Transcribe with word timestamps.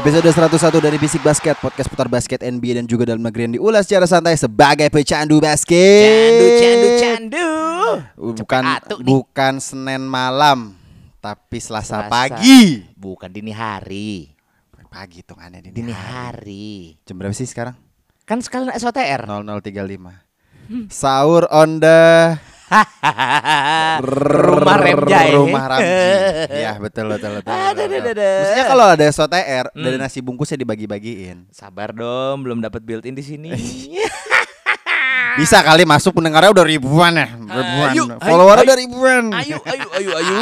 Episode 0.00 0.32
101 0.32 0.80
dari 0.80 0.96
Bisik 0.96 1.20
Basket, 1.20 1.60
podcast 1.60 1.84
putar 1.84 2.08
basket 2.08 2.40
NBA 2.40 2.80
dan 2.80 2.86
juga 2.88 3.04
dalam 3.04 3.20
negeri 3.20 3.44
yang 3.44 3.54
diulas 3.60 3.84
secara 3.84 4.08
santai 4.08 4.32
sebagai 4.32 4.88
pecandu 4.88 5.44
basket. 5.44 6.08
Candu, 6.08 6.46
candu, 6.56 6.88
candu. 6.96 7.50
Bukan 8.40 8.62
atuh 8.64 8.98
nih. 9.04 9.12
bukan 9.12 9.60
Senin 9.60 10.00
malam, 10.00 10.72
tapi 11.20 11.60
Selasa, 11.60 12.00
Selasa. 12.00 12.08
pagi. 12.08 12.80
Bukan 12.96 13.28
dini 13.28 13.52
hari. 13.52 14.32
Pagi 14.90 15.22
tuh 15.22 15.38
aneh 15.38 15.62
dini, 15.62 15.76
Dini 15.76 15.92
hari. 15.92 16.08
hari. 16.10 17.06
Jam 17.06 17.20
berapa 17.20 17.30
sih 17.30 17.46
sekarang? 17.46 17.76
Kan 18.24 18.40
sekalian 18.40 18.72
SOTR. 18.72 19.22
0035. 19.28 20.16
Sahur 20.90 21.44
on 21.52 21.78
the 21.78 22.34
Rumah 24.04 24.76
Remjai. 24.78 25.30
Rumah 25.34 25.64
Ramji. 25.66 26.08
Iya, 26.60 26.78
betul 26.78 27.10
betul 27.10 27.40
betul. 27.40 27.50
Maksudnya 27.50 28.66
kalau 28.66 28.86
ada 28.88 29.04
SOTR, 29.06 29.66
dari 29.72 29.96
Hmm. 29.96 30.02
nasi 30.02 30.18
bungkusnya 30.20 30.56
dibagi-bagiin. 30.56 31.50
Sabar 31.50 31.90
dong, 31.90 32.46
belum 32.46 32.62
dapat 32.62 32.82
built-in 32.82 33.14
di 33.14 33.24
sini. 33.24 33.50
Bisa 35.36 35.60
kali 35.60 35.84
masuk 35.84 36.10
pendengarnya 36.12 36.50
udah 36.50 36.64
ribuan 36.64 37.12
ya, 37.12 37.28
ribuan. 37.30 37.90
Ayo, 37.90 38.02
ayo, 38.08 38.18
Followernya 38.18 38.64
udah 38.64 38.78
ribuan. 38.78 39.24
ayo, 39.32 39.56
ayo, 39.62 39.86
ayo, 39.92 40.10
ayo. 40.16 40.34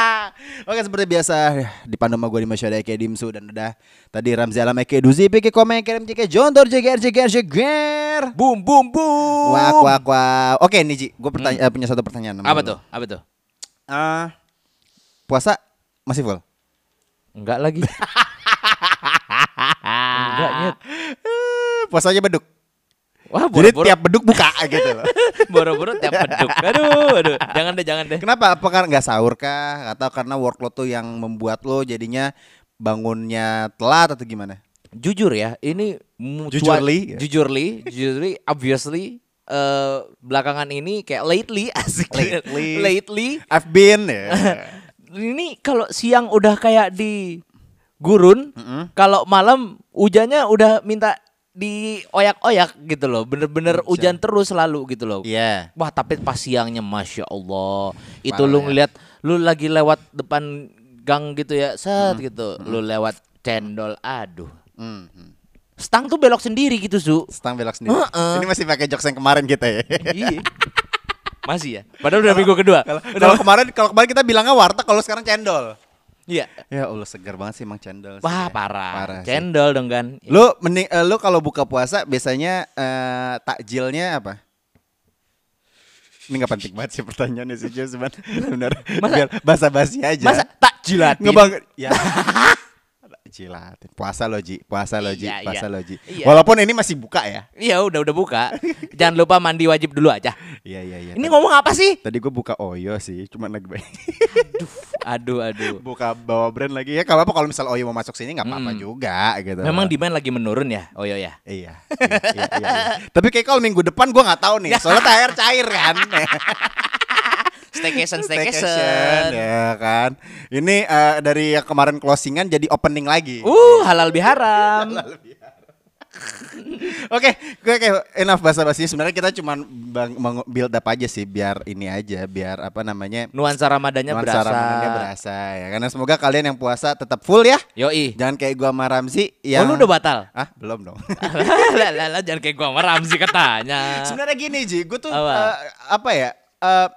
Oke 0.68 0.80
seperti 0.80 1.04
biasa 1.06 1.36
dipandu 1.84 2.14
sama 2.14 2.26
gue 2.26 2.40
di 2.40 2.48
Masyada 2.48 2.76
Eke 2.76 2.92
Dimsu 2.92 3.28
dan 3.28 3.46
udah 3.46 3.76
tadi 4.08 4.32
Ramzi 4.32 4.58
Alam 4.58 4.74
Eke 4.78 4.98
Duzi 4.98 5.28
Peke 5.28 5.48
Kome 5.48 5.78
Eke 5.78 5.94
Eke 5.96 6.24
Jontor 6.24 6.66
Jeger 6.66 6.96
Jeger 6.96 7.28
Jeger 7.28 8.32
Boom, 8.32 8.60
boom, 8.60 8.88
boom. 8.88 9.52
Wak 9.52 9.76
wak 9.76 10.02
wak 10.02 10.54
Oke 10.60 10.80
nih 10.80 10.96
Ji 10.96 11.08
gue 11.12 11.30
pertanya- 11.30 11.60
eh, 11.60 11.70
punya 11.70 11.86
satu 11.86 12.00
pertanyaan 12.00 12.40
Apa 12.40 12.60
tuh? 12.60 12.78
Apa 12.88 13.04
tuh? 13.06 13.20
Ah, 13.84 14.34
Puasa 15.24 15.54
masih 16.02 16.22
full? 16.22 16.38
Enggak 17.32 17.58
lagi. 17.60 17.82
Enggak, 20.26 20.50
Nyet. 20.56 20.76
Eh, 21.20 21.82
Puasanya 21.86 22.20
beduk 22.20 22.42
Wah, 23.26 23.46
Jadi 23.46 23.52
boro-boro. 23.74 23.86
tiap 23.86 23.98
beduk 24.06 24.22
buka 24.22 24.48
gitu 24.72 24.90
loh 24.92 25.06
boro-boro 25.48 25.92
tiap 25.98 26.12
beduk. 26.14 26.50
Aduh, 26.52 27.14
aduh. 27.16 27.36
Jangan 27.52 27.72
deh, 27.74 27.84
jangan 27.84 28.04
deh. 28.06 28.18
Kenapa? 28.18 28.54
Apa 28.54 28.66
karena 28.70 28.86
nggak 28.88 29.04
sahur 29.04 29.34
kah? 29.34 29.90
Atau 29.90 30.08
karena 30.10 30.34
workload 30.34 30.72
tuh 30.72 30.86
yang 30.86 31.04
membuat 31.18 31.62
lo 31.62 31.82
jadinya 31.82 32.30
bangunnya 32.76 33.72
telat 33.74 34.14
atau 34.14 34.22
gimana? 34.22 34.60
jujur 34.96 35.28
ya 35.28 35.60
ini 35.60 35.98
Jujurly? 36.48 37.20
jujurly 37.20 37.84
jujurly 37.84 38.32
obviously 38.48 39.20
eh 39.44 39.96
belakangan 40.24 40.72
ini 40.72 41.04
kayak 41.04 41.26
lately 41.26 41.68
asik 41.76 42.08
Lately. 42.16 42.80
lately 42.80 43.28
I've 43.46 43.68
been 43.68 44.08
ya 44.08 44.32
ini 45.12 45.60
kalau 45.60 45.84
siang 45.92 46.32
udah 46.32 46.56
kayak 46.56 46.96
di 46.96 47.44
gurun 48.00 48.56
kalau 48.92 49.28
malam 49.28 49.76
hujannya 49.92 50.48
udah 50.48 50.80
minta 50.80 51.18
dioyak-oyak 51.56 52.70
gitu 52.84 53.06
loh 53.08 53.24
bener-bener 53.24 53.80
hujan 53.88 54.20
terus 54.20 54.52
selalu 54.52 54.92
gitu 54.92 55.08
loh 55.08 55.20
Iya 55.24 55.72
Wah 55.72 55.88
tapi 55.88 56.20
pas 56.20 56.36
siangnya 56.36 56.84
masya 56.84 57.24
Allah 57.24 57.96
itu 58.20 58.36
Parah 58.36 58.46
lu 58.46 58.58
ya. 58.60 58.64
ngeliat 58.68 58.90
lu 59.24 59.40
lagi 59.40 59.66
lewat 59.66 59.98
depan 60.12 60.68
gang 61.00 61.32
gitu 61.32 61.56
ya 61.56 61.74
set 61.74 62.20
gitu 62.20 62.60
lu 62.60 62.78
lewat 62.78 63.16
cendol 63.40 63.96
aduh 64.00 64.52
Hmm, 64.76 65.08
hmm. 65.08 65.32
stang 65.72 66.04
tuh 66.04 66.20
belok 66.20 66.36
sendiri 66.38 66.76
gitu 66.76 67.00
su 67.00 67.24
Stang 67.32 67.56
belok 67.56 67.72
sendiri. 67.72 67.96
Heeh. 67.96 68.34
Ini 68.36 68.44
masih 68.44 68.68
pakai 68.68 68.84
jokes 68.84 69.08
yang 69.08 69.16
kemarin 69.16 69.48
kita 69.48 69.64
ya. 69.64 69.80
Iya. 70.12 70.44
Masih 71.48 71.70
ya? 71.80 71.82
Padahal 71.96 72.20
udah 72.20 72.34
minggu 72.36 72.52
kedua. 72.52 72.84
Kalau 72.84 73.00
kalau 73.00 73.34
kemarin 73.38 73.66
kalau 73.72 73.88
kemarin 73.94 74.08
kita 74.10 74.20
bilangnya 74.20 74.52
warteg, 74.52 74.84
kalau 74.84 75.00
sekarang 75.00 75.24
cendol. 75.24 75.78
Iya. 76.26 76.50
Ya 76.66 76.90
Allah 76.90 77.06
segar 77.06 77.38
banget 77.38 77.62
sih 77.62 77.64
emang 77.64 77.78
cendol. 77.78 78.18
sih 78.18 78.22
ya. 78.22 78.26
Wah 78.26 78.46
parah. 78.50 78.92
Parah 78.98 79.18
sih. 79.22 79.30
Cendol 79.30 79.70
dong 79.70 79.86
kan. 79.86 80.18
Lu 80.26 80.50
mending 80.58 80.90
eh, 80.90 81.04
lu 81.06 81.16
kalau 81.22 81.38
buka 81.38 81.62
puasa 81.62 82.02
biasanya 82.02 82.66
eh, 82.74 83.34
takjilnya 83.46 84.18
apa? 84.18 84.42
Ini 86.26 86.42
gak 86.42 86.50
penting 86.58 86.74
banget 86.74 86.90
sih 86.98 87.02
pertanyaannya 87.06 87.54
sih 87.54 87.70
Jus, 87.70 87.94
cuman 87.94 88.10
benar 88.58 88.74
biar 88.98 89.28
basa-basi 89.46 90.02
aja. 90.02 90.26
Masa 90.26 90.42
tak 90.42 90.82
jilatin? 90.82 91.22
ngebang 91.22 91.62
ya. 91.78 91.94
Jilatin. 93.36 93.92
Puasa 93.92 94.24
lo 94.24 94.40
Ji, 94.40 94.64
puasa 94.64 94.96
lo 94.98 95.12
Ji, 95.12 95.28
Iya, 95.28 95.44
puasa 95.44 95.68
iya. 95.68 95.74
lo 95.76 95.80
Ji. 95.80 95.96
Iya. 96.08 96.24
Walaupun 96.24 96.56
ini 96.56 96.72
masih 96.72 96.96
buka 96.96 97.20
ya. 97.22 97.44
Iya 97.52 97.84
udah 97.84 98.00
udah 98.00 98.14
buka. 98.14 98.56
Jangan 98.98 99.14
lupa 99.14 99.36
mandi 99.36 99.68
wajib 99.68 99.92
dulu 99.92 100.08
aja. 100.08 100.32
Iya 100.64 100.80
iya 100.80 100.98
iya. 100.98 101.12
Ini 101.14 101.26
ngomong 101.28 101.52
apa 101.52 101.76
sih? 101.76 102.00
Tadi 102.00 102.16
gue 102.16 102.32
buka 102.32 102.56
Oyo 102.56 102.96
sih, 102.96 103.28
cuman 103.28 103.52
lagi 103.52 103.68
baik. 103.68 103.84
Aduh 105.04 105.44
aduh. 105.44 105.76
buka 105.86 106.16
bawa 106.16 106.48
brand 106.48 106.72
lagi 106.72 106.96
ya 106.96 107.04
kalau 107.04 107.22
apa 107.22 107.30
kalau 107.30 107.46
misal 107.46 107.68
Oyo 107.68 107.84
mau 107.84 107.94
masuk 107.94 108.16
sini 108.16 108.32
nggak 108.32 108.48
apa-apa 108.48 108.72
Mm. 108.72 108.78
juga 108.78 109.18
gitu 109.40 109.60
Memang 109.62 109.84
demand 109.86 110.14
lagi 110.14 110.30
menurun 110.30 110.66
ya? 110.66 110.88
Iya 110.96 111.16
ya. 111.16 111.16
iya, 111.16 111.32
iya, 111.46 111.72
iya, 111.94 112.24
iya, 112.34 112.44
iya. 112.56 112.70
tapi 113.12 113.28
kayak 113.28 113.46
kalau 113.46 113.60
minggu 113.60 113.84
depan 113.84 114.10
gua 114.10 114.26
nggak 114.26 114.42
tahu 114.42 114.56
nih 114.64 114.74
soalnya 114.82 115.04
THR 115.04 115.32
cair 115.34 115.66
kan 115.66 115.96
Staycation 117.76 118.20
Staycation, 118.24 118.64
staycation. 118.64 119.24
ya 119.32 119.66
kan 119.76 120.10
ini 120.48 120.82
eh, 120.82 121.16
dari 121.20 121.52
yang 121.54 121.66
kemarin 121.66 121.96
closingan 121.96 122.48
jadi 122.48 122.66
opening 122.68 123.04
lagi 123.04 123.44
Uh 123.44 123.84
halal 123.84 124.10
biharam. 124.10 124.88
Oke, 127.06 127.36
oke, 127.62 127.72
oke, 127.76 127.88
enough 128.18 128.42
bahasa 128.42 128.64
basi. 128.66 128.88
Sebenarnya 128.88 129.14
kita 129.14 129.30
cuma 129.36 129.54
build 130.48 130.72
up 130.74 130.86
aja 130.88 131.06
sih, 131.06 131.22
biar 131.22 131.62
ini 131.68 131.86
aja, 131.86 132.24
biar 132.26 132.58
apa 132.58 132.82
namanya 132.82 133.30
Nuansa 133.30 133.68
Ramadannya 133.70 134.10
nuansa 134.10 134.24
berasa. 134.26 134.48
Ramadannya 134.50 134.90
berasa 134.90 135.36
ya. 135.54 135.66
Karena 135.70 135.88
semoga 135.92 136.14
kalian 136.18 136.44
yang 136.52 136.58
puasa 136.58 136.96
tetap 136.98 137.22
full 137.22 137.46
ya. 137.46 137.60
Yoi. 137.78 138.16
Jangan 138.18 138.34
kayak 138.40 138.54
gua 138.58 138.70
sama 138.74 138.84
Ramzi 138.90 139.24
Oh 139.30 139.46
yang 139.46 139.68
lu 139.68 139.78
udah 139.78 139.88
batal? 139.88 140.18
Ah, 140.34 140.48
belum 140.58 140.88
dong. 140.88 140.98
lah, 141.78 142.22
jangan 142.24 142.40
kayak 142.42 142.56
gua 142.58 142.68
sama 142.74 142.80
Ramzi 142.82 143.16
katanya. 143.20 143.80
Sebenarnya 144.02 144.36
gini 144.40 144.60
Ji, 144.66 144.82
gue 144.82 144.98
tuh 144.98 145.12
Apa? 145.12 145.30
eh, 145.30 145.54
apa 145.92 146.10
ya? 146.10 146.30
eh, 146.64 146.88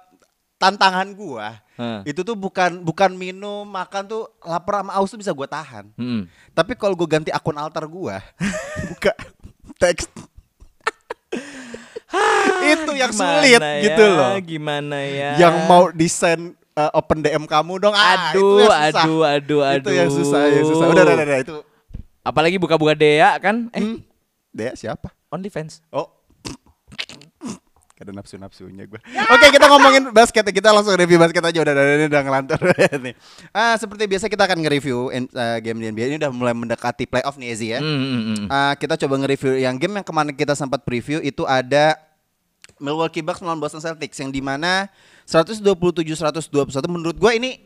tantangan 0.60 1.08
gua 1.10 1.56
Hmm. 1.80 2.04
itu 2.04 2.20
tuh 2.20 2.36
bukan 2.36 2.84
bukan 2.84 3.08
minum, 3.16 3.64
makan 3.64 4.04
tuh 4.04 4.28
lapar 4.44 4.84
sama 4.84 4.92
aus 4.94 5.08
tuh 5.08 5.16
bisa 5.16 5.32
gua 5.32 5.48
tahan. 5.48 5.88
Hmm. 5.96 6.28
Tapi 6.52 6.76
kalau 6.76 6.92
gue 6.92 7.08
ganti 7.08 7.32
akun 7.32 7.56
altar 7.56 7.88
gua, 7.88 8.20
buka 8.92 9.16
teks 9.80 10.04
itu 12.60 12.92
yang 12.92 13.08
Gimana 13.08 13.40
sulit 13.40 13.60
ya, 13.62 13.80
gitu 13.80 14.04
loh. 14.04 14.30
Gimana 14.42 14.98
ya? 15.00 15.30
Yang 15.40 15.54
mau 15.64 15.88
desain 15.88 16.52
eh, 16.74 16.90
open 16.92 17.24
DM 17.24 17.48
kamu 17.48 17.80
dong. 17.80 17.94
Ah, 17.96 18.34
itu 18.34 18.44
Aduh, 18.44 18.60
yang 18.60 18.68
susah. 18.68 19.00
aduh, 19.00 19.20
aduh, 19.24 19.60
aduh. 19.64 19.80
Itu 19.80 19.90
yang 19.94 20.10
susah, 20.12 20.42
yang 20.50 20.66
susah. 20.66 20.86
Udah, 20.86 21.02
udah, 21.02 21.14
udah, 21.16 21.26
udah, 21.26 21.38
itu. 21.40 21.56
Apalagi 22.20 22.60
buka-buka 22.60 22.92
Dea 22.92 23.32
kan? 23.40 23.72
Eh, 23.72 23.80
Hmm. 23.80 23.98
Dea 24.52 24.76
siapa? 24.76 25.14
OnlyFans. 25.30 25.80
Oh. 25.88 26.10
Ada 28.00 28.16
nafsu-nafsunya 28.16 28.88
gue. 28.88 28.96
Oke, 29.28 29.46
kita 29.52 29.68
ngomongin 29.68 30.08
basket. 30.08 30.40
Kita 30.48 30.72
langsung 30.72 30.96
review 30.96 31.20
basket 31.20 31.44
aja. 31.44 31.58
Udah, 31.60 31.72
udah, 31.76 31.84
udah, 31.84 32.08
udah 32.08 32.22
ngelantur 32.24 32.60
nih. 33.04 33.14
Ah, 33.52 33.76
seperti 33.76 34.08
biasa 34.08 34.32
kita 34.32 34.48
akan 34.48 34.56
nge-review 34.64 35.12
eh, 35.12 35.58
game 35.60 35.84
di 35.84 35.86
NBA. 35.92 36.06
Ini 36.08 36.16
udah 36.16 36.32
mulai 36.32 36.56
mendekati 36.56 37.04
playoff 37.04 37.36
nih, 37.36 37.52
Ezi 37.52 37.76
ya. 37.76 37.80
Hmm, 37.84 38.00
hmm. 38.00 38.46
Ah, 38.48 38.72
kita 38.80 38.96
coba 39.04 39.20
nge-review 39.20 39.60
yang 39.60 39.76
game 39.76 40.00
yang 40.00 40.06
kemarin 40.08 40.32
kita 40.32 40.56
sempat 40.56 40.80
preview 40.80 41.20
itu 41.20 41.44
ada 41.44 42.00
Milwaukee 42.80 43.20
Bucks 43.20 43.44
melawan 43.44 43.60
Boston 43.60 43.84
Celtics 43.84 44.16
yang 44.16 44.32
di 44.32 44.40
mana 44.40 44.88
127-121 45.28 46.40
menurut 46.88 47.20
gue 47.20 47.32
ini 47.36 47.60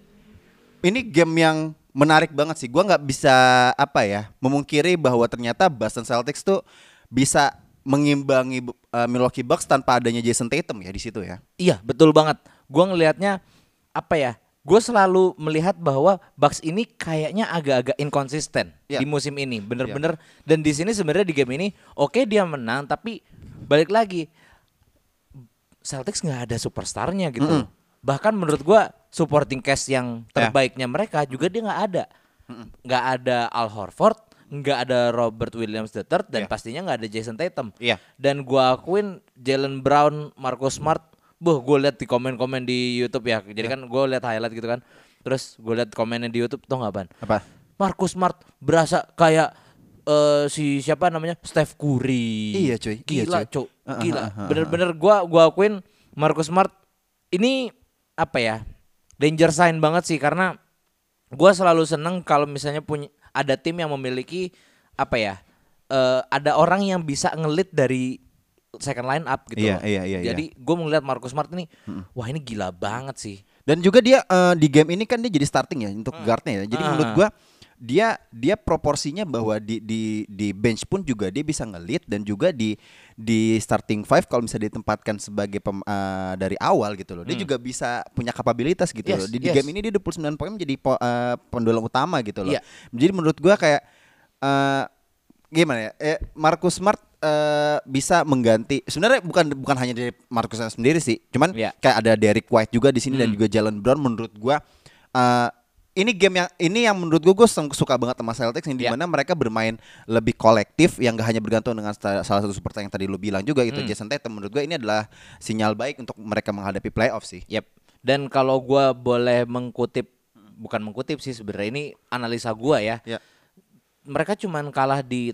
ini 0.83 1.01
game 1.07 1.35
yang 1.39 1.57
menarik 1.95 2.35
banget 2.35 2.59
sih. 2.59 2.69
Gua 2.69 2.83
nggak 2.83 3.07
bisa 3.07 3.33
apa 3.79 4.03
ya 4.03 4.29
memungkiri 4.43 4.99
bahwa 4.99 5.25
ternyata 5.31 5.71
Boston 5.71 6.03
Celtics 6.03 6.43
tuh 6.43 6.61
bisa 7.07 7.55
mengimbangi 7.85 8.65
uh, 8.65 9.07
Milwaukee 9.07 9.45
Bucks 9.45 9.69
tanpa 9.69 10.01
adanya 10.01 10.25
Jason 10.25 10.49
Tatum 10.49 10.81
ya 10.81 10.91
di 10.91 11.01
situ 11.01 11.21
ya. 11.21 11.39
Iya, 11.61 11.79
betul 11.85 12.11
banget. 12.11 12.41
Gua 12.67 12.89
ngelihatnya 12.89 13.45
apa 13.93 14.17
ya? 14.17 14.33
Gue 14.65 14.81
selalu 14.81 15.37
melihat 15.37 15.77
bahwa 15.77 16.17
Bucks 16.41 16.65
ini 16.65 16.89
kayaknya 16.89 17.53
agak-agak 17.53 18.01
inkonsisten 18.01 18.73
Iya. 18.89 19.05
di 19.05 19.05
musim 19.05 19.37
ini, 19.37 19.61
bener-bener. 19.61 20.17
Dan 20.41 20.65
di 20.65 20.73
sini 20.73 20.97
sebenarnya 20.97 21.29
di 21.29 21.37
game 21.37 21.53
ini, 21.61 21.69
oke 21.93 22.25
dia 22.25 22.49
menang, 22.49 22.89
tapi 22.89 23.21
balik 23.69 23.93
lagi 23.93 24.25
Celtics 25.85 26.25
nggak 26.25 26.49
ada 26.49 26.57
superstarnya 26.57 27.29
gitu. 27.29 27.69
Bahkan 28.01 28.33
menurut 28.33 28.65
gua 28.65 28.89
supporting 29.13 29.61
cast 29.61 29.85
yang 29.93 30.25
Ya. 30.33 30.49
terbaiknya 30.49 30.89
mereka 30.89 31.29
juga 31.29 31.53
dia 31.53 31.61
nggak 31.61 31.81
ada. 31.93 32.05
Nggak 32.81 33.05
ada 33.21 33.39
Al 33.53 33.69
Horford, 33.69 34.17
nggak 34.55 34.79
ada 34.85 35.11
Robert 35.11 35.51
Williams 35.53 35.91
III 35.91 36.07
dan 36.27 36.43
Ya. 36.45 36.49
pastinya 36.49 36.81
nggak 36.85 36.99
ada 37.01 37.09
Jason 37.09 37.35
Tatum. 37.35 37.75
Iya. 37.77 37.99
Dan 38.15 38.43
gua 38.43 38.75
akuin 38.75 39.19
Jalen 39.35 39.81
Brown, 39.81 40.31
Marcus 40.35 40.79
Smart, 40.79 41.03
buh 41.37 41.59
gue 41.59 41.77
lihat 41.81 41.97
di 41.97 42.05
komen-komen 42.05 42.63
di 42.63 42.97
YouTube 42.97 43.27
ya. 43.27 43.41
Jadi 43.41 43.67
kan 43.67 43.81
gue 43.83 44.03
lihat 44.07 44.23
highlight 44.23 44.53
gitu 44.53 44.65
kan. 44.65 44.81
Terus 45.21 45.57
gue 45.57 45.75
lihat 45.75 45.91
komennya 45.91 46.29
di 46.29 46.39
YouTube 46.39 46.63
tuh 46.65 46.77
nggak 46.77 46.93
ban? 46.93 47.07
Apa? 47.21 47.43
Marcus 47.75 48.13
Smart 48.13 48.39
berasa 48.59 49.03
kayak 49.13 49.51
eh, 50.05 50.45
si 50.47 50.79
siapa 50.79 51.09
namanya 51.09 51.35
Steph 51.41 51.75
Curry. 51.75 52.55
Iya, 52.55 52.77
cuy. 52.77 53.01
Iya, 53.03 53.25
Gila, 53.25 53.39
cuy. 53.43 53.51
cuy. 53.51 53.67
Heeh, 53.85 54.01
Gila. 54.05 54.23
Bener-bener 54.47 54.91
gua 54.93 55.25
gua 55.25 55.49
akuin 55.49 55.81
Marcus 56.13 56.49
Smart 56.49 56.71
ini 57.29 57.69
apa 58.15 58.39
ya? 58.39 58.57
Danger 59.15 59.51
sign 59.51 59.79
banget 59.79 60.07
sih 60.07 60.19
karena 60.19 60.55
gua 61.31 61.51
selalu 61.51 61.83
seneng 61.83 62.21
kalau 62.21 62.47
misalnya 62.47 62.79
punya 62.79 63.11
ada 63.35 63.59
tim 63.59 63.75
yang 63.75 63.91
memiliki 63.91 64.55
apa 64.95 65.19
ya? 65.19 65.35
eh, 65.85 66.21
ada 66.33 66.57
orang 66.57 66.81
yang 66.81 67.01
bisa 67.05 67.29
ngelit 67.37 67.69
dari 67.69 68.17
second 68.81 69.07
line 69.07 69.27
up 69.29 69.47
gitu. 69.53 69.69
Iya, 69.69 69.77
loh. 69.79 69.83
iya, 69.87 70.03
iya, 70.09 70.19
Jadi 70.33 70.51
gue 70.57 70.75
melihat 70.75 71.05
Marcus 71.05 71.31
Smart 71.31 71.47
ini, 71.55 71.69
wah 72.17 72.27
ini 72.27 72.41
gila 72.43 72.75
banget 72.75 73.21
sih. 73.21 73.37
Dan 73.63 73.81
juga 73.81 74.01
dia 74.01 74.25
eh, 74.25 74.55
di 74.57 74.67
game 74.67 74.97
ini 74.97 75.05
kan 75.05 75.21
dia 75.21 75.31
jadi 75.31 75.47
starting 75.47 75.81
ya 75.87 75.91
untuk 75.93 76.17
guardnya 76.25 76.65
ya. 76.65 76.65
Jadi 76.67 76.83
Ah. 76.83 76.91
menurut 76.91 77.11
gua 77.15 77.29
dia 77.75 78.17
dia 78.31 78.55
proporsinya 78.55 79.27
bahwa 79.27 79.59
di 79.59 79.83
di 79.83 80.03
di 80.31 80.55
bench 80.55 80.87
pun 80.87 81.03
juga 81.03 81.29
dia 81.29 81.43
bisa 81.43 81.67
ngelit 81.67 82.07
dan 82.07 82.23
juga 82.23 82.55
di 82.55 82.79
di 83.15 83.55
starting 83.59 84.03
five 84.03 84.27
kalau 84.27 84.43
bisa 84.43 84.59
ditempatkan 84.59 85.17
sebagai 85.17 85.63
pem, 85.63 85.79
eh, 85.81 86.35
dari 86.35 86.59
awal 86.59 86.99
gitu 86.99 87.15
loh. 87.15 87.23
Dia 87.23 87.39
juga 87.39 87.55
bisa 87.57 88.03
punya 88.11 88.35
kapabilitas 88.35 88.91
gitu 88.91 89.07
Hmm. 89.07 89.15
Yes, 89.15 89.23
loh. 89.23 89.31
Di, 89.31 89.39
di 89.39 89.49
yes. 89.49 89.55
game 89.55 89.69
ini 89.71 89.79
dia 89.87 89.93
29 89.95 90.35
poin 90.35 90.51
menjadi 90.51 90.75
po, 90.77 90.99
eh, 90.99 91.35
pendulang 91.49 91.83
utama 91.83 92.19
gitu 92.21 92.43
loh. 92.43 92.53
Iya. 92.53 92.61
Jadi 92.91 93.11
menurut 93.15 93.39
gua 93.39 93.55
kayak 93.55 93.81
eh 94.41 94.85
gimana 95.49 95.79
ya? 95.79 95.93
Eh, 95.97 96.19
Marcus 96.35 96.75
Smart 96.75 96.99
eh, 97.19 97.79
bisa 97.87 98.27
mengganti. 98.27 98.83
Sebenarnya 98.85 99.23
bukan 99.23 99.55
bukan 99.57 99.77
hanya 99.79 99.95
dari 99.95 100.13
Marcus 100.27 100.59
sendiri 100.61 100.99
sih. 100.99 101.23
Cuman 101.31 101.55
Iya. 101.55 101.71
kayak 101.79 101.97
ada 102.03 102.13
Derek 102.19 102.49
White 102.51 102.75
juga 102.75 102.91
di 102.91 102.99
sini 102.99 103.17
dan 103.17 103.31
Hmm. 103.31 103.39
juga 103.39 103.47
Jalen 103.49 103.79
Brown 103.79 104.03
menurut 104.03 104.35
gua 104.37 104.59
eh, 105.15 105.49
ini 105.95 106.11
game 106.11 106.43
yang 106.43 106.49
ini 106.59 106.91
yang 106.91 106.97
menurut 106.99 107.23
gua 107.23 107.47
gue 107.47 107.49
suka 107.71 107.95
banget 107.95 108.19
sama 108.19 108.35
Celtics 108.35 108.67
yang 108.67 108.75
Iya. 108.77 108.83
di 108.83 108.93
mana 108.99 109.07
mereka 109.07 109.39
bermain 109.39 109.79
lebih 110.11 110.35
kolektif 110.35 110.99
yang 110.99 111.15
gak 111.15 111.31
hanya 111.31 111.39
bergantung 111.39 111.79
dengan 111.79 111.95
salah 111.95 112.27
satu 112.43 112.51
superstar 112.51 112.83
yang 112.83 112.91
tadi 112.91 113.07
lu 113.07 113.15
bilang 113.15 113.47
juga 113.47 113.63
itu 113.63 113.79
Hmm. 113.79 113.87
Jason 113.87 114.11
Tatum 114.11 114.35
menurut 114.37 114.51
gua 114.51 114.67
ini 114.67 114.75
adalah 114.75 115.07
sinyal 115.39 115.79
baik 115.79 116.03
untuk 116.03 116.19
mereka 116.19 116.51
menghadapi 116.51 116.91
playoff 116.91 117.23
sih. 117.23 117.47
Yep. 117.47 117.65
Dan 118.03 118.27
kalau 118.27 118.59
gua 118.59 118.91
boleh 118.91 119.47
mengkutip 119.47 120.11
bukan 120.59 120.83
mengkutip 120.83 121.23
sih 121.23 121.31
sebenarnya 121.31 121.69
ini 121.71 121.85
analisa 122.11 122.51
gua 122.51 122.83
ya. 122.83 122.99
Ya. 123.07 123.23
Mereka 124.05 124.35
cuman 124.37 124.75
kalah 124.75 125.01
di 125.01 125.31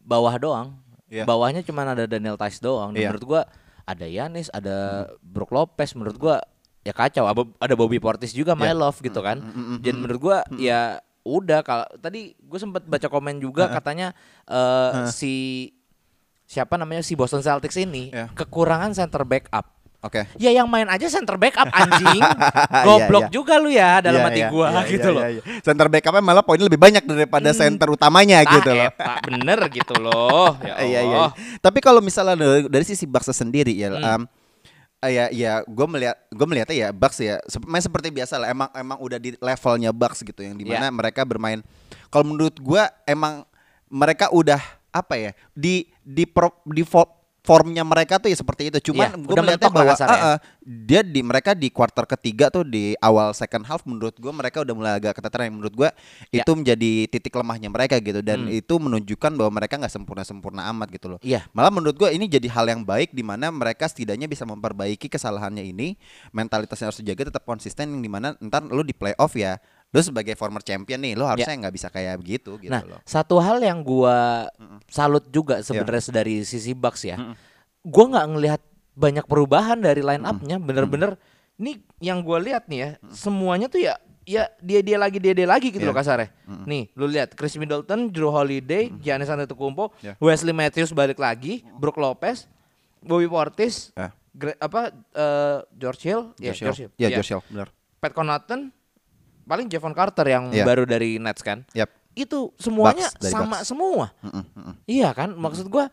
bawah 0.00 0.34
doang. 0.40 0.68
Iya. 1.12 1.28
Bawahnya 1.28 1.60
cuman 1.60 1.92
ada 1.92 2.08
Daniel 2.08 2.40
Tice 2.40 2.58
doang. 2.58 2.96
Dan 2.96 3.00
Iya. 3.04 3.08
Menurut 3.12 3.24
gua 3.28 3.42
ada 3.84 4.04
Yanis, 4.04 4.48
ada 4.52 5.08
Brook 5.20 5.52
Lopez 5.52 5.92
menurut 5.92 6.16
gua 6.16 6.40
ya 6.88 6.96
kacau. 6.96 7.28
Ada 7.58 7.74
Bobby 7.74 8.00
Portis 8.00 8.32
juga 8.32 8.56
my 8.56 8.64
Iya. 8.64 8.76
love 8.78 8.96
gitu 8.98 9.20
kan. 9.20 9.44
Dan 9.78 10.00
menurut 10.00 10.20
gua 10.22 10.36
ya 10.54 10.96
udah 11.20 11.60
kalau 11.60 11.84
tadi 12.00 12.32
gue 12.32 12.56
sempat 12.56 12.80
baca 12.82 13.04
komen 13.04 13.36
juga 13.36 13.68
katanya 13.68 14.16
eh, 14.44 15.04
si 15.10 15.68
siapa 16.42 16.74
namanya 16.74 17.04
si 17.04 17.12
Boston 17.12 17.44
Celtics 17.44 17.76
ini 17.76 18.08
Iya. 18.08 18.32
kekurangan 18.32 18.96
center 18.96 19.20
backup. 19.22 19.76
Oke. 19.98 20.30
Ya 20.38 20.48
yang 20.48 20.64
main 20.64 20.86
aja 20.86 21.04
center 21.04 21.34
backup 21.34 21.66
anjing. 21.74 22.22
Iya, 22.22 22.86
Goblok 22.86 23.28
iya. 23.28 23.32
juga 23.34 23.54
lu 23.58 23.66
ya 23.66 23.98
dalam 23.98 24.22
Iya, 24.22 24.28
hati 24.30 24.40
iya, 24.40 24.48
gua 24.48 24.66
iya, 24.70 24.80
gitu 24.86 25.08
iya, 25.10 25.16
loh. 25.18 25.22
iya, 25.26 25.30
iya. 25.36 25.60
Center 25.60 25.86
backupnya 25.90 26.22
malah 26.22 26.40
poinnya 26.40 26.64
lebih 26.64 26.78
banyak 26.78 27.02
daripada 27.02 27.50
center 27.52 27.90
utamanya 27.90 28.40
Ah, 28.40 28.48
gitu 28.48 28.70
loh. 28.70 28.86
eta, 28.88 29.12
bener 29.20 29.58
gitu 29.68 29.94
loh. 29.98 30.54
Ya 30.62 30.74
Iya 30.86 31.00
iya. 31.02 31.16
Allah. 31.18 31.30
Tapi 31.58 31.78
kalau 31.82 31.98
misalnya 31.98 32.38
dari, 32.38 32.64
dari 32.64 32.84
sisi 32.86 33.04
Bucks 33.04 33.28
sendiri 33.28 33.74
ya, 33.74 33.90
Hmm. 33.90 34.22
em, 34.22 34.22
eh, 35.00 35.12
ya 35.14 35.24
ya 35.30 35.52
gue 35.62 35.86
melihat 35.86 36.16
gue 36.30 36.46
melihatnya 36.46 36.76
ya 36.76 36.88
Bucks 36.90 37.18
ya 37.18 37.38
main 37.66 37.82
seperti 37.82 38.10
biasa 38.10 38.38
lah. 38.38 38.48
Emang 38.50 38.68
emang 38.74 38.98
udah 38.98 39.18
di 39.18 39.34
levelnya 39.38 39.90
Bucks 39.94 40.22
gitu 40.22 40.42
yang 40.42 40.58
di 40.58 40.66
mana 40.66 40.88
Ya. 40.88 40.94
mereka 40.94 41.22
bermain. 41.22 41.62
Kalau 42.08 42.24
menurut 42.26 42.56
gue 42.58 42.82
emang 43.04 43.44
mereka 43.88 44.28
udah 44.32 44.60
apa 44.88 45.14
ya 45.20 45.30
di 45.52 45.86
di 46.02 46.24
pro, 46.24 46.50
di 46.64 46.82
formnya 47.48 47.80
mereka 47.80 48.20
tuh 48.20 48.28
ya 48.28 48.36
seperti 48.36 48.68
itu. 48.68 48.92
Cuman 48.92 49.08
Iya, 49.08 49.24
gue 49.24 49.36
melihatnya 49.40 49.70
bahwa 49.72 49.94
ya. 49.96 50.04
ah, 50.04 50.12
ah, 50.12 50.36
dia 50.60 51.00
di 51.00 51.24
mereka 51.24 51.56
di 51.56 51.72
kuarter 51.72 52.04
ketiga 52.04 52.52
tuh 52.52 52.60
di 52.60 52.92
awal 53.00 53.32
second 53.32 53.64
half 53.64 53.88
menurut 53.88 54.12
gue 54.12 54.28
mereka 54.28 54.60
udah 54.60 54.74
mulai 54.76 54.92
agak 55.00 55.16
keteteran 55.16 55.48
menurut 55.48 55.72
gue 55.72 55.88
Ya. 56.28 56.44
itu 56.44 56.52
menjadi 56.52 57.08
titik 57.08 57.32
lemahnya 57.32 57.72
mereka 57.72 57.96
gitu 57.96 58.20
dan 58.20 58.44
Hmm. 58.44 58.52
itu 58.52 58.74
menunjukkan 58.76 59.32
bahwa 59.32 59.50
mereka 59.56 59.80
nggak 59.80 59.88
sempurna 59.88 60.22
sempurna 60.22 60.68
amat 60.68 60.92
gitu 60.92 61.08
loh. 61.08 61.18
Iya. 61.24 61.48
Malah 61.56 61.72
menurut 61.72 61.96
gue 61.96 62.12
ini 62.12 62.28
jadi 62.28 62.44
hal 62.52 62.68
yang 62.68 62.84
baik 62.84 63.16
di 63.16 63.24
mana 63.24 63.48
mereka 63.48 63.88
setidaknya 63.88 64.28
bisa 64.28 64.44
memperbaiki 64.44 65.08
kesalahannya 65.08 65.64
ini, 65.64 65.96
mentalitasnya 66.30 66.92
harus 66.92 67.00
dijaga 67.00 67.32
tetap 67.32 67.48
konsisten 67.48 67.88
yang 67.88 68.02
di 68.02 68.10
mana 68.12 68.36
ntar 68.38 68.68
lu 68.68 68.84
di 68.84 68.92
playoff 68.92 69.32
ya, 69.32 69.56
lu 69.88 70.00
sebagai 70.00 70.34
former 70.34 70.60
champion 70.60 71.00
nih, 71.00 71.16
lu 71.16 71.24
harusnya 71.24 71.56
nggak 71.56 71.72
bisa 71.72 71.88
kayak 71.88 72.20
begitu 72.20 72.56
gitu 72.56 72.68
Ya. 72.68 72.80
Nah, 72.80 72.82
loh. 72.84 73.00
satu 73.02 73.40
hal 73.40 73.56
yang 73.58 73.80
gua 73.80 74.48
salut 74.86 75.24
juga 75.28 75.60
sebenarnya 75.60 76.12
dari 76.12 76.44
sisi 76.44 76.72
Bucks 76.72 77.02
ya. 77.02 77.16
Gua 77.80 78.04
nggak 78.06 78.26
ngelihat 78.28 78.60
banyak 78.92 79.24
perubahan 79.24 79.78
dari 79.78 80.02
line 80.02 80.22
up-nya, 80.22 80.58
bener-bener 80.58 81.16
ini 81.56 81.80
yang 81.98 82.20
gua 82.20 82.36
lihat 82.36 82.66
nih 82.66 82.78
ya, 82.78 82.88
semuanya 83.08 83.66
tuh 83.66 83.80
ya 83.80 83.96
ya 84.22 84.44
dia 84.60 84.84
dia 84.84 85.00
lagi 85.00 85.16
dia 85.16 85.32
dia 85.32 85.48
lagi 85.48 85.72
gitu 85.72 85.80
Iya. 85.80 85.88
loh 85.88 85.96
kasarnya. 85.96 86.28
Nih, 86.68 86.92
lu 86.92 87.08
lihat 87.08 87.32
Chris 87.32 87.56
Middleton, 87.56 88.12
Drew 88.12 88.28
Holiday, 88.28 88.92
Giannis 88.94 89.26
Antetokounmpo, 89.26 89.96
Ya. 89.98 90.20
Wesley 90.20 90.52
Matthews 90.52 90.92
balik 90.92 91.16
lagi, 91.16 91.64
Brook 91.72 91.96
Lopez, 91.96 92.44
Bobby 93.00 93.24
Portis, 93.24 93.88
Ya. 93.94 94.12
Gre- 94.30 94.58
apa 94.58 94.92
eh, 94.92 95.58
George 95.72 96.02
Hill, 96.04 96.36
ya 96.36 96.52
George 96.52 96.60
George 96.60 96.78
Hill. 96.78 96.90
Hill. 96.92 97.00
Ya, 97.00 97.08
Iya. 97.08 97.16
George 97.16 97.30
Hill, 97.32 97.42
benar. 97.48 97.68
Pat 97.98 98.12
Connaughton, 98.12 98.60
paling 99.48 99.66
Javon 99.66 99.96
Carter 99.96 100.28
yang 100.28 100.52
Iya. 100.52 100.62
baru 100.62 100.84
dari 100.84 101.16
Nets 101.16 101.40
kan 101.40 101.64
Yap. 101.72 101.88
itu 102.12 102.52
semuanya 102.56 103.08
Bucks, 103.08 103.26
sama 103.26 103.56
Bucks. 103.56 103.66
semua. 103.66 104.06
Mm-mm, 104.20 104.44
mm-mm. 104.44 104.74
Iya 104.84 105.10
kan? 105.10 105.32
Maksud 105.32 105.66
gua 105.66 105.88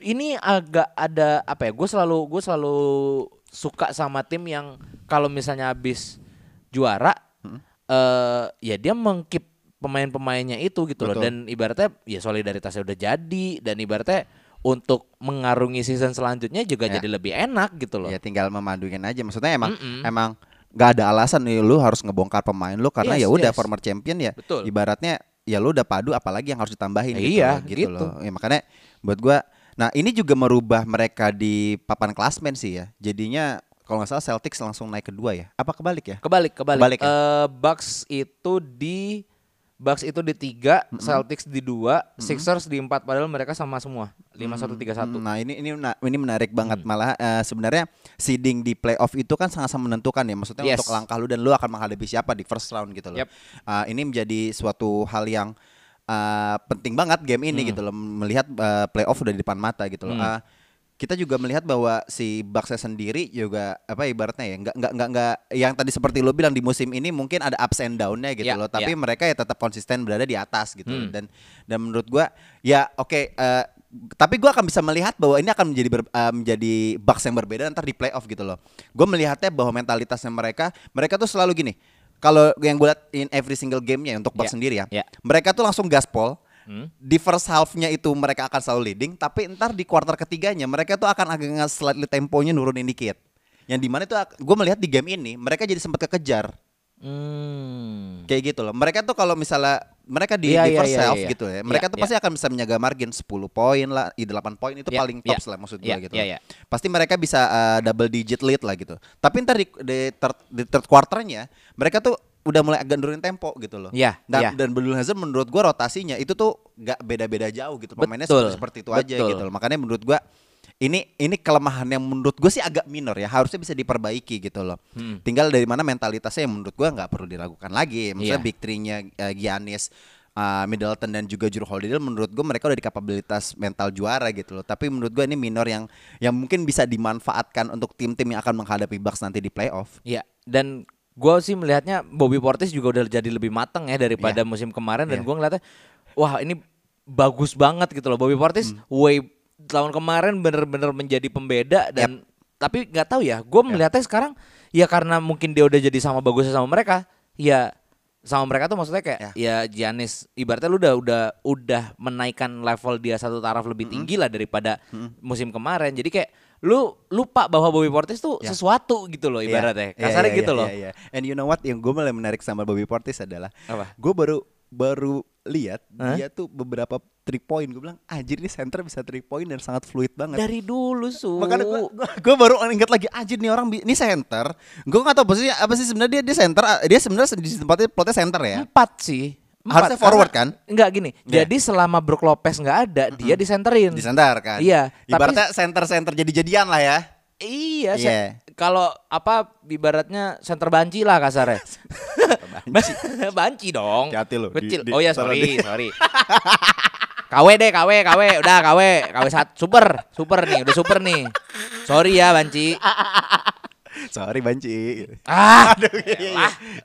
ini 0.00 0.34
agak 0.34 0.88
ada 0.90 1.44
apa 1.44 1.68
ya? 1.68 1.72
Gue 1.72 1.86
selalu 1.86 2.18
gue 2.26 2.40
selalu 2.40 2.76
suka 3.46 3.92
sama 3.92 4.24
tim 4.24 4.42
yang 4.44 4.74
kalau 5.04 5.28
misalnya 5.28 5.68
habis 5.68 6.16
juara 6.68 7.14
eh 7.84 8.44
ya 8.58 8.74
dia 8.74 8.90
mengkip 8.90 9.44
pemain-pemainnya 9.76 10.56
itu 10.56 10.88
gitu 10.88 11.04
loh 11.04 11.12
Betul. 11.12 11.22
dan 11.22 11.34
ibaratnya 11.44 11.92
ya 12.02 12.16
solidaritasnya 12.18 12.82
udah 12.82 12.96
jadi 12.96 13.46
dan 13.60 13.76
ibaratnya 13.76 14.24
untuk 14.64 15.12
mengarungi 15.20 15.84
season 15.84 16.10
selanjutnya 16.10 16.64
juga 16.64 16.88
Ya. 16.88 16.96
jadi 16.96 17.08
lebih 17.12 17.36
enak 17.36 17.76
gitu 17.76 18.00
loh. 18.00 18.08
Ya 18.08 18.16
tinggal 18.16 18.48
memaduin 18.48 19.04
aja. 19.04 19.20
Maksudnya 19.20 19.52
emang 19.52 19.76
Mm-mm. 19.76 20.00
emang 20.02 20.40
nggak 20.74 20.88
ada 20.98 21.04
alasan 21.14 21.40
nih 21.46 21.62
lu 21.62 21.78
harus 21.78 22.02
ngebongkar 22.02 22.42
pemain 22.42 22.74
lu 22.74 22.90
karena 22.90 23.14
Yes, 23.14 23.24
ya 23.24 23.28
udah 23.30 23.50
yes. 23.54 23.56
former 23.56 23.78
champion 23.78 24.18
ya. 24.18 24.32
Betul. 24.34 24.66
Ibaratnya 24.66 25.22
ya 25.46 25.62
lu 25.62 25.70
udah 25.70 25.86
padu 25.86 26.10
apalagi 26.10 26.50
yang 26.50 26.60
harus 26.60 26.74
ditambahin 26.74 27.14
gitu 27.16 27.38
Iya, 27.40 27.62
gitu, 27.62 27.86
gitu. 27.86 27.94
loh. 27.94 28.18
Ya 28.18 28.30
makanya 28.34 28.60
buat 29.00 29.18
gua 29.22 29.38
nah 29.74 29.90
ini 29.90 30.14
juga 30.14 30.38
merubah 30.38 30.86
mereka 30.86 31.34
di 31.34 31.78
papan 31.86 32.10
klasmen 32.14 32.54
sih 32.54 32.78
ya. 32.82 32.90
Jadinya 32.98 33.58
kalau 33.84 34.00
nggak 34.00 34.10
salah 34.16 34.24
Celtics 34.24 34.58
langsung 34.58 34.88
naik 34.88 35.12
kedua 35.12 35.36
ya. 35.36 35.46
Apa 35.54 35.76
kebalik 35.76 36.04
ya? 36.08 36.16
Kebalik, 36.18 36.56
kebalik. 36.56 36.80
Kebalik 36.80 36.98
ya? 37.04 37.08
Eh, 37.10 37.46
Bucks 37.52 38.08
itu 38.08 38.52
di 38.62 39.28
Bucks 39.84 40.00
itu 40.00 40.24
di 40.24 40.32
tiga, 40.32 40.88
Celtics 40.96 41.44
di 41.44 41.60
dua, 41.60 42.00
Sixers 42.16 42.64
di 42.64 42.80
empat. 42.80 43.04
Padahal 43.04 43.28
mereka 43.28 43.52
sama 43.52 43.76
semua, 43.76 44.16
lima 44.32 44.56
satu 44.56 44.72
tiga 44.72 44.96
satu. 44.96 45.20
Nah 45.20 45.36
ini 45.36 45.60
ini 45.60 45.76
ini 45.76 46.16
menarik 46.16 46.50
banget 46.50 46.80
Hmm. 46.80 46.88
malah 46.88 47.12
eh, 47.14 47.44
sebenarnya 47.44 47.84
seeding 48.16 48.64
di 48.64 48.72
playoff 48.72 49.12
itu 49.12 49.36
kan 49.36 49.52
sangat-sangat 49.52 49.84
menentukan 49.84 50.24
ya 50.24 50.34
maksudnya 50.34 50.64
Yes. 50.64 50.80
untuk 50.80 50.90
langkah 50.90 51.20
lu 51.20 51.28
dan 51.28 51.44
lu 51.44 51.52
akan 51.52 51.68
menghadapi 51.68 52.02
siapa 52.02 52.32
di 52.32 52.42
first 52.42 52.72
round 52.72 52.90
gitu 52.90 53.12
loh. 53.12 53.20
Yep. 53.20 53.28
Ah, 53.62 53.84
ini 53.84 54.00
menjadi 54.02 54.48
suatu 54.50 55.04
hal 55.04 55.28
yang 55.28 55.52
ah, 56.04 56.56
penting 56.64 56.92
banget 56.92 57.20
game 57.20 57.44
ini 57.44 57.60
Hmm. 57.60 57.68
gitu 57.70 57.80
loh 57.80 57.92
melihat 57.92 58.48
eh, 58.48 58.86
playoff 58.88 59.20
udah 59.20 59.32
di 59.32 59.40
depan 59.40 59.56
mata 59.56 59.84
gitu 59.86 60.08
loh. 60.08 60.16
Ah, 60.16 60.40
kita 60.94 61.18
juga 61.18 61.34
melihat 61.36 61.66
bahwa 61.66 62.06
si 62.06 62.46
Bucks 62.46 62.70
sendiri 62.78 63.26
juga 63.28 63.74
apa 63.82 64.06
ibaratnya 64.06 64.46
ya 64.46 64.56
nggak 64.62 64.74
nggak 64.78 64.92
nggak 64.94 65.08
nggak 65.10 65.34
yang 65.52 65.72
tadi 65.74 65.90
seperti 65.90 66.22
lo 66.22 66.30
bilang 66.30 66.54
di 66.54 66.62
musim 66.62 66.86
ini 66.90 67.10
mungkin 67.10 67.42
ada 67.42 67.58
ups 67.58 67.82
and 67.82 67.98
down-nya 67.98 68.30
gitu 68.32 68.46
Ya, 68.46 68.54
loh 68.54 68.70
tapi 68.70 68.94
ya. 68.94 68.96
mereka 68.96 69.26
ya 69.26 69.34
tetap 69.34 69.58
konsisten 69.58 70.06
berada 70.06 70.22
di 70.22 70.38
atas 70.38 70.72
gitu 70.72 70.86
Hmm. 70.86 71.10
dan 71.10 71.24
dan 71.66 71.78
menurut 71.82 72.06
gua 72.06 72.30
ya 72.62 72.86
oke 72.94 73.34
eh, 73.34 73.64
tapi 74.14 74.38
gua 74.38 74.54
akan 74.54 74.66
bisa 74.66 74.78
melihat 74.82 75.18
bahwa 75.18 75.34
ini 75.38 75.50
akan 75.50 75.66
menjadi 75.74 75.88
ber- 75.90 76.10
eh, 76.10 76.32
menjadi 76.32 76.74
Bucks 77.02 77.26
yang 77.26 77.34
berbeda 77.34 77.70
ntar 77.70 77.82
di 77.82 77.94
playoff 77.94 78.26
gitu 78.26 78.42
loh. 78.42 78.58
Gue 78.90 79.06
melihatnya 79.06 79.50
bahwa 79.50 79.70
mentalitasnya 79.74 80.30
mereka 80.30 80.70
mereka 80.90 81.14
tuh 81.14 81.26
selalu 81.26 81.54
gini. 81.54 81.72
Kalau 82.18 82.54
yang 82.58 82.74
gue 82.74 82.88
lihat 82.88 83.02
in 83.12 83.28
every 83.30 83.54
single 83.54 83.78
gamenya 83.78 84.16
untuk 84.16 84.30
Bucks 84.32 84.50
Ya, 84.50 84.54
sendiri 84.54 84.74
ya, 84.78 84.86
ya. 84.90 85.04
mereka 85.20 85.50
tuh 85.50 85.62
langsung 85.62 85.86
gaspol. 85.86 86.38
Hmm. 86.64 86.88
Di 86.96 87.20
first 87.20 87.46
half-nya 87.46 87.88
itu 87.88 88.08
mereka 88.12 88.48
akan 88.48 88.60
selalu 88.60 88.92
leading, 88.92 89.12
tapi 89.14 89.48
ntar 89.52 89.76
di 89.76 89.84
kuarter 89.84 90.16
ketiganya 90.16 90.64
mereka 90.64 90.96
tuh 90.96 91.06
akan 91.06 91.26
agak 91.30 91.48
nge- 91.52 91.68
slightly 91.70 92.08
temponya 92.08 92.56
nurunin 92.56 92.84
dikit. 92.84 93.20
Yang 93.64 93.80
di 93.80 93.88
mana 93.88 94.02
itu 94.04 94.12
gue 94.16 94.56
melihat 94.56 94.76
di 94.80 94.88
game 94.88 95.12
ini 95.12 95.36
mereka 95.36 95.64
jadi 95.64 95.80
sempat 95.80 96.04
kekejar 96.04 96.52
Hmm. 97.04 98.24
kayak 98.24 98.54
gitu 98.54 98.60
loh. 98.64 98.72
Mereka 98.72 99.04
tuh 99.04 99.12
kalau 99.12 99.36
misalnya 99.36 99.82
mereka 100.04 100.40
di, 100.40 100.56
Iya, 100.56 100.64
di 100.64 100.72
iya, 100.72 100.78
first 100.80 100.94
iya, 100.96 101.04
half 101.04 101.20
iya. 101.20 101.28
gitu 101.28 101.44
ya. 101.44 101.60
Mereka 101.60 101.84
Iya, 101.84 101.92
tuh 101.92 101.98
iya. 101.98 102.04
pasti 102.08 102.14
akan 102.16 102.30
bisa 102.32 102.46
menjaga 102.48 102.76
margin 102.80 103.10
10 103.12 103.24
poin 103.50 103.88
lah, 103.88 104.08
i 104.16 104.24
8 104.24 104.56
poin 104.56 104.72
itu 104.72 104.88
Iya, 104.88 105.00
paling 105.04 105.18
iya. 105.20 105.28
tops 105.28 105.44
lah 105.44 105.58
maksud 105.60 105.78
gue 105.80 105.88
Iya, 105.88 105.96
gitu. 106.00 106.14
iya, 106.16 106.24
loh. 106.24 106.28
iya. 106.32 106.38
Pasti 106.64 106.86
mereka 106.88 107.14
bisa 107.20 107.40
uh, 107.44 107.78
double 107.84 108.08
digit 108.08 108.40
lead 108.40 108.62
lah 108.64 108.72
gitu. 108.72 108.96
Tapi 109.20 109.36
ntar 109.44 109.56
di, 109.60 109.66
di, 109.68 109.98
third, 110.16 110.36
di 110.48 110.62
third 110.64 110.86
quarternya 110.88 111.44
mereka 111.76 112.00
tuh 112.00 112.16
udah 112.44 112.60
mulai 112.60 112.78
agak 112.84 113.00
nurunin 113.00 113.24
tempo 113.24 113.50
gitu 113.56 113.80
loh. 113.80 113.90
Iya, 113.90 114.20
Dan 114.28 114.40
iya. 114.40 114.50
dan 114.52 114.68
Hazard 114.94 115.16
menurut 115.16 115.48
gua 115.48 115.72
rotasinya 115.72 116.20
itu 116.20 116.36
tuh 116.36 116.60
gak 116.76 117.00
beda-beda 117.00 117.48
jauh 117.48 117.76
gitu. 117.80 117.96
Pemainnya 117.96 118.28
Betul, 118.28 118.52
seperti, 118.52 118.84
itu 118.84 118.92
aja 118.92 119.16
betul. 119.16 119.28
gitu 119.32 119.42
loh. 119.48 119.52
Makanya 119.52 119.80
menurut 119.80 120.04
gua 120.04 120.20
ini 120.82 121.06
ini 121.16 121.36
kelemahan 121.38 121.86
yang 121.86 122.02
menurut 122.02 122.34
gue 122.34 122.50
sih 122.50 122.58
agak 122.58 122.90
minor 122.90 123.14
ya 123.14 123.30
harusnya 123.30 123.62
bisa 123.62 123.72
diperbaiki 123.78 124.42
gitu 124.42 124.66
loh 124.66 124.74
Hmm. 124.98 125.22
tinggal 125.22 125.46
dari 125.46 125.62
mana 125.70 125.86
mentalitasnya 125.86 126.50
yang 126.50 126.54
menurut 126.58 126.74
gua 126.74 126.90
nggak 126.90 127.10
perlu 127.14 127.30
diragukan 127.30 127.70
lagi 127.70 128.10
maksudnya 128.10 128.42
Iya. 128.42 128.46
big 128.46 128.56
three-nya 128.58 128.96
eh, 129.14 129.32
Giannis 129.38 129.94
uh, 130.34 130.64
Middleton 130.66 131.10
dan 131.14 131.24
juga 131.30 131.46
Jrue 131.46 131.66
Holiday 131.66 131.98
menurut 132.02 132.30
gue 132.30 132.44
mereka 132.44 132.66
udah 132.66 132.78
di 132.78 132.84
kapabilitas 132.84 133.54
mental 133.54 133.94
juara 133.94 134.28
gitu 134.34 134.58
loh 134.58 134.66
tapi 134.66 134.90
menurut 134.90 135.14
gue 135.14 135.24
ini 135.24 135.38
minor 135.38 135.66
yang 135.66 135.86
yang 136.18 136.34
mungkin 136.34 136.66
bisa 136.66 136.84
dimanfaatkan 136.84 137.70
untuk 137.70 137.94
tim-tim 137.94 138.34
yang 138.34 138.42
akan 138.42 138.54
menghadapi 138.66 138.98
Bucks 138.98 139.22
nanti 139.22 139.38
di 139.38 139.48
playoff 139.48 140.02
Iya, 140.02 140.26
dan 140.44 140.82
gue 141.14 141.34
sih 141.40 141.54
melihatnya 141.54 142.02
Bobby 142.02 142.36
Portis 142.36 142.68
juga 142.68 142.90
udah 142.90 143.06
jadi 143.06 143.26
lebih 143.26 143.48
matang 143.48 143.86
ya 143.86 143.94
daripada 143.94 144.42
Iya. 144.42 144.46
musim 144.46 144.68
kemarin 144.68 145.06
Iya. 145.06 145.12
dan 145.14 145.20
gue 145.22 145.34
ngeliatnya 145.34 145.62
wah 146.12 146.38
ini 146.38 146.58
bagus 147.04 147.54
banget 147.54 147.92
gitu 147.92 148.06
loh. 148.06 148.18
Bobby 148.18 148.34
Portis 148.34 148.72
Hmm. 148.72 148.82
way 148.88 149.22
tahun 149.64 149.90
kemarin 149.90 150.42
bener-bener 150.42 150.90
menjadi 150.90 151.28
pembeda 151.28 151.90
dan 151.90 152.26
tapi 152.56 152.86
nggak 152.86 153.06
tahu 153.06 153.22
ya 153.22 153.38
gue 153.40 153.62
melihatnya 153.62 154.02
sekarang 154.02 154.32
ya 154.70 154.84
karena 154.84 155.18
mungkin 155.18 155.52
dia 155.52 155.62
udah 155.62 155.78
jadi 155.78 155.98
sama 155.98 156.18
bagusnya 156.18 156.50
sama 156.50 156.66
mereka 156.66 157.06
ya 157.36 157.70
sama 158.24 158.48
mereka 158.48 158.66
tuh 158.66 158.74
maksudnya 158.74 159.04
kayak 159.04 159.36
ya, 159.36 159.68
Giannis 159.68 160.24
ibaratnya 160.32 160.66
lu 160.66 160.80
udah 160.80 160.96
udah 160.96 161.22
udah 161.44 161.82
menaikkan 161.94 162.48
level 162.58 162.96
dia 162.96 163.14
satu 163.14 163.36
taraf 163.38 163.62
lebih 163.64 163.84
tinggi 163.86 164.16
lah 164.16 164.26
daripada 164.26 164.80
musim 165.20 165.52
kemarin. 165.52 165.92
Jadi 165.92 166.08
kayak 166.08 166.30
lu 166.64 166.96
lupa 167.12 167.44
bahwa 167.44 167.68
Bobby 167.68 167.92
Portis 167.92 168.18
tuh 168.18 168.40
Ya. 168.40 168.50
sesuatu 168.50 169.04
gitu 169.06 169.28
loh 169.28 169.44
ibaratnya 169.44 169.92
Iya, 169.92 170.00
kasarnya 170.00 170.32
iya, 170.32 170.38
gitu 170.40 170.52
iya, 170.52 170.58
loh 170.58 170.68
iya, 170.68 170.76
iya. 170.88 170.90
And 171.12 171.22
you 171.22 171.36
know 171.36 171.44
what 171.44 171.60
yang 171.60 171.78
gue 171.78 171.92
mulai 171.92 172.10
menarik 172.10 172.40
sama 172.40 172.64
Bobby 172.64 172.88
Portis 172.88 173.20
adalah 173.20 173.52
Apa? 173.68 173.92
gue 173.94 174.12
baru 174.12 174.40
baru 174.68 175.20
lihat 175.44 175.84
Hah? 175.94 176.16
dia 176.16 176.26
tuh 176.26 176.48
beberapa 176.48 176.96
three 177.22 177.38
point 177.38 177.68
gue 177.68 177.78
bilang 177.78 178.00
anjir 178.04 178.36
ini 178.36 178.48
center 178.48 178.80
bisa 178.80 179.04
three 179.04 179.20
point 179.20 179.44
dan 179.44 179.60
sangat 179.60 179.84
fluid 179.84 180.10
banget 180.12 180.34
dari 180.34 180.60
dulu 180.60 181.08
su 181.08 181.36
Makanya 181.36 181.62
gue 181.62 181.80
gue 182.18 182.34
baru 182.34 182.58
ingat 182.66 182.88
lagi 182.88 183.06
anjir 183.08 183.36
nih 183.36 183.48
orang 183.48 183.68
ini 183.70 183.92
center. 183.94 184.56
Gue 184.82 185.00
nggak 185.00 185.20
tahu 185.20 185.26
posisinya 185.28 185.60
apa 185.60 185.72
sih 185.72 185.84
sebenarnya 185.84 186.20
dia 186.20 186.22
dia 186.24 186.36
center 186.36 186.64
dia 186.84 186.98
sebenarnya 186.98 187.36
di 187.36 187.50
tempatnya 187.54 187.88
plotnya 187.88 188.14
center 188.16 188.40
ya. 188.42 188.58
empat 188.64 188.90
sih 188.98 189.36
Harusnya 189.64 189.96
forward 189.96 190.28
kan? 190.28 190.48
Enggak 190.68 190.88
gini. 190.92 191.10
Iya. 191.24 191.42
Jadi 191.42 191.56
selama 191.56 191.98
Brook 191.98 192.20
Lopez 192.20 192.60
nggak 192.60 192.78
ada, 192.84 193.04
dia 193.10 193.32
disenterin. 193.34 193.96
Di 193.96 194.04
center 194.04 194.36
kan. 194.38 194.58
Iya, 194.60 194.92
tapi- 194.92 195.16
Ibaratnya 195.16 195.46
center-center 195.50 196.12
jadi-jadian 196.12 196.68
lah 196.68 196.80
ya. 196.80 196.98
Iya, 197.40 197.92
Iya. 197.96 198.10
se- 198.38 198.52
kalau 198.54 198.86
apa 199.08 199.56
ibaratnya 199.66 200.36
center 200.38 200.68
banci 200.68 201.00
lah 201.02 201.18
kasarnya. 201.18 201.64
Banci. 202.64 202.92
banci 203.36 203.68
dong. 203.70 204.08
Hati-hati 204.08 204.36
lo, 204.36 204.48
di- 204.48 204.56
Kecil. 204.62 204.80
di- 204.84 204.92
oh 204.92 205.00
ya 205.00 205.12
sorry, 205.12 205.40
di- 205.42 205.60
sorry. 205.66 205.88
KW 207.26 207.46
deh, 207.58 207.70
KW, 207.72 207.90
KW, 208.04 208.20
udah 208.38 208.56
KW, 208.62 208.80
KW 209.10 209.26
satu, 209.26 209.50
super, 209.58 209.84
super 210.12 210.46
nih, 210.46 210.62
udah 210.62 210.72
super 210.72 211.02
nih. 211.02 211.26
Sorry 211.82 212.16
ya 212.16 212.30
Banci. 212.30 212.78
Sorry 214.08 214.38
Banci. 214.38 215.02
Ah, 215.26 215.74
Aduh, 215.74 215.90
iya, 216.04 216.16
iya, 216.16 216.30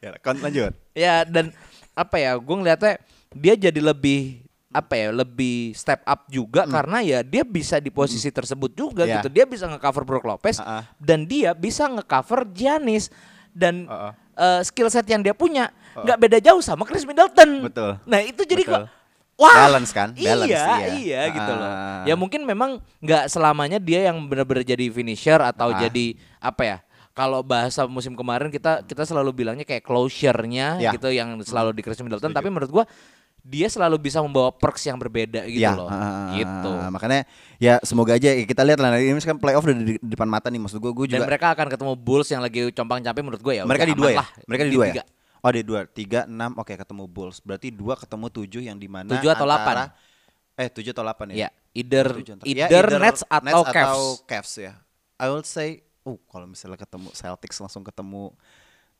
iya. 0.01 0.12
Ya, 0.17 0.31
lanjut. 0.33 0.71
ya 0.98 1.15
dan 1.24 1.53
apa 2.00 2.15
ya, 2.15 2.32
gue 2.34 2.56
ngeliatnya 2.56 2.96
dia 3.29 3.53
jadi 3.60 3.82
lebih 3.84 4.39
apa 4.70 4.94
ya, 4.94 5.10
lebih 5.10 5.74
step 5.74 6.06
up 6.06 6.29
juga 6.29 6.63
karena 6.63 7.01
ya 7.01 7.20
dia 7.20 7.41
bisa 7.41 7.77
di 7.77 7.89
posisi 7.89 8.29
tersebut 8.29 8.72
juga 8.72 9.03
Iya. 9.03 9.20
gitu. 9.20 9.27
Dia 9.27 9.44
bisa 9.44 9.65
ngecover 9.65 10.06
Brook 10.06 10.24
Lopez 10.24 10.62
Ah, 10.62 10.79
ah. 10.79 10.84
dan 10.96 11.25
dia 11.25 11.51
bisa 11.51 11.89
ngecover 11.89 12.46
Giannis 12.50 13.10
dan 13.50 13.89
Ah, 13.89 14.13
ah. 14.13 14.13
eh, 14.38 14.62
skill 14.63 14.88
set 14.88 15.03
yang 15.06 15.20
dia 15.20 15.34
punya 15.34 15.74
nggak 15.91 16.18
beda 16.18 16.38
jauh 16.39 16.62
sama 16.62 16.86
Chris 16.86 17.01
Middleton. 17.01 17.65
Betul. 17.65 17.98
Nah 18.06 18.20
itu 18.22 18.46
jadi 18.46 18.63
Betul. 18.63 18.86
kok 18.86 18.98
Wah, 19.39 19.56
Balance 19.72 19.96
kan? 19.96 20.12
Balance, 20.20 20.51
iya, 20.51 20.68
iya. 20.68 20.88
iya 21.00 21.22
gitu 21.32 21.51
loh. 21.56 21.63
Ah. 21.65 22.03
Ya 22.03 22.13
mungkin 22.13 22.44
memang 22.44 22.77
nggak 23.00 23.25
selamanya 23.25 23.79
dia 23.79 24.12
yang 24.12 24.20
benar-benar 24.27 24.62
jadi 24.62 24.91
finisher 24.91 25.39
atau 25.39 25.72
Ah. 25.72 25.79
jadi 25.79 26.13
apa 26.38 26.62
ya? 26.62 26.77
Kalau 27.12 27.42
bahasa 27.42 27.84
musim 27.84 28.13
kemarin 28.13 28.48
kita 28.48 28.82
kita 28.82 29.04
selalu 29.04 29.34
bilangnya 29.36 29.63
kayak 29.63 29.82
closure-nya 29.82 30.80
Ya. 30.80 30.92
gitu 30.94 31.10
yang 31.10 31.36
selalu 31.42 31.74
di 31.74 31.82
Chris 31.82 32.00
Middleton. 32.00 32.32
Tapi 32.32 32.48
menurut 32.48 32.72
gua 32.72 32.86
dia 33.39 33.66
selalu 33.66 33.98
bisa 33.98 34.20
membawa 34.20 34.51
perks 34.51 34.84
yang 34.84 34.96
berbeda 34.96 35.48
gitu 35.48 35.63
Ya, 35.63 35.72
loh. 35.72 35.88
ah, 35.88 36.36
gitu. 36.36 36.72
makanya 36.92 37.24
ya 37.56 37.80
semoga 37.82 38.12
aja 38.13 38.30
ya, 38.30 38.44
kita 38.44 38.62
lihat 38.62 38.78
lah 38.78 38.92
ini 38.94 39.16
kan 39.18 39.39
playoff 39.39 39.63
udah 39.63 39.74
di, 39.74 39.96
di 39.96 40.10
depan 40.12 40.28
mata 40.28 40.51
nih 40.51 40.60
maksud 40.60 40.75
gue 40.78 40.92
gue 40.92 41.06
Dan 41.08 41.24
juga 41.24 41.25
mereka 41.25 41.56
akan 41.56 41.68
ketemu 41.68 41.94
Bulls 41.96 42.28
yang 42.28 42.44
lagi 42.44 42.68
compang-camping 42.70 43.24
menurut 43.24 43.39
gue 43.39 43.54
ya. 43.56 43.63
mereka 43.63 43.88
di 43.88 43.96
dua 43.96 44.10
ya 44.12 44.20
lah. 44.20 44.28
mereka 44.44 44.63
di 44.68 44.72
dua 44.72 44.86
tiga. 44.86 45.00
ya 45.00 45.04
oh 45.39 45.51
di 45.56 45.62
dua 45.63 45.80
tiga 45.88 46.20
enam 46.28 46.51
oke 46.54 46.74
ketemu 46.75 47.04
Bulls 47.08 47.39
berarti 47.39 47.68
dua 47.72 47.96
ketemu 47.96 48.25
tujuh 48.30 48.62
yang 48.62 48.75
di 48.75 48.89
mana 48.92 49.08
Tujuh 49.08 49.32
atau 49.32 49.48
delapan? 49.48 49.75
eh 50.54 50.68
tujuh 50.68 50.92
atau 50.92 51.04
delapan 51.08 51.25
ya 51.32 51.36
Ya, 51.39 51.50
either 51.74 52.08
antara- 52.12 52.44
either, 52.44 52.86
ya, 52.86 53.00
Nets 53.00 53.22
atau 53.24 53.62
Cavs. 53.63 54.04
Cavs 54.28 54.51
ya 54.60 54.74
I 55.16 55.25
will 55.25 55.48
say 55.48 55.88
uh 56.06 56.20
kalau 56.27 56.46
misalnya 56.48 56.79
ketemu 56.79 57.10
Celtics 57.12 57.58
langsung 57.60 57.84
ketemu 57.84 58.32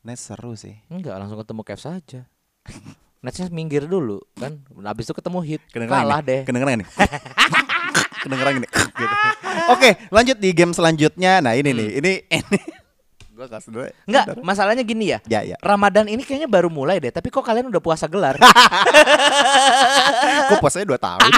Nets 0.00 0.32
seru 0.32 0.56
sih 0.56 0.80
Enggak, 0.88 1.16
langsung 1.20 1.36
ketemu 1.36 1.60
Cavs 1.64 1.84
saja. 1.84 2.20
Netsnya 3.24 3.52
minggir 3.52 3.84
dulu 3.84 4.16
kan, 4.32 4.56
habis 4.88 5.04
itu 5.04 5.12
ketemu 5.12 5.38
Heat, 5.44 5.62
Kedengeran 5.68 6.08
kalah 6.08 6.20
ini? 6.24 6.28
deh. 6.32 6.40
Kedengeran 6.48 6.72
ini. 6.80 6.86
Kedengeran 8.24 8.52
ini. 8.64 8.68
Gitu. 8.72 9.14
Oke, 9.68 9.90
lanjut 10.08 10.36
di 10.40 10.50
game 10.56 10.72
selanjutnya. 10.72 11.44
Nah, 11.44 11.52
ini 11.52 11.68
nih, 11.76 11.88
ini 12.00 12.12
ini 12.32 12.58
gua 13.36 13.44
kasih 13.48 13.76
dulu. 13.76 13.84
ya. 13.84 13.92
Enggak, 14.08 14.24
masalahnya 14.40 14.80
gini 14.80 15.12
ya. 15.12 15.20
Ya, 15.28 15.44
ya. 15.44 15.56
Ramadan 15.60 16.08
ini 16.08 16.24
kayaknya 16.24 16.48
baru 16.48 16.72
mulai 16.72 16.96
deh, 16.96 17.12
tapi 17.12 17.28
kok 17.28 17.44
kalian 17.44 17.68
udah 17.68 17.84
puasa 17.84 18.08
gelar? 18.08 18.40
Kok 20.48 20.56
puasanya 20.60 20.88
2 20.88 20.96
tahun? 20.96 21.30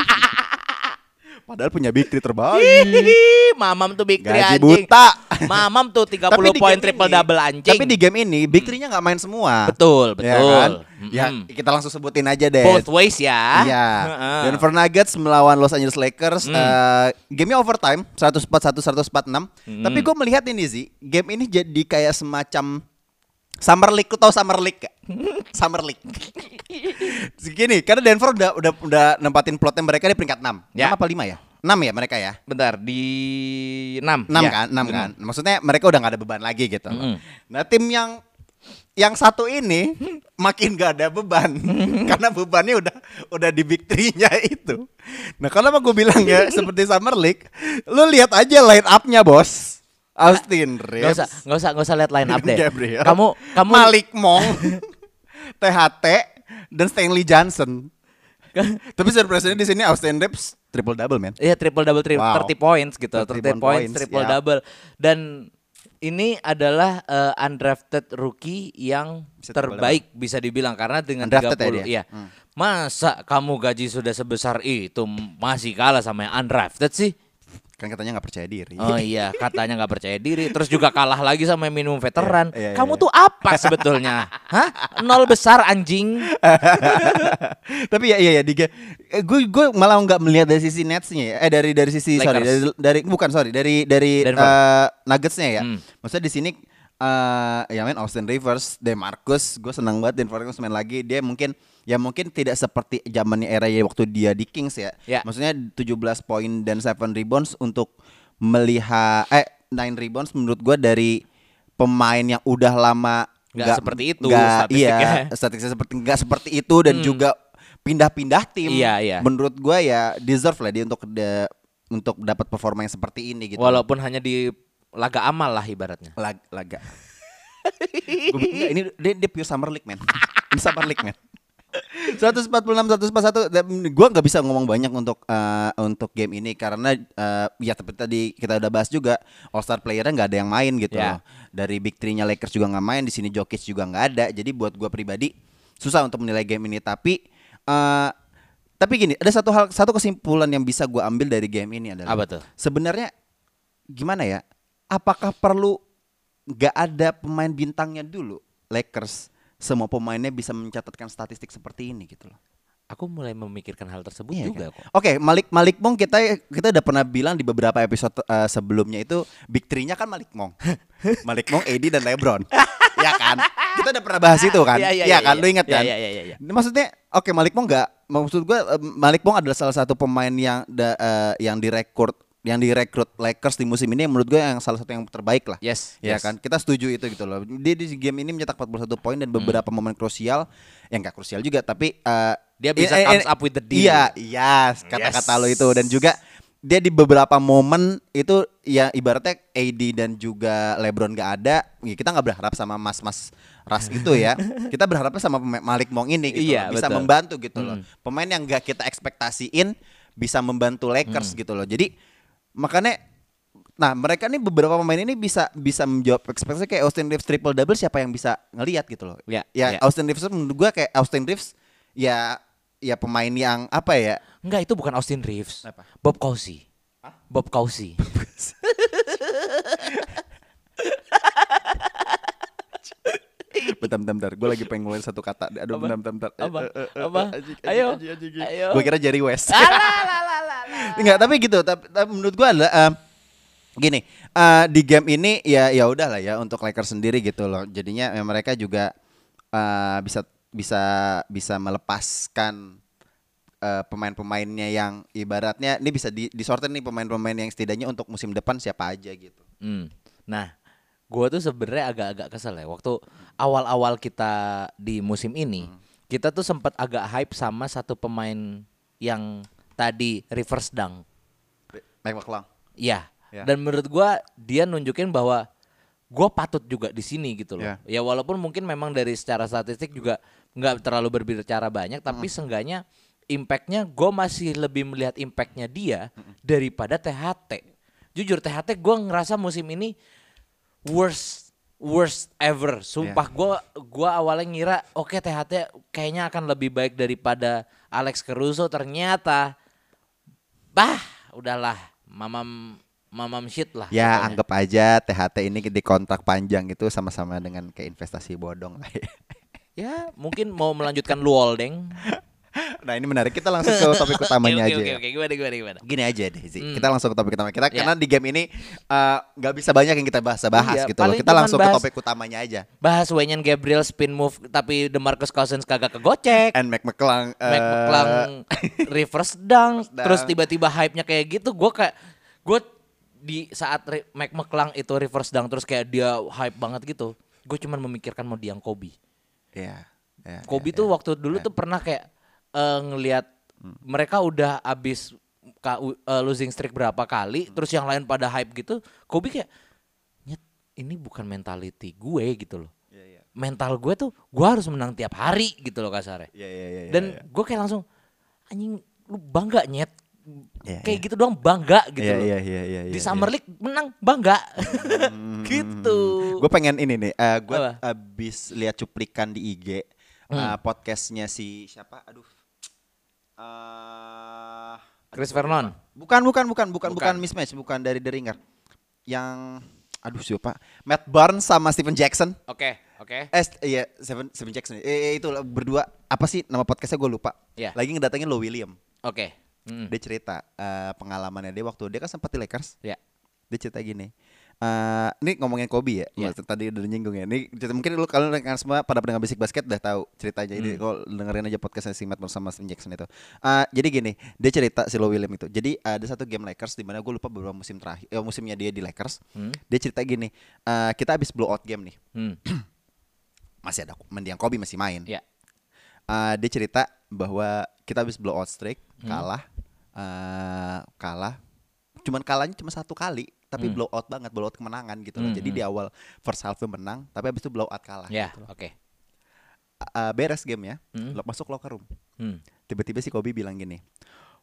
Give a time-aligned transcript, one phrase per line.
[1.43, 2.63] Padahal punya big three terbaik.
[2.63, 4.87] Hihihi, Mamam tuh big three Gaji anjing.
[4.87, 5.07] buta.
[5.43, 7.67] Mamam tuh 30 Tapi di poin triple ini- double anjing.
[7.69, 9.67] Tapi di game ini big three-nya nggak main semua.
[9.67, 10.31] betul, betul.
[10.31, 10.71] Ya kan?
[11.11, 11.51] Ya, Mm-mm.
[11.51, 12.63] kita langsung sebutin aja deh.
[12.63, 13.67] Both ways ya.
[13.67, 13.87] Iya.
[14.07, 14.41] Heeh.
[14.49, 16.47] Denver Nuggets melawan Los Angeles Lakers.
[16.47, 16.55] Hmm.
[16.55, 19.51] eh, gamenya overtime 141 146.
[19.67, 19.83] Hmm.
[19.83, 22.79] Tapi gue melihat ini sih, game ini jadi kayak semacam
[23.63, 24.95] Summer League, lu tau Summer League gak?
[25.59, 26.03] Summer League.
[27.39, 30.75] Gini, karena Denver udah udah udah nempatin plotnya mereka di peringkat 6.
[30.75, 30.91] Ya.
[30.91, 31.39] 6 apa 5 ya?
[31.63, 32.33] 6 ya mereka ya?
[32.43, 33.03] Bentar, di
[34.03, 34.27] 6.
[34.27, 34.67] 6 kan?
[34.67, 35.09] 6 kan?
[35.15, 36.91] Maksudnya mereka udah gak ada beban lagi gitu.
[36.91, 37.23] Mm-mm.
[37.47, 38.19] Nah, tim yang
[38.93, 39.97] yang satu ini
[40.37, 41.49] makin gak ada beban
[42.11, 42.97] karena bebannya udah
[43.33, 44.85] udah di big three-nya itu.
[45.39, 47.47] Nah, kenapa gue bilang ya seperti Summer League,
[47.87, 49.72] lu lihat aja line up-nya, Bos.
[50.13, 52.57] Austin Gak Reeves, usah, gak usah, gak usah lihat line up deh.
[52.59, 54.45] Gabriel, Kamu, kamu Malik Monk,
[55.63, 56.05] THT
[56.69, 57.89] dan Stanley Johnson.
[58.99, 61.33] Tapi surprise-nya di sini Austin Reeves triple double, man.
[61.37, 62.45] Iya triple double tri Wow.
[62.45, 64.29] 30 points gitu, 30 30 points, points, triple ya.
[64.31, 64.61] double.
[65.01, 65.19] Dan
[65.99, 71.65] ini adalah eh, undrafted rookie yang Bisa triple terbaik bisa dibilang karena dengan Undrafted ya
[71.65, 71.85] 30 dia?
[71.87, 72.03] iya.
[72.07, 72.29] Hmm.
[72.53, 75.09] Masa kamu gaji sudah sebesar itu
[75.41, 77.17] masih kalah sama yang undrafted sih?
[77.83, 78.79] Kan katanya nggak percaya diri.
[78.79, 82.55] Oh iya, katanya nggak percaya diri, terus juga kalah lagi sama minimum veteran.
[82.55, 83.03] Iya, iya, Kamu iya.
[83.03, 84.31] tuh apa sebetulnya?
[84.31, 84.71] Hah?
[85.03, 86.23] Nol besar anjing.
[87.93, 91.37] Tapi ya iya ya di gue gue malah nggak melihat dari sisi Netsnya ya.
[91.43, 92.47] Eh dari dari sisi sorry Lakers.
[92.47, 94.47] dari, dari bukan sorry dari dari Denver.
[94.47, 95.63] eh, Nuggetsnya ya.
[95.67, 95.83] Hmm.
[95.99, 96.51] Maksudnya di sini
[97.03, 101.03] eh ya main Austin Rivers, DeMarcus, gue senang banget DeMarcus main lagi.
[101.03, 101.51] Dia mungkin
[101.83, 104.91] ya mungkin tidak seperti zamannya era ya waktu dia di Kings ya.
[105.05, 105.21] Ya.
[105.23, 105.89] Maksudnya 17
[106.23, 107.95] poin dan 7 rebounds untuk
[108.37, 111.13] melihat eh 9 rebounds menurut gue dari
[111.75, 114.97] pemain yang udah lama Nggak seperti itu nggak- statistiknya.
[114.97, 117.31] Iya, statistiknya seperti nggak seperti itu dan juga
[117.83, 118.71] pindah-pindah tim.
[118.71, 118.79] Hmm.
[118.79, 119.19] Iya, iya.
[119.21, 121.51] Menurut gua ya deserve lah dia untuk de-
[121.87, 123.61] untuk dapat performa yang seperti ini gitu.
[123.61, 124.49] Walaupun hanya di
[124.89, 126.17] laga amal lah ibaratnya.
[126.17, 126.81] Lag- laga.
[128.33, 130.01] Gua- enggak, ini dia, dia pure summer league man.
[130.49, 131.17] Ini summer league man.
[131.73, 137.47] 146 141 dan gua nggak bisa ngomong banyak untuk eh, untuk game ini karena eh,
[137.59, 139.17] ya seperti tadi kita udah bahas juga
[139.51, 141.17] All Star playernya nggak ada yang main gitu Ya.
[141.17, 141.21] loh.
[141.53, 144.25] Dari Big Three-nya Lakers juga nggak main, di sini Jokic juga nggak ada.
[144.31, 145.33] Jadi buat gua pribadi
[145.77, 147.25] susah untuk menilai game ini tapi
[147.63, 148.11] eh
[148.77, 152.13] tapi gini, ada satu hal satu kesimpulan yang bisa gua ambil dari game ini adalah
[152.13, 152.43] Apa tuh?
[152.55, 153.15] sebenarnya
[153.87, 154.41] gimana ya?
[154.87, 155.79] Apakah perlu
[156.45, 159.31] nggak ada pemain bintangnya dulu Lakers
[159.63, 162.37] semua pemainnya bisa mencatatkan statistik seperti ini gitu loh.
[162.91, 164.77] Aku mulai memikirkan hal tersebut Iya juga kan?
[164.77, 164.85] kok.
[164.93, 169.23] Oke, Malik Malik Mong kita kita udah pernah bilang di beberapa episode eh, sebelumnya itu
[169.47, 170.53] big three-nya kan Malik Mong.
[171.29, 172.43] Malik Mong, AD dan LeBron.
[172.99, 173.41] ya kan?
[173.81, 174.77] Kita udah pernah bahas itu kan?
[174.77, 175.35] Iya, iya, Iya iya, kan?
[175.35, 175.41] iya.
[175.41, 175.83] Lu ingat Iya, kan?
[175.87, 176.37] iya, iya, iya.
[176.37, 180.61] Maksudnya oke Malik Mong nggak maksud gua eh, Malik Mong adalah salah satu pemain yang
[180.69, 184.91] da- eh, yang direkrut yang direkrut Lakers di musim ini menurut gue yang salah satu
[184.91, 185.59] yang terbaik lah.
[185.63, 186.27] Yes, Ya yes.
[186.27, 186.35] kan?
[186.37, 187.47] Kita setuju itu gitu loh.
[187.47, 189.79] Dia di game ini mencetak 41 poin dan beberapa Hmm.
[189.79, 190.51] momen krusial
[190.91, 193.87] yang enggak krusial juga tapi eh, Dia bisa eh, eh, comes up with the deal.
[193.87, 195.41] Iya, iya, kata-kata Yes.
[195.43, 196.15] lo itu dan juga
[196.59, 202.15] dia di beberapa momen itu ya ibaratnya AD dan juga LeBron gak ada, ya kita
[202.15, 203.35] nggak berharap sama mas-mas
[203.67, 204.39] ras itu ya.
[204.71, 206.99] Kita berharapnya sama Malik Monk ini gitu Iya, loh, bisa betul.
[206.99, 207.77] membantu gitu loh.
[207.79, 207.85] Mm.
[208.03, 209.75] Pemain yang gak kita ekspektasiin
[210.15, 210.87] bisa membantu.
[210.91, 211.67] Lakers gitu loh.
[211.67, 211.95] Jadi
[212.53, 213.01] makanya
[213.73, 217.75] Nah mereka nih beberapa pemain ini bisa bisa menjawab ekspektasi kayak Austin Reeves triple double
[217.75, 219.19] siapa yang bisa ngelihat gitu loh.
[219.25, 219.79] Ya, ya ya.
[219.81, 221.57] Austin Reeves menurut gua kayak Austin Reeves
[221.97, 222.37] ya
[222.79, 224.23] ya pemain yang apa ya?
[224.45, 225.65] Enggak, itu bukan Austin Reeves.
[225.65, 225.83] Apa?
[225.99, 226.69] Bob Cousy.
[227.33, 227.97] Bob Cousy.
[233.81, 234.33] Bentar bentar bentar.
[234.35, 235.51] Gue lagi pengen ngeluarin satu kata.
[235.53, 235.85] Aduh Apa?
[235.87, 236.31] bentar bentar bentar.
[236.39, 236.59] Apa?
[236.61, 237.23] Eh, eh, eh, Apa?
[237.69, 237.87] Ayo.
[238.47, 238.69] Ayo.
[238.75, 239.51] Gue kira Jerry West.
[239.51, 240.03] Alah,
[241.01, 241.59] Enggak, tapi gitu.
[241.63, 242.93] Tapi, tapi menurut gua adalah em,
[243.79, 244.01] gini,
[244.35, 247.65] eh, di game ini ya ya udah lah ya untuk Lakers sendiri gitu loh.
[247.69, 248.93] Jadinya ya, mereka juga
[249.53, 250.21] eh, bisa
[250.53, 250.83] bisa
[251.33, 252.77] bisa melepaskan
[253.63, 258.61] eh, pemain-pemainnya yang ibaratnya ini bisa di, disortir nih pemain-pemain yang setidaknya untuk musim depan
[258.61, 259.43] siapa aja gitu.
[259.63, 259.89] Hmm.
[260.27, 260.55] Nah,
[261.13, 262.97] gua tuh sebenarnya agak-agak kesel ya waktu
[263.37, 265.77] awal-awal kita di musim ini, Hmm.
[266.09, 268.65] kita tuh sempat agak hype sama satu pemain
[268.97, 269.45] yang
[269.77, 271.05] tadi reverse dunk.
[272.01, 272.49] Mike McClung.
[272.73, 273.13] Iya.
[273.29, 273.45] Ya.
[273.45, 275.45] Dan menurut gua dia nunjukin bahwa
[276.09, 277.65] gua patut juga di sini gitu loh.
[277.65, 277.77] Ya.
[277.85, 280.17] Ya walaupun mungkin memang dari secara statistik juga
[280.57, 282.85] nggak terlalu berbicara banyak, tapi seenggaknya
[283.31, 286.13] impactnya gue masih lebih melihat impactnya dia
[286.45, 287.65] daripada THT.
[288.13, 289.97] Jujur THT gue ngerasa musim ini
[290.87, 292.83] worst worst ever.
[292.87, 293.59] Sumpah gua
[293.91, 299.59] gua awalnya ngira oke THT kayaknya akan lebih baik daripada Alex Caruso ternyata
[300.73, 301.03] bah
[301.35, 302.79] udahlah mamam
[303.13, 303.91] mamam shit lah.
[303.93, 304.27] Ya pokoknya.
[304.31, 308.91] anggap aja THT ini di kontrak panjang itu sama-sama dengan kayak investasi bodong lah
[309.83, 310.09] ya.
[310.17, 311.93] Mungkin mau melanjutkan Luoldeng.
[312.87, 314.77] Nah ini menarik kita langsung ke topik utamanya Oke, aja.
[314.77, 314.97] Oke ya.
[314.99, 315.79] oke gimana gimana gimana.
[315.81, 316.59] Gini aja deh Zi.
[316.59, 316.75] Hmm.
[316.75, 317.81] Kita langsung ke topik utama kita Ya.
[317.81, 318.43] karena di game ini
[318.85, 321.15] eh, nggak bisa banyak yang kita bahas-bahas Iya, gitu loh.
[321.15, 322.61] Kita langsung ke bahas- topik utamanya aja.
[322.77, 326.53] Bahas Wenyan Gabriel spin move tapi DeMarcus Cousins kagak kegocek.
[326.53, 328.11] And Mac McClung eh, Mac McClung
[328.97, 331.95] reverse dunk, terus tiba-tiba hype-nya kayak gitu, gue kayak
[332.43, 332.59] gue
[333.15, 337.59] di saat re- Mac McClung itu reverse dunk terus kayak dia hype banget gitu, gue
[337.59, 338.93] cuman memikirkan mau diang Kobe.
[339.53, 339.87] Iya.
[340.23, 340.93] iya, Kobe iya, tuh iya.
[340.93, 342.11] waktu dulu tuh pernah kayak
[342.53, 343.27] eh, ngelihat
[343.81, 345.15] mereka udah abis
[345.59, 349.47] ka- u- eh, losing streak berapa kali, terus yang lain pada hype gitu, Kobe kayak
[350.23, 350.43] "Nyet,
[350.77, 352.73] ini bukan mentality gue gitu loh.
[352.89, 353.21] Iya, iya.
[353.33, 356.29] Mental gue tuh gue harus menang tiap hari gitu loh kasarnya.
[356.31, 357.23] Iya, iya, iya, Dan iya.
[357.25, 357.83] gue kayak langsung
[358.47, 359.91] anjing lu bangga nyet.
[360.63, 361.05] Iya, kayak iya.
[361.05, 362.23] gitu doang bangga gitu Iya, loh.
[362.25, 363.35] iya, iya, iya, Di iya, Summer iya.
[363.35, 364.39] League menang bangga.
[365.45, 365.99] gitu.
[366.39, 369.83] Gue pengen ini nih, eh gue abis lihat cuplikan di IG
[370.25, 370.39] Hmm.
[370.39, 372.01] eh, podcastnya si siapa?
[372.05, 372.25] Aduh,
[373.39, 375.77] Eh Chris Vernon.
[375.93, 377.15] Bukan, bukan, bukan, bukan, bukan, Bukan.
[377.21, 378.37] mismatch, bukan dari The Ringer.
[379.05, 379.61] Yang
[380.01, 380.57] aduh siapa?
[380.89, 382.33] Matt Barnes sama Steven Jackson.
[382.49, 383.29] Oke, oke.
[383.29, 384.81] Eh, iya, Steven, Steven Jackson.
[384.81, 387.37] Eh, eh, itu berdua apa sih nama podcastnya gue lupa.
[387.61, 387.77] Iya.
[387.77, 388.73] Lagi ngedatengin Lo William.
[389.05, 389.37] Oke.
[389.69, 389.93] Mm.
[389.93, 392.81] Dia cerita eh, pengalamannya dia waktu dia kan sempat di Lakers.
[392.81, 392.97] Ya.
[393.53, 394.09] Dia cerita gini.
[394.63, 396.31] Eh ini ngomongin Kobe ya, Iya.
[396.31, 397.27] Maksud- tadi udah nyinggung ya.
[397.27, 400.55] Ini cerita mungkin lu kalau kan semua pada pendengar basic basket udah tahu ceritanya.
[400.55, 403.03] Ini kalau dengerin aja podcastnya si Matt bersama Steven Jackson itu.
[403.43, 405.51] Eh, jadi gini, dia cerita si Lo William itu.
[405.51, 408.71] Jadi ada satu game Lakers di mana gue lupa beberapa musim terakhir, eh, musimnya dia
[408.71, 409.19] di Lakers.
[409.35, 409.51] Hmm.
[409.67, 410.31] Dia cerita gini,
[410.63, 412.35] eh, kita habis blowout game nih, Hmm.
[413.61, 415.03] masih ada mendiang Kobe masih main.
[415.05, 415.27] Ya.
[416.05, 419.11] Eh, dia cerita bahwa kita habis blowout streak, Hmm.
[419.11, 419.43] kalah,
[419.93, 421.35] eh, kalah,
[422.01, 423.77] cuman kalahnya cuma satu kali, tapi Hmm.
[423.77, 425.29] blowout banget, blowout kemenangan gitu loh.
[425.29, 425.59] Hmm, Jadi hmm.
[425.59, 425.87] di awal
[426.21, 428.09] first half menang, tapi habis itu blowout kalah.
[428.09, 428.49] Ya, gitu loh.
[428.49, 428.69] oke.
[429.83, 431.13] Eh, beres game ya, Hmm.
[431.13, 431.85] lo- masuk locker room.
[432.17, 432.39] Hmm.
[432.65, 433.83] Tiba-tiba si Kobe bilang gini,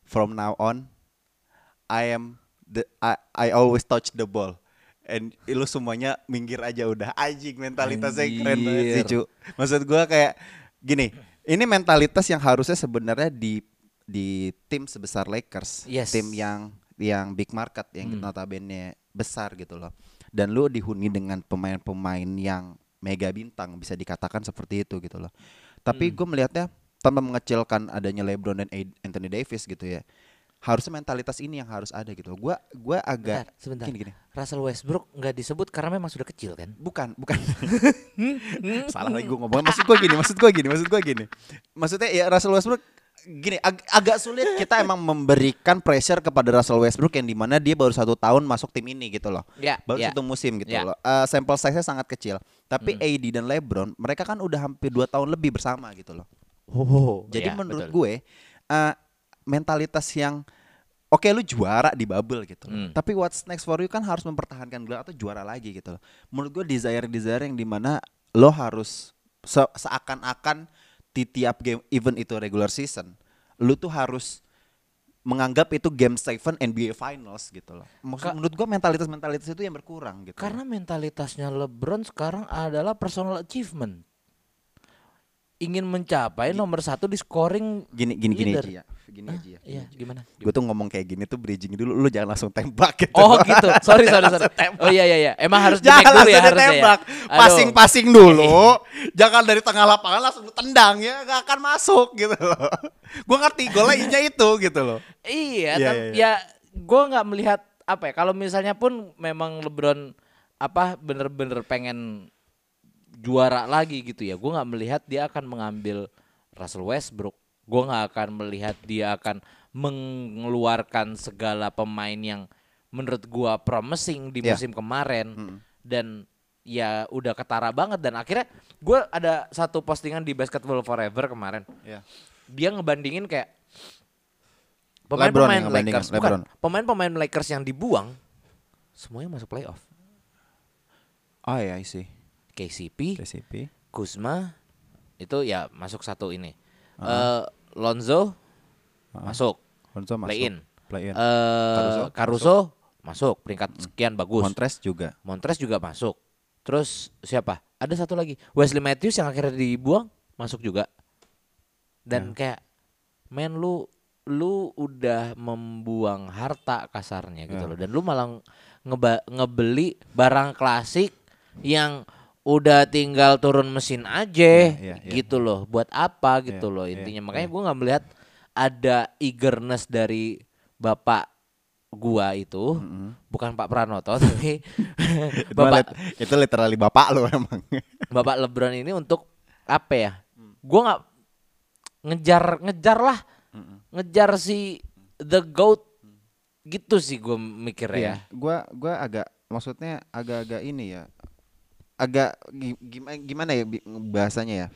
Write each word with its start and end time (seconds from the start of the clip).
from 0.04 0.32
now 0.32 0.54
on, 0.56 0.86
I 1.88 2.12
am 2.12 2.38
the 2.62 2.86
I, 3.00 3.17
I 3.34 3.48
always 3.50 3.82
touch 3.82 4.12
the 4.12 4.24
ball. 4.24 4.60
And 5.02 5.34
lu 5.43 5.65
semuanya 5.65 6.22
minggir 6.26 6.62
aja 6.62 6.86
udah 6.86 7.17
anjing 7.17 7.58
mentalitasnya 7.58 8.30
keren 8.30 8.62
banget 8.62 8.84
sih 8.86 9.02
Anjir. 9.02 9.10
cu. 9.10 9.22
Maksud 9.58 9.82
gua 9.84 10.06
kayak 10.06 10.38
gini, 10.78 11.10
ini 11.43 11.63
mentalitas 11.65 12.30
yang 12.30 12.38
harusnya 12.38 12.78
sebenarnya 12.78 13.28
di 13.28 13.65
di 14.06 14.28
tim 14.67 14.86
sebesar 14.86 15.26
Lakers, 15.26 15.86
Yes. 15.86 16.13
tim 16.13 16.30
yang 16.30 16.69
yang 16.99 17.31
big 17.31 17.49
market 17.49 17.88
yang 17.95 18.13
Hmm. 18.13 18.21
notabene 18.21 18.93
besar 19.09 19.55
gitu 19.55 19.75
loh. 19.75 19.95
Dan 20.29 20.51
lu 20.51 20.67
dihuni 20.67 21.07
dengan 21.07 21.41
pemain-pemain 21.41 22.29
yang 22.35 22.75
mega 22.99 23.31
bintang 23.31 23.79
bisa 23.79 23.95
dikatakan 23.95 24.43
seperti 24.43 24.83
itu 24.83 24.99
gitu 24.99 25.17
loh. 25.17 25.31
Tapi 25.79 26.12
Hmm. 26.12 26.15
gue 26.15 26.27
melihatnya 26.27 26.65
tanpa 26.99 27.19
mengecilkan 27.19 27.88
adanya 27.88 28.21
LeBron 28.21 28.59
dan 28.59 28.69
Anthony 29.01 29.31
Davis 29.31 29.63
gitu 29.63 29.88
ya. 29.88 30.03
Harusnya 30.59 30.91
mentalitas 30.91 31.39
ini 31.39 31.55
yang 31.55 31.71
harus 31.71 31.88
ada 31.89 32.12
gitu. 32.12 32.35
Gua 32.35 32.59
gua 32.75 32.99
agak 32.99 33.47
Bentar, 33.47 33.55
sebentar. 33.55 33.85
gini 33.88 33.97
gini. 34.03 34.13
Russell 34.35 34.59
Westbrook 34.59 35.07
nggak 35.15 35.31
disebut 35.31 35.71
karena 35.71 35.95
memang 35.95 36.12
sudah 36.12 36.27
kecil 36.27 36.51
kan? 36.59 36.75
Bukan, 36.75 37.15
bukan. 37.15 37.39
Salah 38.91 39.07
lagi 39.09 39.25
gue 39.25 39.39
ngomong. 39.39 39.63
Maksud 39.63 39.88
gue 39.88 39.97
gini, 39.99 40.15
maksud 40.15 40.35
gue 40.35 40.49
gini, 40.51 40.67
maksud 40.67 40.88
gue 40.88 40.99
gini. 41.01 41.25
Maksudnya 41.71 42.09
ya 42.12 42.27
Russell 42.27 42.51
Westbrook 42.51 42.83
gini 43.21 43.58
ag- 43.58 43.84
agak 43.89 44.17
sulit 44.17 44.45
kita 44.55 44.79
emang 44.84 44.97
memberikan 44.97 45.77
pressure 45.77 46.19
kepada 46.19 46.53
Russell 46.53 46.77
Westbrook 46.77 47.13
yang 47.13 47.23
di 47.23 47.34
mana 47.34 47.58
dia 47.58 47.73
baru 47.73 47.89
satu 47.89 48.13
tahun 48.13 48.43
masuk 48.43 48.69
tim 48.69 48.86
ini 48.86 49.12
gitu 49.12 49.27
loh. 49.27 49.43
Ya, 49.55 49.77
baru 49.84 49.97
ya. 49.97 50.10
satu 50.10 50.21
musim 50.21 50.58
gitu 50.58 50.69
Ya. 50.69 50.84
loh. 50.84 50.95
Eh, 50.97 51.25
sampel 51.25 51.55
size-nya 51.55 51.82
sangat 51.82 52.08
kecil. 52.08 52.38
Tapi 52.65 52.93
Hmm. 52.93 53.03
AD 53.03 53.25
dan 53.32 53.45
LeBron 53.45 53.89
mereka 53.95 54.23
kan 54.23 54.38
udah 54.38 54.60
hampir 54.62 54.89
dua 54.89 55.05
tahun 55.05 55.27
lebih 55.27 55.51
bersama 55.51 55.89
gitu 55.93 56.13
loh. 56.13 56.25
Oh, 56.67 57.25
Jadi 57.27 57.47
ya, 57.47 57.55
menurut 57.55 57.88
betul. 57.88 57.95
gue 57.95 58.12
eh, 58.67 58.93
mentalitas 59.43 60.05
yang 60.12 60.45
oke 61.08 61.25
lu 61.27 61.41
juara 61.41 61.89
di 61.91 62.05
bubble 62.05 62.45
gitu. 62.45 62.65
loh. 62.65 62.77
Hmm. 62.79 62.91
Tapi 62.91 63.12
what's 63.12 63.41
next 63.43 63.63
for 63.63 63.77
you 63.77 63.88
kan 63.88 64.01
harus 64.01 64.21
mempertahankan 64.21 64.77
gelar 64.79 65.01
atau 65.01 65.12
juara 65.12 65.41
lagi 65.41 65.73
gitu 65.73 65.97
loh. 65.97 66.01
Menurut 66.29 66.62
gue 66.62 66.65
desire-desire 66.69 67.43
yang 67.43 67.53
di 67.53 67.65
mana 67.65 67.97
lo 68.32 68.49
harus 68.49 69.10
se- 69.41 69.73
seakan-akan 69.73 70.69
di 71.13 71.24
tiap 71.26 71.62
game 71.65 71.82
even 71.89 72.15
itu 72.15 72.38
regular 72.38 72.69
season, 72.69 73.17
lu 73.58 73.74
tuh 73.76 73.89
harus 73.89 74.45
menganggap 75.26 75.69
itu 75.76 75.91
game 75.91 76.15
seven 76.15 76.56
NBA 76.58 76.95
Finals 76.95 77.52
gitu 77.52 77.76
loh. 77.76 77.88
Maksud, 78.02 78.32
Ka- 78.32 78.36
menurut 78.36 78.54
gue 78.56 78.67
mentalitas-mentalitas 78.67 79.48
itu 79.52 79.62
yang 79.62 79.76
berkurang 79.76 80.26
gitu. 80.26 80.38
Karena 80.39 80.63
mentalitasnya 80.63 81.52
LeBron 81.52 82.08
sekarang 82.08 82.48
adalah 82.48 82.95
personal 82.95 83.43
achievement. 83.43 84.02
Ingin 85.60 85.84
mencapai 85.84 86.56
nomor 86.56 86.80
satu 86.80 87.12
di 87.12 87.19
scoring 87.19 87.84
gini 87.91 88.15
gini 88.15 88.34
gini 88.34 88.52
leader. 88.56 88.63
aja 88.63 88.76
ya. 88.80 88.84
Gini 89.10 89.28
Hah? 89.28 89.38
aja 89.41 89.50
ya. 89.50 89.60
Iya, 89.65 89.84
gimana? 89.91 90.22
Gue 90.38 90.52
tuh 90.54 90.63
ngomong 90.63 90.88
kayak 90.88 91.06
gini 91.10 91.24
tuh 91.26 91.41
bridging 91.41 91.74
dulu, 91.74 91.98
lu 91.98 92.08
jangan 92.13 92.38
langsung 92.38 92.54
tembak 92.54 92.93
gitu. 92.95 93.13
Oh 93.17 93.36
gitu. 93.41 93.67
Sorry 93.88 94.06
sorry 94.06 94.30
sorry. 94.30 94.45
Tembak. 94.54 94.86
Oh 94.86 94.89
iya 94.93 95.04
iya 95.10 95.17
iya. 95.17 95.34
Emang 95.41 95.60
harus 95.60 95.82
Jangan 95.82 96.13
dulu 96.13 96.30
ya 96.30 96.39
langsung 96.39 96.45
harusnya 96.45 96.69
ya. 96.78 96.95
Passing-passing 97.30 98.08
dulu. 98.13 98.78
Jangan 99.17 99.41
dari 99.43 99.62
tengah 99.65 99.86
lapangan 99.89 100.22
langsung 100.30 100.45
tendang 100.54 101.02
ya, 101.02 101.26
gak 101.26 101.39
akan 101.50 101.60
masuk 101.60 102.08
gitu 102.13 102.38
loh. 102.38 102.69
Gua 103.28 103.38
ngerti 103.41 103.63
golnya 103.74 104.19
itu 104.22 104.50
gitu 104.62 104.82
loh. 104.86 105.00
Iya, 105.26 105.74
Iya, 105.76 105.88
tapi 105.89 105.98
iya, 105.98 106.12
iya. 106.13 106.13
ya 106.13 106.32
gue 106.80 107.02
nggak 107.10 107.26
melihat 107.28 107.60
apa 107.84 108.04
ya. 108.10 108.13
Kalau 108.13 108.34
misalnya 108.38 108.74
pun 108.78 109.12
memang 109.17 109.65
LeBron 109.65 110.13
apa 110.60 111.00
bener-bener 111.00 111.65
pengen 111.65 112.30
juara 113.19 113.65
lagi 113.67 114.00
gitu 114.06 114.24
ya, 114.24 114.39
gue 114.39 114.52
nggak 114.54 114.69
melihat 114.69 115.02
dia 115.10 115.28
akan 115.28 115.43
mengambil 115.50 116.08
Russell 116.56 116.88
Westbrook. 116.88 117.36
Gue 117.69 117.86
nggak 117.86 118.03
akan 118.10 118.27
melihat 118.36 118.73
dia 118.82 119.13
akan 119.13 119.45
mengeluarkan 119.69 121.13
segala 121.13 121.69
pemain 121.69 122.17
yang 122.17 122.49
menurut 122.89 123.21
gua 123.29 123.62
promising 123.62 124.34
di 124.34 124.41
Iya. 124.41 124.58
musim 124.58 124.73
kemarin 124.73 125.27
Mm. 125.29 125.58
dan 125.86 126.05
ya 126.65 127.05
udah 127.08 127.38
ketara 127.38 127.69
banget 127.69 128.01
dan 128.01 128.17
akhirnya 128.17 128.49
gue 128.79 128.99
ada 129.10 129.45
satu 129.49 129.79
postingan 129.79 130.25
di 130.25 130.34
Basketball 130.34 130.82
Forever 130.82 131.29
kemarin 131.29 131.63
Iya. 131.86 132.01
dia 132.45 132.73
ngebandingin 132.73 133.29
kayak 133.29 133.53
pemain-pemain 135.05 135.69
Lakers 135.69 136.10
bukan 136.10 136.41
pemain-pemain 136.58 137.13
Lakers 137.15 137.49
yang 137.49 137.62
dibuang 137.62 138.17
semuanya 138.91 139.38
masuk 139.38 139.49
playoff 139.49 139.86
Oh 141.39 141.58
iya 141.58 141.79
sih. 141.82 142.05
KCP, 142.53 143.15
TCP. 143.17 143.53
Kuzma 143.89 144.53
itu 145.15 145.41
ya 145.41 145.69
masuk 145.71 146.01
satu 146.01 146.29
ini 146.29 146.53
Eh, 146.99 147.43
Lonzo 147.73 148.34
masuk. 149.12 149.58
Lonzo 149.93 150.13
masuk. 150.15 150.29
play 150.29 150.45
in 150.45 150.55
Play 150.89 151.03
in. 151.10 151.13
Eh, 151.13 151.75
Caruso, 151.77 152.03
Caruso, 152.12 152.55
masuk. 153.01 153.36
Peringkat 153.45 153.69
sekian 153.77 154.17
bagus. 154.17 154.41
Montres 154.41 154.82
juga. 154.82 155.13
Montres 155.21 155.62
juga 155.62 155.77
masuk. 155.77 156.17
Terus 156.65 157.13
siapa? 157.21 157.62
Ada 157.77 158.03
satu 158.03 158.17
lagi. 158.17 158.36
Wesley 158.51 158.82
Matthews 158.82 159.15
yang 159.15 159.29
akhirnya 159.29 159.53
dibuang 159.53 160.10
masuk 160.34 160.60
juga. 160.60 160.89
Dan 162.01 162.34
kayak 162.34 162.65
men 163.29 163.53
lu 163.53 163.86
lu 164.25 164.73
udah 164.73 165.34
membuang 165.34 166.29
harta 166.29 166.89
kasarnya 166.89 167.45
gitu 167.45 167.65
Ya. 167.65 167.69
loh. 167.69 167.77
Dan 167.77 167.89
lu 167.89 168.01
malah 168.01 168.41
ngeba- 168.82 169.25
ngebeli 169.25 169.97
barang 170.13 170.53
klasik 170.53 171.13
yang 171.62 172.05
udah 172.41 172.86
tinggal 172.86 173.38
turun 173.38 173.69
mesin 173.69 174.04
aja 174.04 174.73
Ya, 174.73 174.95
ya, 174.95 174.95
ya. 174.99 175.12
gitu 175.13 175.38
loh. 175.38 175.65
Buat 175.65 175.89
apa 175.89 176.39
gitu 176.41 176.67
Ya, 176.67 176.75
loh 176.75 176.86
ya, 176.88 176.93
intinya. 176.95 177.21
ya. 177.21 177.25
makanya 177.25 177.47
gua 177.47 177.62
nggak 177.69 177.80
melihat 177.80 178.04
ada 178.52 178.97
eagerness 179.17 179.86
dari 179.86 180.39
bapak 180.75 181.28
gua 181.89 182.34
itu. 182.34 182.80
Bukan 183.28 183.54
Pak 183.54 183.67
Pranoto 183.67 184.13
tapi 184.21 184.62
bapak 185.52 185.93
itu 186.15 186.34
literally 186.34 186.75
bapak 186.75 187.08
lo 187.12 187.25
emang. 187.25 187.62
bapak 188.15 188.36
LeBron 188.39 188.73
ini 188.78 188.91
untuk 188.91 189.28
apa 189.63 189.93
ya? 189.93 190.12
Gua 190.60 190.80
nggak 190.86 191.02
ngejar 192.06 192.43
ngejar 192.62 192.97
lah. 192.97 193.19
Ngejar 193.89 194.38
si 194.38 194.80
the 195.17 195.41
goat 195.41 195.82
gitu 196.62 197.02
sih 197.02 197.17
gue 197.17 197.36
mikirnya. 197.36 197.97
Ya 197.97 198.02
Iya, 198.02 198.15
gua 198.32 198.63
gua 198.69 199.02
agak 199.02 199.28
maksudnya 199.47 199.99
agak-agak 200.10 200.62
ini 200.62 200.93
ya. 200.93 201.04
Agak 201.99 202.39
gi- 202.49 202.79
gimana 202.79 203.15
gimana 203.19 203.51
ya 203.51 203.67
bahasanya 204.07 204.55
ya? 204.55 204.67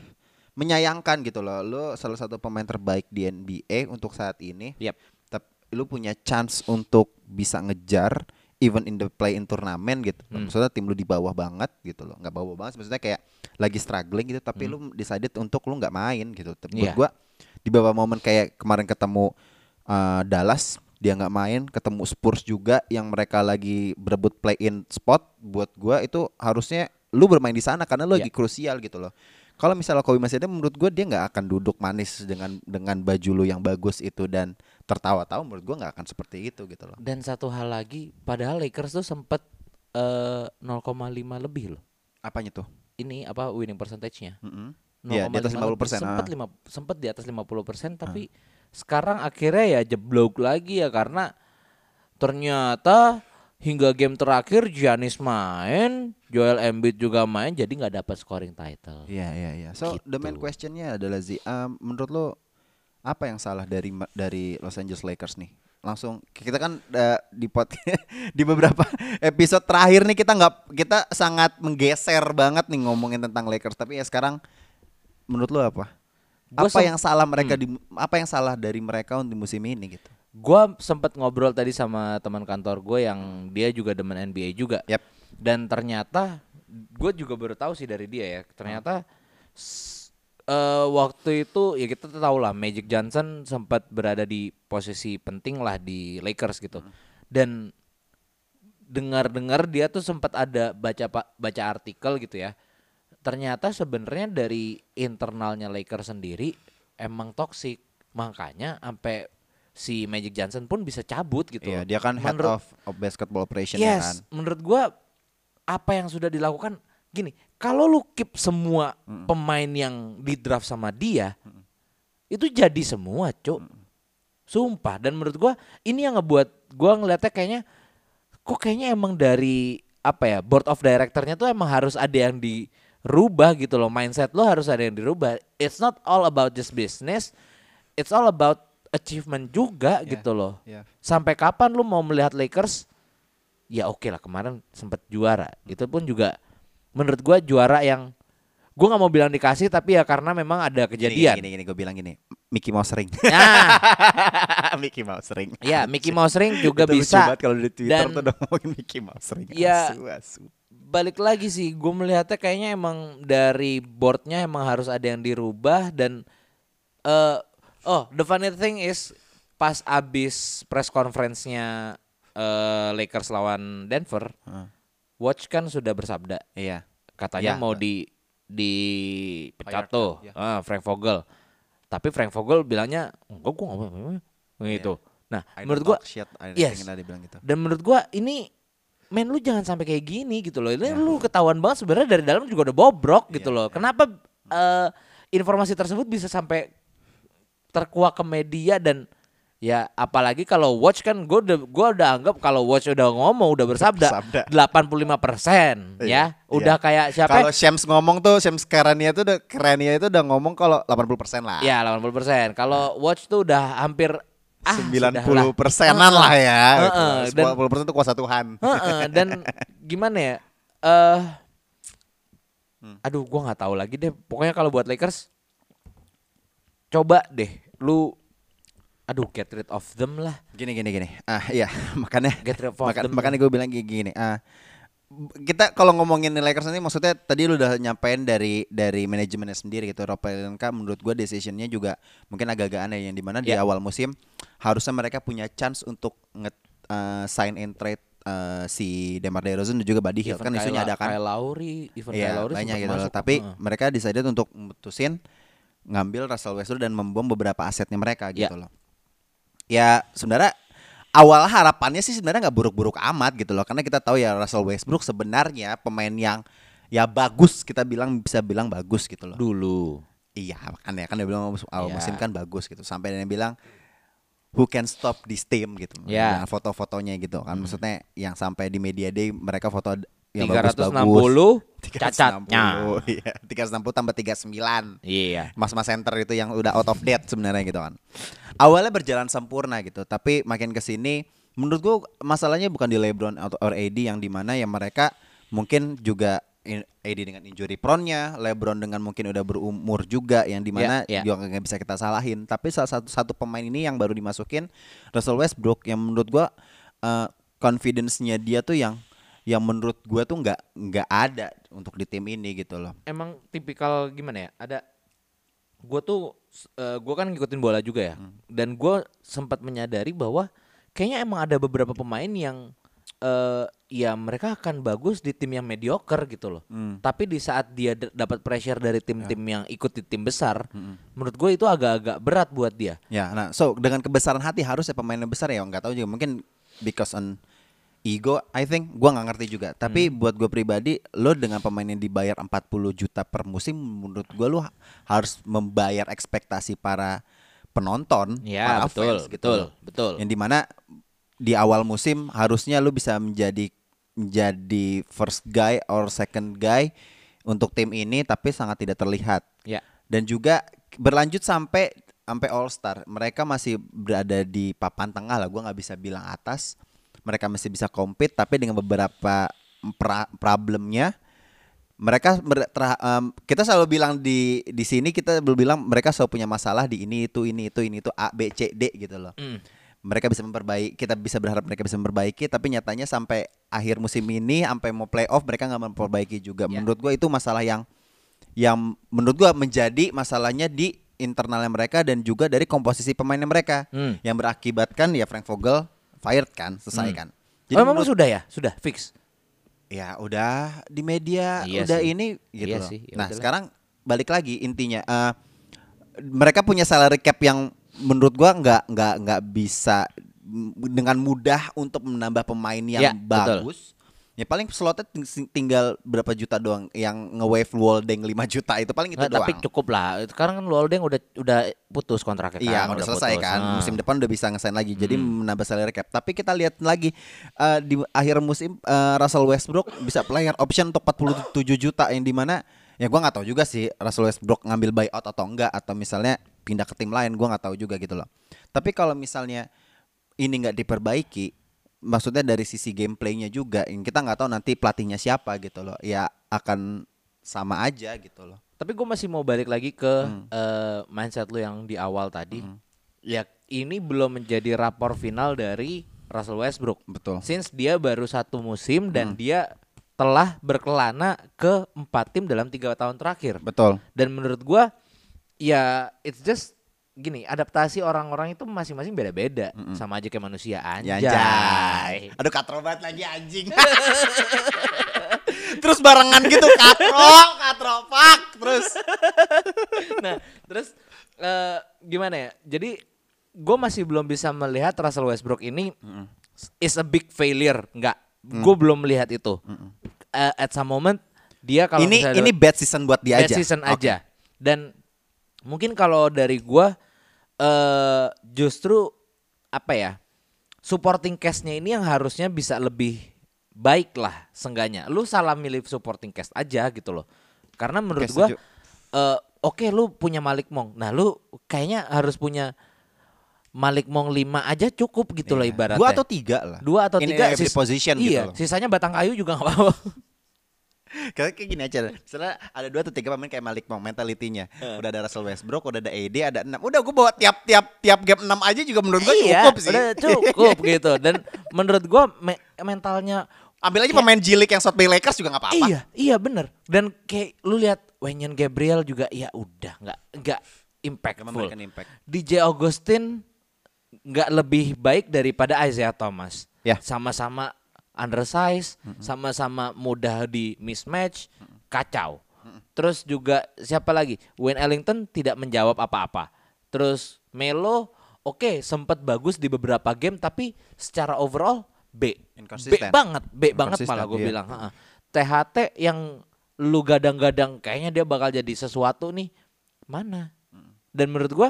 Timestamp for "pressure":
328.40-328.80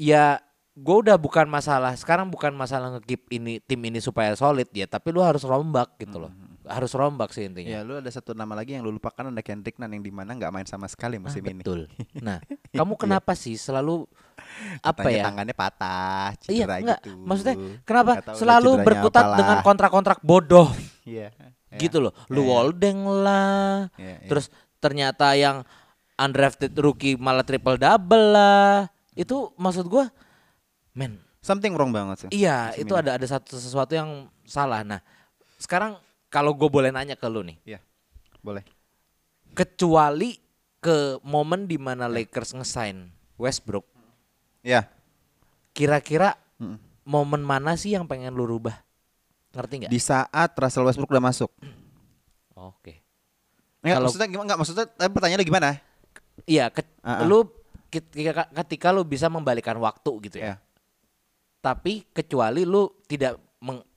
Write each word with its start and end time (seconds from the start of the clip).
ya 0.00 0.40
gua 0.74 0.96
udah 1.00 1.16
bukan 1.16 1.46
masalah 1.46 1.94
sekarang 1.94 2.26
bukan 2.26 2.50
masalah 2.50 2.98
ngekip 2.98 3.30
ini 3.30 3.58
tim 3.60 3.78
ini 3.80 3.98
supaya 3.98 4.34
solid 4.34 4.66
ya, 4.70 4.84
tapi 4.84 5.10
lu 5.10 5.22
harus 5.22 5.42
rombak 5.42 5.94
gitu 5.96 6.18
loh. 6.18 6.32
Harus 6.64 6.90
rombak 6.90 7.28
sih 7.30 7.44
intinya. 7.44 7.68
Ya 7.70 7.80
lu 7.80 7.94
ada 7.94 8.08
satu 8.08 8.32
nama 8.32 8.56
lagi 8.56 8.72
yang 8.72 8.82
lu 8.82 8.90
lupakan 8.90 9.28
ada 9.28 9.38
Kendrick 9.38 9.76
Nunn 9.76 9.92
yang 9.92 10.00
di 10.00 10.08
mana 10.08 10.32
nggak 10.32 10.48
main 10.48 10.64
sama 10.64 10.88
sekali 10.88 11.16
Ah, 11.16 11.22
musim 11.22 11.44
ini. 11.44 11.60
betul. 11.60 11.86
Nah, 12.24 12.40
kamu 12.70 12.96
kenapa 12.96 13.36
sih 13.36 13.54
selalu 13.54 14.08
apa 14.80 15.04
Katanya 15.04 15.14
ya? 15.14 15.24
tangannya 15.28 15.54
patah, 15.54 16.28
Iya, 16.48 16.64
cedera 16.64 16.74
enggak. 16.80 17.00
gitu. 17.00 17.10
Maksudnya 17.20 17.54
kenapa 17.84 18.12
tahu 18.18 18.34
selalu 18.34 18.70
berkutat 18.80 19.22
apalah. 19.22 19.38
dengan 19.38 19.56
kontrak-kontrak 19.60 20.18
bodoh 20.20 20.68
Iya. 21.04 21.28
gitu 21.74 22.00
loh. 22.00 22.16
Lu 22.26 22.42
Iya. 22.42 22.50
Waldeng 22.50 22.98
lah. 23.20 23.92
Iya, 23.94 24.14
iya. 24.18 24.28
Terus 24.32 24.48
ternyata 24.80 25.36
yang 25.36 25.62
undrafted 26.14 26.72
rookie 26.74 27.14
malah 27.14 27.44
triple 27.44 27.76
double 27.76 28.32
lah. 28.32 28.88
Itu 29.12 29.52
maksud 29.54 29.84
gua 29.84 30.08
men, 30.94 31.18
Something 31.38 31.76
wrong 31.76 31.92
banget 31.92 32.24
sih. 32.24 32.28
iya 32.32 32.72
musim 32.72 32.82
itu 32.82 32.94
ini. 32.94 33.00
ada 33.04 33.10
ada 33.18 33.26
satu 33.26 33.54
sesuatu 33.54 33.92
yang 33.92 34.10
salah. 34.42 34.80
Nah, 34.80 35.04
sekarang 35.58 35.98
kalau 36.26 36.50
gue 36.50 36.66
boleh 36.66 36.88
nanya 36.88 37.14
ke 37.14 37.26
lu 37.26 37.42
nih, 37.42 37.58
Iya. 37.66 37.80
Boleh. 38.40 38.64
kecuali 39.52 40.40
ke 40.78 41.20
momen 41.20 41.64
di 41.64 41.76
mana 41.76 42.06
Lakers 42.06 42.52
ngesign 42.52 43.08
Westbrook, 43.36 43.84
Ya. 44.60 44.88
kira-kira 45.72 46.36
Mm. 46.56 46.76
momen 47.02 47.40
mana 47.40 47.74
sih 47.74 47.92
yang 47.92 48.04
pengen 48.04 48.32
lu 48.32 48.44
rubah? 48.44 48.80
Ngerti 49.50 49.74
nggak? 49.84 49.90
Di 49.92 50.00
saat 50.00 50.50
Russell 50.54 50.84
Westbrook 50.84 51.10
udah 51.10 51.24
masuk. 51.24 51.50
Oke. 52.54 53.00
Enggak, 53.80 53.94
Kalau- 53.94 54.06
maksudnya 54.08 54.28
gimana? 54.28 54.44
Enggak, 54.44 54.58
maksudnya 54.58 54.84
tapi 54.88 55.10
pertanyaannya 55.12 55.46
gimana? 55.46 55.68
Iya, 56.44 56.64
ke- 56.70 56.88
Ah, 57.00 57.20
ah. 57.20 57.26
lu 57.26 57.46
ketika, 57.88 58.48
ketika 58.64 58.88
lu 58.90 59.04
bisa 59.04 59.28
membalikan 59.28 59.76
waktu 59.78 60.10
gitu 60.24 60.36
Iya. 60.40 60.56
ya. 60.58 60.63
Tapi 61.64 62.04
kecuali 62.12 62.68
lu 62.68 62.92
tidak 63.08 63.40
meng- 63.64 63.88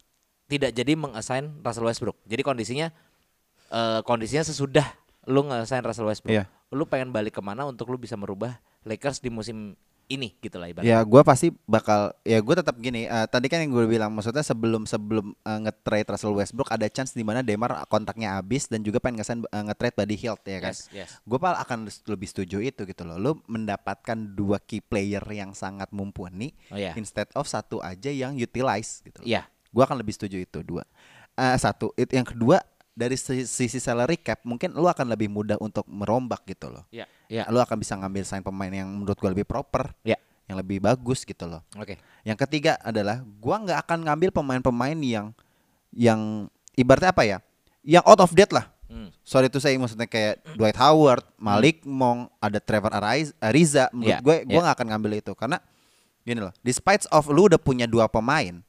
tidak 0.47 0.71
jadi 0.71 0.95
mengassign 0.95 1.59
Russell 1.59 1.91
Westbrook. 1.91 2.15
Jadi 2.23 2.41
kondisinya 2.47 2.87
eh, 3.67 3.99
kondisinya 4.07 4.47
sesudah 4.47 4.87
lu 5.27 5.43
ngassign 5.51 5.83
Russell 5.83 6.07
Westbrook. 6.07 6.31
Iya. 6.31 6.47
Lu 6.71 6.87
pengen 6.87 7.11
balik 7.11 7.35
ke 7.35 7.43
mana 7.43 7.67
untuk 7.67 7.91
lu 7.91 7.99
bisa 7.99 8.15
merubah 8.15 8.63
Lakers 8.87 9.19
di 9.19 9.27
musim 9.27 9.75
ini 10.07 10.31
gitu 10.39 10.55
lah 10.55 10.71
ibaratnya. 10.71 10.87
Ya, 10.87 10.99
gua 11.03 11.21
pasti 11.21 11.51
bakal 11.67 12.15
ya 12.23 12.39
gue 12.39 12.55
tetap 12.55 12.79
gini. 12.79 13.05
eh, 13.05 13.27
tadi 13.27 13.51
kan 13.51 13.59
yang 13.59 13.75
gue 13.75 13.85
bilang 13.85 14.11
maksudnya 14.15 14.39
sebelum 14.39 14.87
sebelum 14.87 15.35
eh, 15.35 15.59
nge-trade 15.67 16.07
Russell 16.15 16.31
Westbrook 16.31 16.71
ada 16.71 16.87
chance 16.87 17.11
di 17.11 17.27
mana 17.27 17.43
Demar 17.43 17.75
kontraknya 17.91 18.39
habis 18.39 18.71
dan 18.71 18.81
juga 18.81 19.03
pengen 19.03 19.19
ngesign 19.19 19.43
eh, 19.43 19.63
nge-trade 19.67 19.95
Buddy 19.99 20.15
Hield 20.15 20.41
ya 20.47 20.59
kan. 20.63 20.73
Yes, 20.73 20.87
yes. 20.95 21.09
Gue 21.27 21.37
pal 21.37 21.59
akan 21.59 21.91
lebih 22.07 22.27
setuju 22.27 22.63
itu 22.63 22.81
gitu 22.87 23.03
loh. 23.03 23.19
Lu 23.19 23.31
mendapatkan 23.51 24.15
dua 24.31 24.63
key 24.63 24.79
player 24.79 25.23
yang 25.27 25.51
sangat 25.51 25.91
mumpuni 25.91 26.55
Oh, 26.71 26.79
iya. 26.79 26.95
instead 26.95 27.27
of 27.35 27.43
satu 27.43 27.83
aja 27.83 28.07
yang 28.07 28.33
utilize 28.33 29.03
gitu. 29.03 29.19
Iya. 29.27 29.43
Gue 29.75 29.83
akan 29.83 29.99
lebih 29.99 30.15
setuju 30.15 30.39
itu 30.39 30.63
dua. 30.63 30.87
Eh, 31.35 31.57
satu 31.59 31.91
itu 31.99 32.15
yang 32.15 32.25
kedua 32.25 32.63
dari 32.97 33.13
si- 33.13 33.45
sisi 33.45 33.77
salary 33.77 34.17
cap 34.17 34.41
mungkin 34.41 34.73
lu 34.73 34.89
akan 34.89 35.13
lebih 35.13 35.29
mudah 35.29 35.61
untuk 35.61 35.85
merombak 35.85 36.41
gitu 36.49 36.73
loh. 36.73 36.81
Iya. 36.89 37.05
Iya. 37.29 37.45
Lu 37.47 37.61
akan 37.61 37.77
bisa 37.77 37.93
ngambil 37.93 38.25
sign 38.25 38.41
pemain 38.41 38.73
yang 38.73 38.89
menurut 38.89 39.13
gua 39.15 39.29
lebih 39.29 39.45
proper, 39.45 39.93
Iya. 40.01 40.17
yang 40.49 40.57
lebih 40.57 40.81
bagus 40.81 41.21
gitu 41.21 41.45
loh. 41.45 41.61
Oke. 41.77 42.01
Yang 42.25 42.37
ketiga 42.43 42.81
adalah 42.81 43.21
gua 43.37 43.61
nggak 43.61 43.79
akan 43.85 43.99
ngambil 44.09 44.29
pemain-pemain 44.33 44.97
yang 44.97 45.29
yang 45.93 46.49
ibaratnya 46.73 47.13
apa 47.13 47.23
ya? 47.23 47.37
Yang 47.85 48.03
out 48.09 48.19
of 48.19 48.33
date 48.33 48.51
lah. 48.51 48.65
Hmm. 48.87 49.11
Sorry 49.21 49.51
itu 49.51 49.59
saya 49.59 49.75
maksudnya 49.75 50.07
kayak 50.07 50.41
Dwight 50.55 50.79
Howard, 50.79 51.21
Malik 51.35 51.83
Monk, 51.83 52.31
ada 52.39 52.57
Trevor 52.57 52.95
Ariz- 52.95 53.35
Ariza. 53.37 53.91
Menurut 53.91 54.09
Iya, 54.09 54.17
gue, 54.23 54.35
gue 54.47 54.55
iya. 54.55 54.63
nggak 54.63 54.75
akan 54.79 54.87
ngambil 54.95 55.11
itu 55.19 55.31
karena 55.35 55.59
gini 56.23 56.39
loh. 56.39 56.53
Despite 56.63 57.05
of 57.11 57.27
lu 57.27 57.45
udah 57.45 57.59
punya 57.59 57.83
dua 57.83 58.07
pemain, 58.07 58.63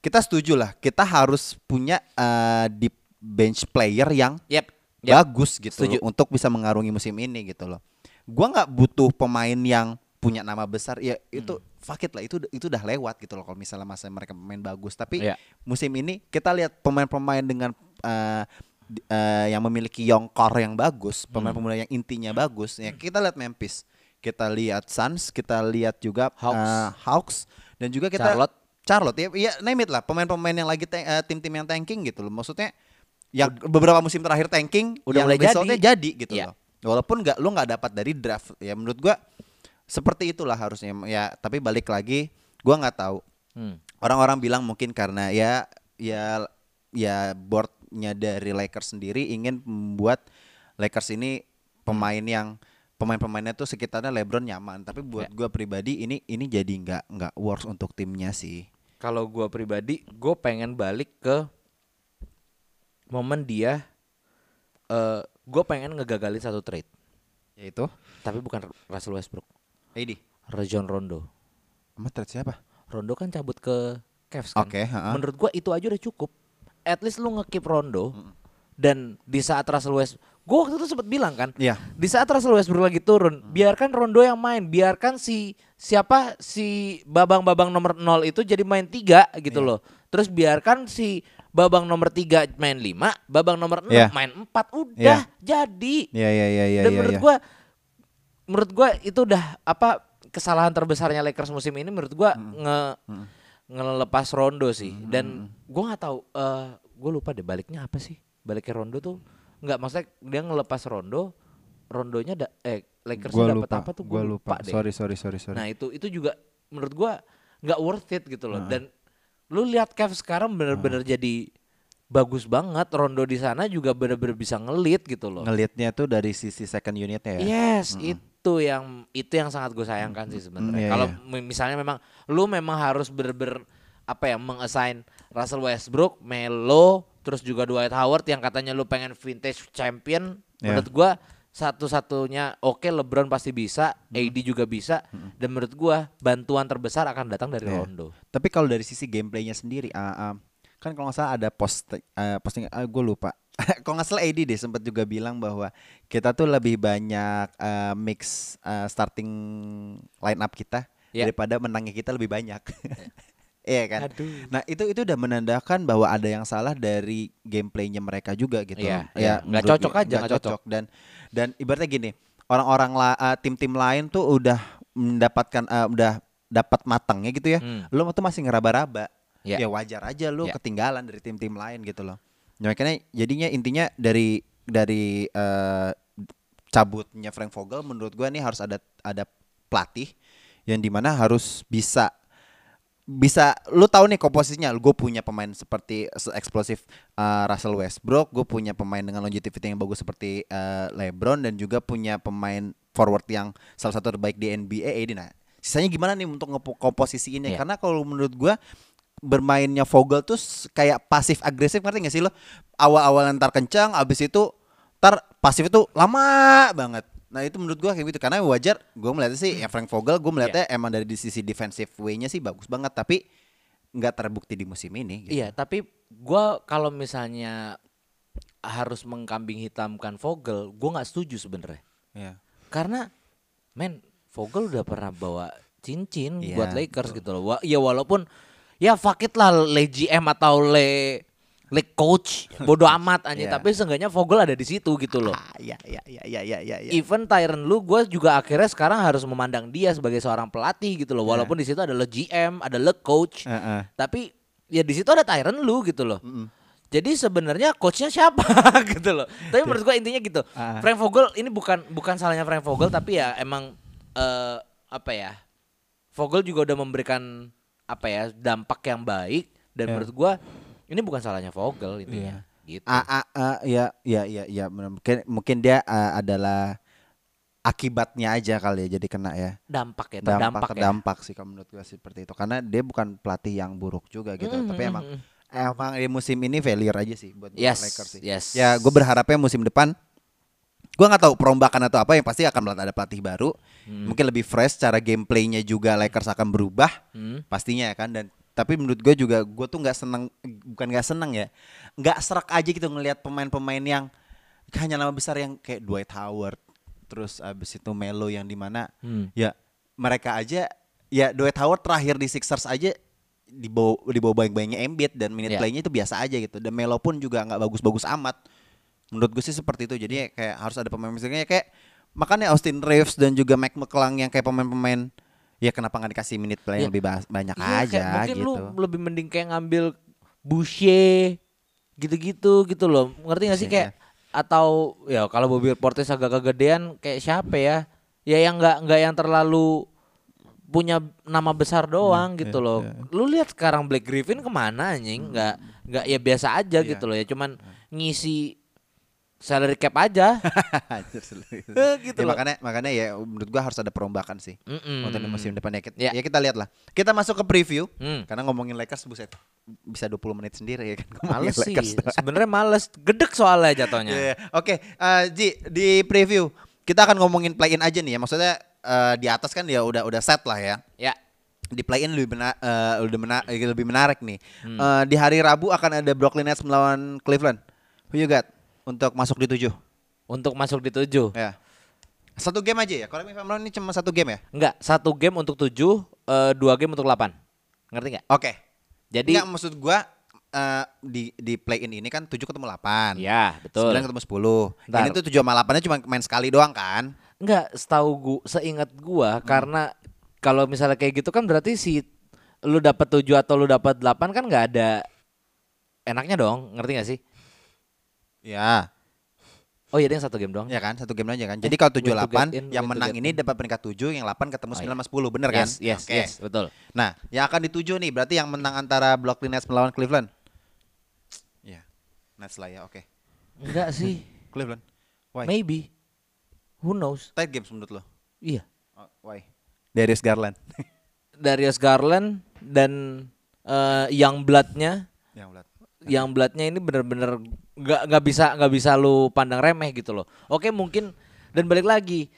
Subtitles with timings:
[0.00, 0.72] kita setuju lah.
[0.74, 4.66] Kita harus punya eh, deep bench player yang Yep.
[5.00, 5.14] Yep.
[5.14, 5.96] bagus gitu Setuju.
[5.96, 7.80] loh, untuk bisa mengarungi musim ini gitu loh.
[8.24, 12.68] Gua nggak butuh pemain yang punya nama besar ya itu fuck it lah itu itu
[12.68, 15.40] udah lewat gitu loh kalau misalnya masa mereka pemain bagus tapi Iya.
[15.62, 18.44] musim ini kita lihat pemain-pemain dengan eh,
[18.82, 23.32] di- eh, yang memiliki young core yang bagus pemain-pemain yang intinya bagus ya kita lihat
[23.34, 23.88] Memphis
[24.20, 26.68] kita lihat Suns kita lihat juga Hawks.
[26.68, 27.36] eh, Hawks
[27.76, 28.52] dan juga kita Charlotte.
[28.82, 32.20] Charlotte ya, ya name it lah pemain-pemain yang lagi tank- eh, tim-tim yang tanking gitu
[32.20, 32.76] loh maksudnya
[33.30, 35.94] yang beberapa musim terakhir tanking Udah yang mulai resultnya jadi.
[35.96, 36.46] jadi gitu Iya.
[36.50, 39.14] loh walaupun nggak lu nggak dapat dari draft ya menurut gua
[39.84, 43.18] seperti itulah harusnya ya tapi balik lagi gua nggak tahu
[43.50, 43.82] Hmm.
[43.98, 45.66] orang-orang bilang mungkin karena ya
[45.98, 46.46] ya
[46.90, 50.22] ya boardnya dari Lakers sendiri ingin membuat
[50.74, 51.42] Lakers ini
[51.82, 52.56] pemain yang
[52.94, 55.34] pemain-pemainnya tuh sekitarnya LeBron nyaman tapi buat Ya.
[55.34, 60.34] gua pribadi ini ini jadi nggak nggak works untuk timnya sih Kalau gua pribadi, gue
[60.36, 61.48] pengen balik ke
[63.10, 63.84] momen dia.
[64.88, 66.86] eh gue pengen ngegagalin satu trade,
[67.54, 67.86] yaitu
[68.22, 69.46] tapi bukan Russell Westbrook,
[69.94, 70.18] AD
[70.50, 71.30] Rajon Rondo.
[71.94, 72.58] sama trade siapa
[72.88, 74.66] Rondo kan cabut ke Cavs kan.
[74.66, 75.14] Oke, ha-ha.
[75.14, 76.30] Menurut gua itu aja udah cukup.
[76.82, 78.14] At least lu ngekeep Rondo
[78.74, 81.78] dan di saat Russell West gua waktu itu sempat bilang kan, Iya.
[81.94, 87.70] di saat Russell Westbrook lagi turun, biarkan Rondo yang main, biarkan si siapa si babang-babang
[87.70, 89.66] nomor 0 itu jadi main tiga gitu Iya.
[89.66, 89.78] loh.
[90.10, 92.94] Terus biarkan si babang nomor 3 main 5,
[93.26, 94.06] babang nomor 6 Iya.
[94.10, 95.98] main 4 udah jadi.
[96.10, 97.20] ya ya ya ya Dan ya, menurut ya.
[97.20, 97.34] gua
[98.44, 102.78] menurut gua itu udah apa kesalahan terbesarnya Lakers musim ini menurut gua nge
[103.68, 104.94] ngelepas Rondo sih.
[105.04, 108.18] Dan gua nggak tahu eh gua lupa deh baliknya apa sih?
[108.40, 109.18] Baliknya Rondo tuh
[109.60, 111.36] nggak maksudnya dia ngelepas Rondo,
[111.86, 114.54] Rondonya da, eh Lakers dapat lupa, apa tuh gua gua lupa.
[114.58, 114.70] deh.
[114.70, 115.56] Sorry, sorry, sorry, sorry.
[115.56, 116.34] Nah, itu itu juga
[116.68, 117.12] menurut gua
[117.60, 118.64] nggak worth it gitu loh.
[118.64, 118.88] Dan
[119.50, 121.50] lu lihat Cavs sekarang bener-bener jadi
[122.06, 122.86] bagus banget.
[122.90, 125.42] Rondo di sana juga bener-bener bisa ngelit gitu loh.
[125.42, 127.40] Ngelihatnya tuh dari sisi second unitnya ya.
[127.42, 130.86] Yes, itu yang itu yang sangat gue sayangkan sih sebenarnya.
[130.86, 131.18] iya, Kalau iya.
[131.26, 133.62] mi- misalnya memang lu memang harus bener-bener
[134.06, 139.70] apa ya mengassign Russell Westbrook, Melo, terus juga Dwight Howard yang katanya lu pengen vintage
[139.70, 140.38] champion.
[140.58, 140.74] Iya.
[140.78, 141.10] Menurut gua
[141.50, 147.50] satu-satunya oke LeBron pasti bisa, AD juga bisa dan menurut gua bantuan terbesar akan datang
[147.50, 147.82] dari Iya.
[147.82, 148.14] Rondo.
[148.30, 150.34] Tapi kalau dari sisi gameplaynya sendiri, ah, ah,
[150.78, 153.34] kan kalau nggak salah ada post eh, posting, gue lupa.
[153.84, 155.68] kalau nggak salah AD deh sempat juga bilang bahwa
[156.06, 159.30] kita tuh lebih banyak eh, mix eh, starting
[160.18, 161.26] line up kita Ya.
[161.26, 162.62] daripada menangnya kita lebih banyak.
[163.60, 164.00] Iya kan.
[164.08, 164.48] Aduh.
[164.48, 168.80] Nah itu itu udah menandakan bahwa ada yang salah dari gameplaynya mereka juga gitu.
[168.80, 169.44] Iya, iya.
[169.44, 170.60] Nggak menurut cocok gue, aja, nggak nggak cocok.
[170.64, 170.82] Dan
[171.30, 172.10] dan ibaratnya gini,
[172.50, 174.58] orang-orang la, eh, tim-tim lain tuh udah
[174.94, 176.12] mendapatkan eh, udah
[176.50, 177.60] dapat matangnya gitu ya.
[177.62, 177.86] Hmm.
[177.94, 179.06] Lu tuh masih ngeraba-raba.
[179.40, 179.56] Iya.
[179.64, 180.60] Ya wajar aja lu Iya.
[180.60, 182.20] ketinggalan dari tim-tim lain gitu loh.
[182.60, 185.90] Ya, makanya jadinya intinya dari dari eh,
[186.68, 189.24] cabutnya Frank Vogel menurut gua nih harus ada ada
[189.72, 190.12] pelatih
[190.68, 192.12] yang di mana harus bisa
[193.10, 194.70] bisa lu tahu nih komposisinya.
[194.78, 196.86] Gue punya pemain seperti se- eksplosif
[197.18, 201.82] uh, Russell Westbrook gue punya pemain dengan longevity yang bagus seperti uh, LeBron dan juga
[201.82, 206.50] punya pemain forward yang salah satu terbaik di NBA AD nah sisanya gimana nih untuk
[206.50, 207.58] ngekomposisiinnya Iya.
[207.60, 208.54] karena kalau menurut gue
[209.20, 210.40] bermainnya Vogel tuh
[210.72, 212.32] kayak pasif agresif ngerti gak sih lo?
[212.80, 214.48] Awal-awal ntar kencang abis itu
[214.96, 216.24] ntar pasif itu lama
[216.72, 220.18] banget nah itu menurut gua kayak gitu karena wajar gue melihatnya sih ya Frank Vogel
[220.18, 223.22] gue melihatnya emang dari di sisi defensive way-nya sih bagus banget tapi
[223.90, 225.26] nggak terbukti di musim ini.
[225.26, 225.34] Gitu.
[225.34, 227.74] Iya, tapi gua kalau misalnya
[228.62, 231.82] harus mengkambing hitamkan Vogel, gua nggak setuju sebenarnya.
[232.14, 232.32] Iya.
[232.70, 233.10] Karena
[233.74, 233.98] men
[234.30, 235.50] Vogel udah pernah bawa
[235.82, 237.42] cincin Iya, buat Lakers gitu loh.
[237.50, 238.30] Wa- Ya walaupun
[238.78, 241.22] ya fuck it lah le GM atau le
[241.70, 243.54] le coach bodoh amat anjing Iya.
[243.54, 245.30] tapi seenggaknya Vogel ada di situ gitu loh.
[245.32, 246.76] Ah, iya iya iya iya iya iya.
[246.82, 246.90] iya.
[246.92, 251.22] Even Tyron Lu gue juga akhirnya sekarang harus memandang dia sebagai seorang pelatih gitu loh.
[251.22, 251.30] Iya.
[251.38, 253.46] Walaupun di situ ada le GM, ada le coach.
[253.46, 253.86] Heeh.
[253.94, 254.34] Tapi
[254.66, 256.18] ya di situ ada Tyron Lu gitu loh.
[256.90, 258.42] Jadi sebenarnya coachnya siapa
[258.92, 259.30] gitu loh.
[259.48, 260.42] Tapi menurut gua intinya gitu.
[260.52, 260.82] Ah.
[260.82, 263.78] Frank Vogel ini bukan bukan salahnya Frank Vogel tapi ya emang
[264.12, 264.56] eh,
[264.90, 265.38] apa ya?
[266.10, 267.46] Vogel juga udah memberikan
[267.86, 269.90] apa ya dampak yang baik dan Ya.
[269.94, 270.32] menurut gua
[270.90, 272.42] ini bukan salahnya Vogel intinya.
[272.66, 272.86] Gitu.
[272.86, 276.78] Ah, ah, ah, ya ya ya ya mungkin mungkin dia ah, adalah
[277.60, 279.50] akibatnya aja kali ya jadi kena ya.
[279.68, 280.68] dampak ya, dampak terdampak ya.
[280.72, 284.54] terdampak sih kalau menurut gue seperti itu karena dia bukan pelatih yang buruk juga gitu
[284.54, 285.18] Mm, tapi mm, emang mm.
[285.52, 288.44] emang di musim ini failure aja sih buat Yes, Lakers sih yes.
[288.56, 289.92] ya gue berharapnya musim depan
[290.96, 293.52] gue nggak tahu perombakan atau apa yang pasti akan ada pelatih baru
[293.88, 297.44] mungkin lebih fresh cara gameplaynya juga Lakers akan berubah Hmm.
[297.50, 300.22] pastinya ya kan dan tapi menurut gue juga gue tuh nggak seneng
[300.66, 301.46] bukan nggak seneng ya
[301.94, 304.04] nggak serak aja gitu ngelihat pemain-pemain yang
[304.72, 306.58] hanya nama besar yang kayak Dwight Howard
[307.06, 309.30] terus abis itu Melo yang di mana Hmm.
[309.32, 309.50] ya
[309.94, 310.70] mereka aja
[311.08, 312.94] ya Dwight Howard terakhir di Sixers aja
[313.44, 315.58] di bawah di bawah bayang-bayangnya Embiid dan minute Ya.
[315.58, 318.38] playnya itu biasa aja gitu dan Melo pun juga nggak bagus-bagus amat
[319.10, 321.66] menurut gue sih seperti itu jadi kayak harus ada pemain misalnya kayak
[322.10, 325.10] makanya Austin Reeves dan juga Mike McClung yang kayak pemain-pemain
[325.60, 326.90] ya kenapa nggak dikasih minute play yang Ya.
[326.90, 329.84] lebih ba- banyak Iya, kayak aja mungkin gitu lu lebih mending kayak ngambil
[330.40, 331.36] Boucher
[331.94, 333.12] gitu-gitu gitu loh.
[333.20, 333.92] Ngerti gak sih kayak
[334.32, 337.84] atau ya kalau Bobby Portis agak kegedean kayak siapa ya?
[338.24, 339.84] Ya yang nggak nggak yang terlalu
[340.64, 340.96] punya
[341.26, 342.80] nama besar doang gitu loh.
[343.10, 345.28] Lu lihat sekarang Black Griffin ke mana anjing?
[345.28, 345.54] Nggak
[345.84, 347.26] nggak ya biasa aja gitu loh ya.
[347.26, 347.58] Cuman
[347.90, 348.59] ngisi
[349.40, 350.36] salary cap aja.
[352.04, 352.36] gitu Ya, loh.
[352.36, 355.08] makanya makanya ya menurut gua harus ada perombakan sih Mm-mm.
[355.08, 356.10] untuk di musim depan ya kita, Ya.
[356.12, 358.28] ya kita lihat lah kita masuk ke preview Hmm.
[358.28, 359.32] karena ngomongin Lakers buset
[359.84, 361.74] bisa 20 menit sendiri ya kan Males sih.
[362.10, 362.84] Sebenarnya males.
[362.92, 364.12] Gedek soalnya jatuhnya.
[364.12, 368.20] Iya, Oke, eh, Ji di preview kita akan ngomongin play in aja nih ya.
[368.20, 370.76] Maksudnya eh, di atas kan ya udah udah set lah ya.
[370.96, 371.12] Ya.
[371.64, 372.58] Di play in lebih benar
[372.98, 374.36] lebih, mena- eh, lebih menarik nih.
[374.66, 374.76] Hmm.
[374.76, 377.62] Eh, di hari Rabu akan ada Brooklyn Nets melawan Cleveland.
[378.10, 378.42] Who you got
[378.90, 379.72] untuk masuk di tujuh?
[380.26, 381.30] Untuk masuk di tujuh.
[381.34, 381.54] Ya.
[382.34, 383.06] Satu game aja ya.
[383.06, 384.38] Me if I'm ini cuma satu game ya?
[384.50, 387.30] Enggak, satu game untuk tujuh, eh, dua game untuk delapan.
[387.90, 388.26] Ngerti nggak?
[388.30, 388.52] Oke.
[389.10, 390.06] Jadi, Enggak maksud gua
[390.50, 393.18] eh, di di play in ini kan 7 ketemu 8.
[393.22, 393.94] ya betul.
[393.94, 394.74] 9 ketemu 10.
[394.90, 394.98] Ntar.
[395.02, 397.14] Ini tuh 7 sama 8 nya cuma main sekali doang kan?
[397.38, 399.46] Enggak, setahu gua, seingat gua, Hmm.
[399.46, 399.82] karena
[400.40, 402.02] kalau misalnya kayak gitu kan berarti si
[402.60, 405.00] lu dapat tujuh atau lu dapat delapan kan nggak ada
[406.02, 407.18] enaknya dong, ngerti nggak sih?
[408.40, 408.88] Ya.
[409.90, 410.70] Oh iya, yang satu game doang.
[410.70, 411.58] Ya kan, satu game aja kan.
[411.58, 413.36] Jadi kalau 7 win to 8 get in, yang menang ini in.
[413.42, 414.90] dapat peringkat 7, yang 8 ketemu Oh, 9 iya.
[414.94, 415.66] sama 10, bener kan?
[415.66, 416.14] Yes, yes, Oke.
[416.14, 416.64] yes, betul.
[416.94, 420.30] Nah, yang akan di 7 nih berarti yang menang antara Brooklyn Nets melawan Cleveland.
[421.66, 421.82] Ya.
[422.38, 423.02] Nets lah ya, oke.
[423.58, 424.22] Enggak sih.
[424.54, 424.82] Cleveland.
[425.34, 425.50] Why?
[425.50, 425.90] Maybe.
[426.86, 427.34] Who knows?
[427.34, 428.02] Tight games menurut lo.
[428.38, 428.62] Iya.
[428.94, 429.42] Oh, why?
[429.90, 430.54] Darius Garland.
[431.34, 433.26] Darius Garland dan
[433.66, 435.66] eh, yang bloodnya yang belat.
[436.08, 437.36] Yang bloodnya ini bener-bener
[437.76, 440.26] nggak nggak bisa nggak bisa lu pandang remeh gitu loh.
[440.48, 441.12] Oke mungkin
[441.52, 442.30] dan balik lagi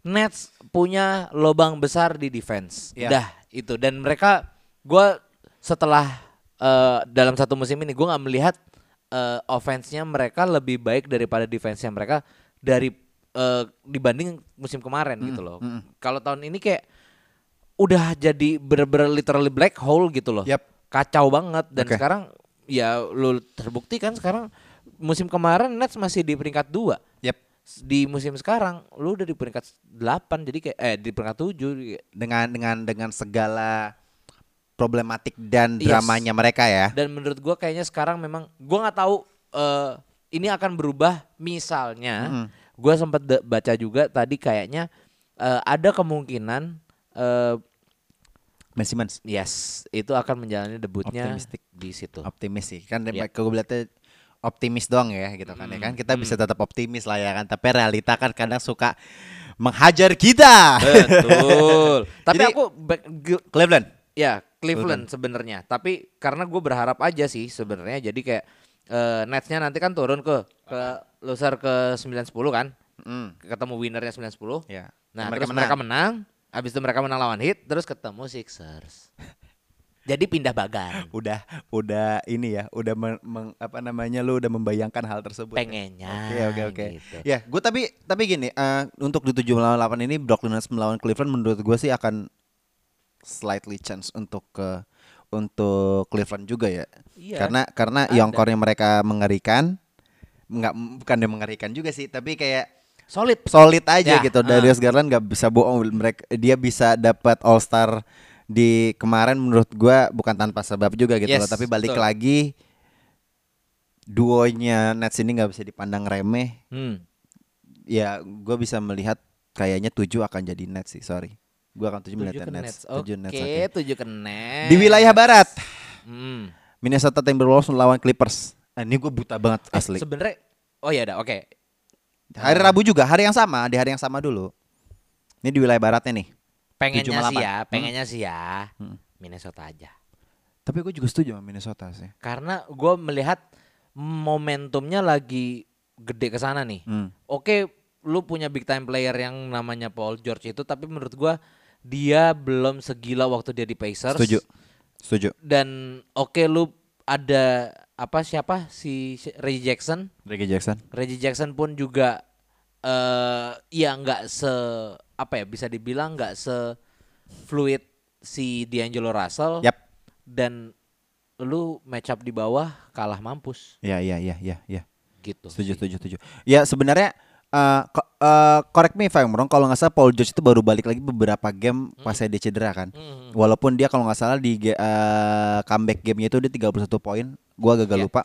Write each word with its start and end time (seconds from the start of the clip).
Nets 0.00 0.56
punya 0.72 1.28
lobang 1.36 1.76
besar 1.76 2.16
di 2.16 2.32
defense. 2.32 2.96
Iya. 2.96 3.08
Udah 3.12 3.26
itu 3.52 3.74
dan 3.76 4.00
mereka 4.00 4.48
gua 4.80 5.20
setelah 5.60 6.08
eh, 6.56 7.04
dalam 7.10 7.36
satu 7.36 7.52
musim 7.58 7.76
ini 7.84 7.92
gua 7.92 8.16
nggak 8.16 8.24
melihat 8.24 8.56
eh, 9.12 9.38
offense-nya 9.44 10.06
mereka 10.08 10.48
lebih 10.48 10.80
baik 10.80 11.04
daripada 11.10 11.44
defense-nya 11.44 11.92
mereka 11.92 12.24
dari 12.56 12.88
eh, 13.36 13.64
dibanding 13.84 14.40
musim 14.56 14.80
kemarin 14.80 15.20
gitu 15.20 15.44
loh. 15.44 15.60
Kalau 16.00 16.24
tahun 16.24 16.48
ini 16.48 16.56
kayak 16.56 16.88
udah 17.80 18.12
jadi 18.12 18.60
bener-bener 18.60 19.08
literally 19.08 19.48
black 19.48 19.80
hole 19.80 20.12
gitu 20.12 20.36
loh 20.36 20.44
Yap. 20.44 20.60
kacau 20.92 21.32
banget 21.32 21.64
dan 21.72 21.84
Oke. 21.88 21.96
sekarang 21.96 22.22
ya 22.66 23.00
lu 23.04 23.38
terbukti 23.54 23.96
kan 23.96 24.12
sekarang 24.12 24.48
musim 24.96 25.26
kemarin 25.26 25.72
Nets 25.72 25.96
masih 25.96 26.20
di 26.20 26.34
peringkat 26.34 26.68
dua 26.68 27.00
Yep. 27.20 27.36
di 27.84 28.04
musim 28.04 28.34
sekarang 28.34 28.82
lu 28.96 29.14
udah 29.14 29.22
di 29.22 29.36
peringkat 29.36 29.62
8 29.86 30.42
jadi 30.42 30.58
kayak 30.58 30.78
eh 30.80 30.96
di 30.96 31.10
peringkat 31.10 31.36
7 31.38 31.54
Dengan 32.10 32.50
dengan 32.50 32.76
dengan 32.82 33.08
segala 33.10 33.94
problematik 34.74 35.36
dan 35.36 35.76
Yes. 35.76 35.86
dramanya 35.86 36.32
mereka 36.32 36.64
ya. 36.64 36.88
dan 36.90 37.12
menurut 37.12 37.36
gua 37.38 37.54
kayaknya 37.54 37.84
sekarang 37.84 38.16
memang 38.16 38.48
gua 38.56 38.88
nggak 38.88 38.96
tahu 38.96 39.22
eh 39.52 39.92
ini 40.30 40.48
akan 40.48 40.72
berubah 40.74 41.20
misalnya 41.36 42.48
gua 42.74 42.94
sempat 42.96 43.20
baca 43.44 43.72
juga 43.76 44.08
tadi 44.08 44.34
kayaknya 44.34 44.88
eh, 45.36 45.60
ada 45.62 45.92
kemungkinan 45.92 46.80
eh 47.12 47.54
Ben 48.76 48.86
Simmons. 48.86 49.18
yes 49.26 49.82
itu 49.90 50.14
akan 50.14 50.46
menjalani 50.46 50.78
debutnya 50.78 51.34
Optimistic. 51.34 51.60
di 51.74 51.90
situ 51.90 52.20
optimis 52.22 52.64
sih 52.70 52.80
kan 52.86 53.02
yeah. 53.10 53.26
gue 53.26 53.42
lihatnya 53.50 53.90
optimis 54.40 54.86
doang 54.86 55.10
ya 55.10 55.34
gitu 55.36 55.52
kan 55.52 55.68
ya 55.68 55.78
kan 55.82 55.92
kita 55.98 56.14
bisa 56.16 56.38
tetap 56.38 56.56
optimis 56.62 57.04
lah 57.04 57.18
ya 57.18 57.34
kan 57.34 57.44
tapi 57.50 57.66
realita 57.74 58.14
kan 58.16 58.30
kadang 58.32 58.62
suka 58.62 58.94
menghajar 59.60 60.14
kita 60.16 60.80
betul 60.80 62.06
tapi 62.28 62.40
Jadi- 62.40 62.52
aku 62.54 62.64
back- 62.72 63.06
Cleveland 63.52 64.00
Ya 64.18 64.42
Cleveland 64.60 65.08
sebenarnya. 65.08 65.64
Tapi 65.64 66.12
karena 66.20 66.44
gue 66.44 66.60
berharap 66.60 66.98
aja 67.00 67.24
sih 67.24 67.48
sebenarnya. 67.48 68.12
Jadi 68.12 68.20
kayak 68.20 68.44
eh, 68.90 69.22
Netsnya 69.24 69.62
nanti 69.62 69.80
kan 69.80 69.96
turun 69.96 70.20
ke 70.20 70.44
ke 70.68 70.80
loser 71.24 71.56
ke 71.56 71.96
9-10 71.96 72.28
kan. 72.52 72.66
Mm, 73.00 73.40
Ketemu 73.40 73.74
winnernya 73.80 74.12
9-10. 74.12 74.68
ya 74.68 74.92
Nah 75.16 75.32
mereka 75.32 75.48
terus 75.48 75.50
menang 75.50 75.62
mereka 75.64 75.76
menang. 75.80 76.12
Habis 76.50 76.74
itu 76.74 76.80
mereka 76.82 77.02
menang 77.02 77.22
lawan 77.22 77.38
Heat. 77.38 77.66
Terus 77.66 77.86
ketemu 77.86 78.26
Sixers. 78.26 79.10
Jadi 80.10 80.24
pindah 80.26 80.50
bagan. 80.50 81.06
udah 81.12 81.38
udah 81.70 82.24
ini 82.24 82.56
ya, 82.58 82.66
udah 82.72 82.94
men- 82.96 83.22
meng- 83.22 83.54
apa 83.60 83.78
namanya 83.78 84.24
lu 84.24 84.40
udah 84.40 84.48
membayangkan 84.50 85.04
hal 85.06 85.20
tersebut. 85.22 85.54
ya? 85.54 85.60
Pengennya. 85.62 86.10
Oke 86.10 86.40
oke 86.50 86.62
oke. 86.72 86.84
gitu. 86.98 87.16
Ya, 87.22 87.38
gue 87.44 87.60
tapi 87.62 87.80
tapi 88.08 88.22
gini, 88.26 88.48
eh, 88.50 88.82
untuk 88.98 89.22
di 89.28 89.36
7 89.36 89.54
melawan 89.54 89.76
8 89.78 90.00
ini 90.08 90.16
Brooklyn 90.18 90.56
Nets 90.56 90.72
melawan 90.72 90.96
Cleveland 90.98 91.30
menurut 91.30 91.60
gue 91.60 91.76
sih 91.78 91.92
akan 91.92 92.26
slightly 93.20 93.76
chance 93.76 94.08
untuk 94.16 94.48
ke 94.50 94.82
untuk 95.30 96.08
Cleveland 96.10 96.48
juga 96.48 96.66
ya. 96.66 96.88
Iya, 97.14 97.36
karena 97.46 97.60
karena 97.70 98.00
young 98.10 98.32
core-nya 98.32 98.58
mereka 98.58 99.04
mengerikan. 99.06 99.76
Enggak 100.50 100.74
bukan 100.74 101.16
dia 101.22 101.30
mengerikan 101.30 101.70
juga 101.70 101.94
sih, 101.94 102.10
tapi 102.10 102.34
kayak 102.34 102.79
Solid. 103.10 103.42
solid 103.44 103.82
aja 103.84 104.14
Ya, 104.14 104.22
gitu. 104.22 104.38
ah. 104.38 104.46
Darius 104.46 104.78
Garland 104.78 105.10
nggak 105.10 105.24
bisa 105.26 105.50
bohong. 105.50 105.82
Mereka 105.84 106.30
dia 106.32 106.54
bisa 106.54 106.94
dapat 106.94 107.42
All 107.42 107.58
Star 107.58 108.06
di 108.46 108.94
kemarin 108.96 109.34
menurut 109.34 109.66
gua 109.72 110.06
bukan 110.08 110.32
tanpa 110.32 110.62
sebab 110.62 110.94
juga 110.94 111.18
gitu 111.18 111.26
Yes, 111.28 111.42
loh. 111.42 111.50
Tapi 111.50 111.66
balik 111.66 111.90
betul. 111.90 111.98
lagi 112.00 112.38
duonya 114.02 114.90
Nets 114.92 115.18
ini 115.18 115.34
nggak 115.34 115.50
bisa 115.50 115.62
dipandang 115.62 116.02
remeh. 116.02 116.54
Hmm. 116.68 117.02
Ya, 117.82 118.22
gua 118.22 118.54
bisa 118.54 118.78
melihat 118.78 119.18
kayaknya 119.52 119.90
tujuh 119.90 120.22
akan 120.22 120.42
jadi 120.44 120.64
Nets 120.64 120.94
sih. 120.94 121.02
Sorry, 121.02 121.34
gua 121.72 121.90
akan 121.90 122.06
tujuh 122.06 122.14
Tujuh 122.14 122.22
melihat 122.24 122.46
Nets. 122.48 122.62
Nets. 122.62 122.78
Tujuh 122.86 123.14
Oke, 123.16 123.22
Nets. 123.26 123.34
oke. 123.36 123.62
tujuh 123.76 123.94
ke 123.96 124.06
Nets. 124.06 124.68
Di 124.68 124.76
wilayah 124.76 125.10
barat, 125.10 125.48
Hmm. 126.00 126.54
Minnesota 126.78 127.20
Timberwolves 127.20 127.68
melawan 127.68 127.98
Clippers. 127.98 128.54
Ah, 128.72 128.80
ini 128.80 128.96
gue 128.96 129.10
buta 129.10 129.36
banget 129.36 129.66
Eh, 129.68 129.76
asli. 129.76 129.98
Sebenarnya 129.98 130.38
Oh 130.80 130.88
ya 130.88 131.04
udah, 131.04 131.20
oke. 131.20 131.44
Hari 132.36 132.58
Rabu 132.62 132.86
juga, 132.86 133.02
hari 133.02 133.26
yang 133.26 133.34
sama, 133.34 133.66
di 133.66 133.74
hari 133.74 133.90
yang 133.90 134.00
sama 134.02 134.22
dulu. 134.22 134.54
Ini 135.42 135.50
di 135.50 135.58
wilayah 135.58 135.80
baratnya 135.82 136.22
nih. 136.22 136.28
Pengennya 136.78 137.20
sih 137.28 137.36
ya, 137.42 137.54
Hmm. 137.60 137.68
pengennya 137.68 138.04
sih 138.06 138.20
ya. 138.22 138.70
Hmm. 138.78 138.96
Minnesota 139.20 139.68
aja. 139.68 139.90
Tapi 140.64 140.78
gue 140.80 140.92
juga 140.96 141.08
setuju 141.10 141.36
sama 141.36 141.44
Minnesota 141.44 141.90
sih. 141.92 142.08
Karena 142.22 142.64
gue 142.70 142.92
melihat 142.96 143.40
momentumnya 143.96 145.02
lagi 145.02 145.66
gede 146.00 146.32
ke 146.32 146.38
sana 146.40 146.64
nih. 146.64 146.80
Hmm. 146.88 147.12
Oke, 147.28 147.68
lu 148.06 148.24
punya 148.24 148.48
big 148.48 148.64
time 148.64 148.88
player 148.88 149.12
yang 149.12 149.52
namanya 149.52 149.92
Paul 149.92 150.16
George 150.16 150.48
itu, 150.56 150.62
tapi 150.64 150.88
menurut 150.88 151.12
gua 151.12 151.36
dia 151.84 152.32
belum 152.32 152.80
segila 152.80 153.28
waktu 153.28 153.52
dia 153.52 153.66
di 153.68 153.76
Pacers. 153.76 154.16
Setuju. 154.16 154.40
Setuju. 155.00 155.28
Dan 155.40 156.00
oke 156.12 156.44
lu 156.48 156.68
ada 157.04 157.72
apa 158.00 158.24
siapa 158.24 158.64
si 158.72 159.20
Reggie 159.36 159.68
Jackson? 159.68 160.08
Reggie 160.24 160.48
Jackson. 160.48 160.80
Reggie 160.88 161.20
Jackson 161.20 161.52
pun 161.52 161.76
juga 161.76 162.24
eh 162.80 163.52
ya 163.68 163.92
nggak 163.92 164.24
se 164.24 164.48
apa 165.14 165.34
ya 165.36 165.44
bisa 165.44 165.68
dibilang 165.68 166.16
nggak 166.16 166.32
se 166.32 166.80
fluid 167.44 167.84
si 168.18 168.64
D'Angelo 168.64 169.12
Russell 169.12 169.60
Yap. 169.60 169.76
dan 170.24 170.72
lu 171.36 171.76
match 171.84 172.08
up 172.08 172.20
di 172.20 172.32
bawah 172.32 172.72
kalah 172.90 173.20
mampus 173.20 173.76
Ya, 173.80 174.00
ya, 174.00 174.16
ya, 174.16 174.36
ya, 174.40 174.64
ya. 174.64 174.82
gitu. 175.20 175.52
Setuju, 175.52 175.72
sih. 175.72 175.76
setuju, 175.76 175.94
setuju. 176.00 176.16
Ya 176.48 176.64
sebenarnya 176.64 177.12
eh 177.52 177.82
eh, 178.20 178.60
correct 178.70 178.94
me 178.94 179.06
if 179.06 179.14
I'm 179.14 179.32
wrong. 179.32 179.48
Kalau 179.48 179.64
nggak 179.64 179.80
salah 179.80 179.90
Paul 179.90 180.12
George 180.12 180.30
itu 180.30 180.40
baru 180.40 180.60
balik 180.60 180.84
lagi 180.84 181.00
beberapa 181.00 181.48
game 181.50 181.90
pas 181.98 182.14
dia 182.14 182.40
cedera 182.40 182.70
kan. 182.70 182.88
Hmm. 182.92 183.32
Walaupun 183.32 183.74
dia 183.74 183.88
kalau 183.88 184.04
nggak 184.04 184.18
salah 184.18 184.36
di 184.36 184.60
eh, 184.62 185.58
comeback 185.64 186.00
gamenya 186.00 186.28
itu 186.28 186.38
dia 186.38 186.52
31 186.70 187.00
poin. 187.00 187.26
Gua 187.56 187.72
agak 187.74 187.96
Iya. 187.96 188.04
lupa. 188.04 188.22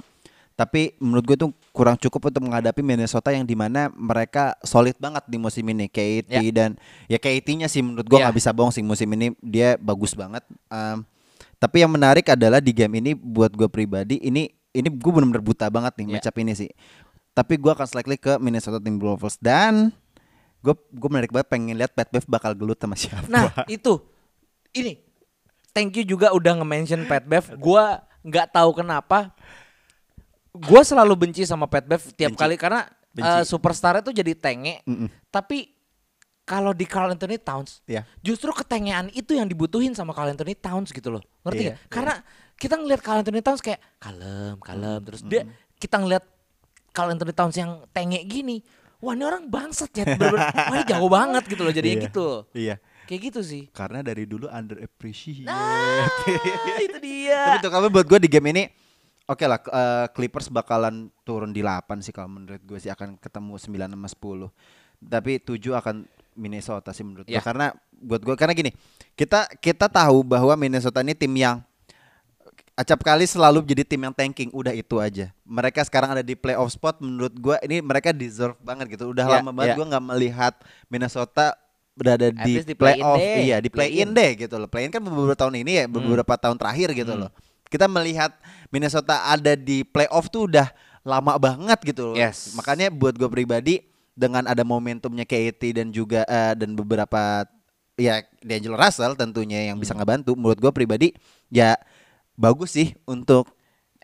Tapi 0.55 0.95
menurut 1.03 1.23
gue 1.25 1.35
itu 1.35 1.47
kurang 1.75 1.99
cukup 1.99 2.31
untuk 2.31 2.47
menghadapi 2.47 2.79
Minnesota 2.79 3.27
yang 3.27 3.43
di 3.43 3.59
mana 3.59 3.91
mereka 3.91 4.55
solid 4.63 4.95
banget 4.95 5.27
di 5.27 5.35
musim 5.35 5.67
ini. 5.67 5.91
KT 5.91 6.31
Ya. 6.31 6.39
dan 6.55 6.79
ya 7.11 7.19
KT-nya 7.19 7.67
sih 7.67 7.83
menurut 7.83 8.07
gua 8.07 8.23
Ya. 8.23 8.23
nggak 8.31 8.37
bisa 8.39 8.55
bohong 8.55 8.71
sih 8.71 8.79
musim 8.79 9.11
ini 9.11 9.35
dia 9.43 9.75
bagus 9.75 10.15
banget. 10.15 10.47
Em, 10.71 11.03
tapi 11.59 11.83
yang 11.83 11.91
menarik 11.91 12.23
adalah 12.29 12.63
di 12.63 12.71
game 12.71 13.03
ini 13.03 13.11
buat 13.11 13.51
gue 13.51 13.67
pribadi 13.67 14.15
ini 14.19 14.47
ini 14.71 14.87
gue 14.87 15.11
benar-benar 15.11 15.43
buta 15.43 15.67
banget 15.67 15.91
nih 15.99 16.05
Ya. 16.07 16.13
matchup 16.19 16.35
ini 16.39 16.51
sih. 16.55 16.71
Tapi 17.35 17.59
gua 17.59 17.75
akan 17.75 17.83
slightly 17.85 18.15
ke 18.15 18.39
Minnesota 18.39 18.79
Timberwolves 18.79 19.35
dan 19.37 19.91
gue 20.59 20.73
gue 20.73 21.09
menarik 21.11 21.29
banget 21.29 21.45
pengen 21.45 21.75
lihat 21.75 21.91
Pat 21.91 22.09
Bev 22.09 22.25
bakal 22.25 22.55
gelut 22.55 22.79
sama 22.79 22.95
siapa. 22.95 23.27
Nah 23.27 23.51
itu 23.67 24.01
ini 24.71 24.97
thank 25.69 25.93
you 25.93 26.01
juga 26.01 26.31
udah 26.31 26.57
nge-mention 26.57 27.05
Pat 27.05 27.21
Bev. 27.21 27.53
Gua 27.55 27.99
nggak 28.23 28.49
tahu 28.49 28.71
kenapa. 28.73 29.29
Gua 30.55 30.81
selalu 30.81 31.13
benci 31.19 31.43
sama 31.43 31.67
Pat 31.67 31.83
Bev 31.83 32.01
tiap 32.15 32.31
Benci. 32.33 32.39
kali 32.39 32.55
karena 32.55 32.87
Benci. 33.11 33.27
eh, 33.29 33.43
superstar 33.43 33.99
itu 33.99 34.09
jadi 34.09 34.31
tenge. 34.33 34.79
Mm-mm. 34.87 35.11
Tapi 35.27 35.75
kalau 36.41 36.71
di 36.71 36.85
Carl 36.85 37.09
Anthony 37.09 37.35
Towns, 37.35 37.81
Ya. 37.83 38.05
justru 38.21 38.49
ketengean 38.49 39.09
itu 39.11 39.33
yang 39.33 39.45
dibutuhin 39.45 39.91
sama 39.91 40.13
Carl 40.13 40.29
Anthony 40.29 40.53
Towns 40.53 40.89
gitu 40.89 41.09
loh. 41.09 41.21
Ngerti 41.41 41.61
Iya, 41.61 41.69
nggak? 41.73 41.89
Karena 41.89 42.13
kita 42.55 42.73
ngelihat 42.77 43.01
Carl 43.01 43.19
Anthony 43.19 43.41
Towns 43.41 43.61
kayak 43.61 43.81
kalem, 43.97 44.55
kalem 44.61 44.99
terus 45.03 45.21
dia 45.21 45.43
kita 45.75 45.99
ngelihat 45.99 46.23
Carl 46.95 47.11
Anthony 47.11 47.35
Towns 47.35 47.55
yang 47.55 47.83
tenge 47.91 48.23
gini. 48.23 48.63
Wah 49.03 49.11
ini 49.11 49.21
orang 49.21 49.45
bangsat 49.45 49.91
ya, 49.91 50.15
wah 50.15 50.49
ini 50.71 50.87
jago 50.87 51.11
banget 51.11 51.43
gitu 51.45 51.61
loh 51.61 51.69
jadinya 51.69 51.97
Iya. 51.99 52.05
gitu. 52.07 52.27
Iya. 52.55 52.75
Kayak 53.05 53.21
gitu 53.29 53.39
sih. 53.43 53.63
Karena 53.69 53.99
dari 54.01 54.23
dulu 54.25 54.47
underappreciate. 54.47 55.45
Nah, 55.45 56.07
itu 56.79 56.97
dia. 56.97 57.37
Tapi 57.45 57.57
untuk 57.61 57.71
kamu 57.75 57.87
buat 57.91 58.05
gue 58.07 58.19
di 58.23 58.29
game 58.31 58.49
ini 58.49 58.63
Oke 59.25 59.49
lah 59.49 59.57
eh, 59.57 60.05
Clippers 60.13 60.53
bakalan 60.53 61.09
turun 61.25 61.49
di 61.49 61.65
8 61.65 61.97
sih 61.99 62.13
kalau 62.13 62.29
menurut 62.31 62.61
gue 62.61 62.77
sih 62.77 62.89
akan 62.89 63.17
ketemu 63.17 63.57
9 63.57 63.89
sama 63.89 64.07
10. 64.07 64.53
Tapi 65.01 65.31
7 65.41 65.73
akan 65.75 65.95
Minnesota 66.37 66.93
sih 66.93 67.01
menurut 67.01 67.25
gue 67.25 67.33
Ya. 67.33 67.41
karena 67.41 67.73
buat 67.91 68.21
gue 68.21 68.37
karena 68.37 68.53
gini, 68.53 68.69
kita 69.17 69.49
kita 69.57 69.89
tahu 69.89 70.21
bahwa 70.21 70.53
Minnesota 70.53 71.01
ini 71.01 71.17
tim 71.17 71.33
yang 71.33 71.57
acap 72.75 72.99
kali 73.01 73.23
selalu 73.23 73.63
jadi 73.63 73.83
tim 73.83 74.01
yang 74.01 74.11
tanking, 74.11 74.51
udah 74.51 74.71
itu 74.71 74.99
aja. 74.99 75.31
Mereka 75.41 75.79
sekarang 75.81 76.11
ada 76.11 76.23
di 76.23 76.35
playoff 76.35 76.69
spot 76.69 76.99
menurut 76.99 77.31
gue 77.31 77.55
ini 77.63 77.79
mereka 77.79 78.11
deserve 78.11 78.59
banget 78.59 78.91
gitu. 78.91 79.09
Udah 79.09 79.23
Ya, 79.23 79.39
lama 79.39 79.51
banget 79.51 79.71
ya. 79.71 79.75
gue 79.75 79.85
nggak 79.87 80.05
melihat 80.05 80.53
Minnesota 80.85 81.55
berada 81.93 82.27
At 82.27 82.43
di, 82.43 82.59
di 82.61 82.75
playoff. 82.75 83.15
deh, 83.15 83.47
Iya, 83.47 83.57
di 83.57 83.69
play-in 83.69 84.11
deh 84.11 84.31
gitu 84.37 84.55
loh. 84.55 84.67
Play-in 84.67 84.91
kan 84.91 84.99
beberapa 84.99 85.33
tahun 85.33 85.63
ini 85.63 85.71
ya, 85.73 85.83
Hmm. 85.87 85.95
beberapa 85.95 86.35
tahun 86.35 86.55
terakhir 86.55 86.91
gitu 86.91 87.15
loh. 87.15 87.31
Kita 87.65 87.87
melihat 87.87 88.35
Minnesota 88.67 89.23
ada 89.25 89.55
di 89.55 89.81
playoff 89.81 90.27
tuh 90.27 90.51
udah 90.51 90.67
lama 91.01 91.39
banget 91.39 91.79
gitu 91.85 92.11
loh. 92.11 92.15
Yes. 92.15 92.51
Makanya 92.53 92.91
buat 92.91 93.15
gue 93.15 93.29
pribadi 93.31 93.79
dengan 94.11 94.43
ada 94.43 94.63
momentumnya 94.63 95.23
KT 95.23 95.71
dan 95.73 95.87
juga 95.89 96.23
eh, 96.23 96.53
dan 96.53 96.71
beberapa 96.73 97.47
ya 97.95 98.19
D'Angelo 98.39 98.75
Russell 98.75 99.15
tentunya 99.15 99.71
yang 99.71 99.79
Hmm. 99.79 99.83
bisa 99.87 99.95
ngebantu. 99.95 100.35
Menurut 100.35 100.59
gue 100.59 100.71
pribadi 100.71 101.07
ya 101.47 101.79
bagus 102.35 102.71
sih 102.71 102.93
untuk 103.03 103.51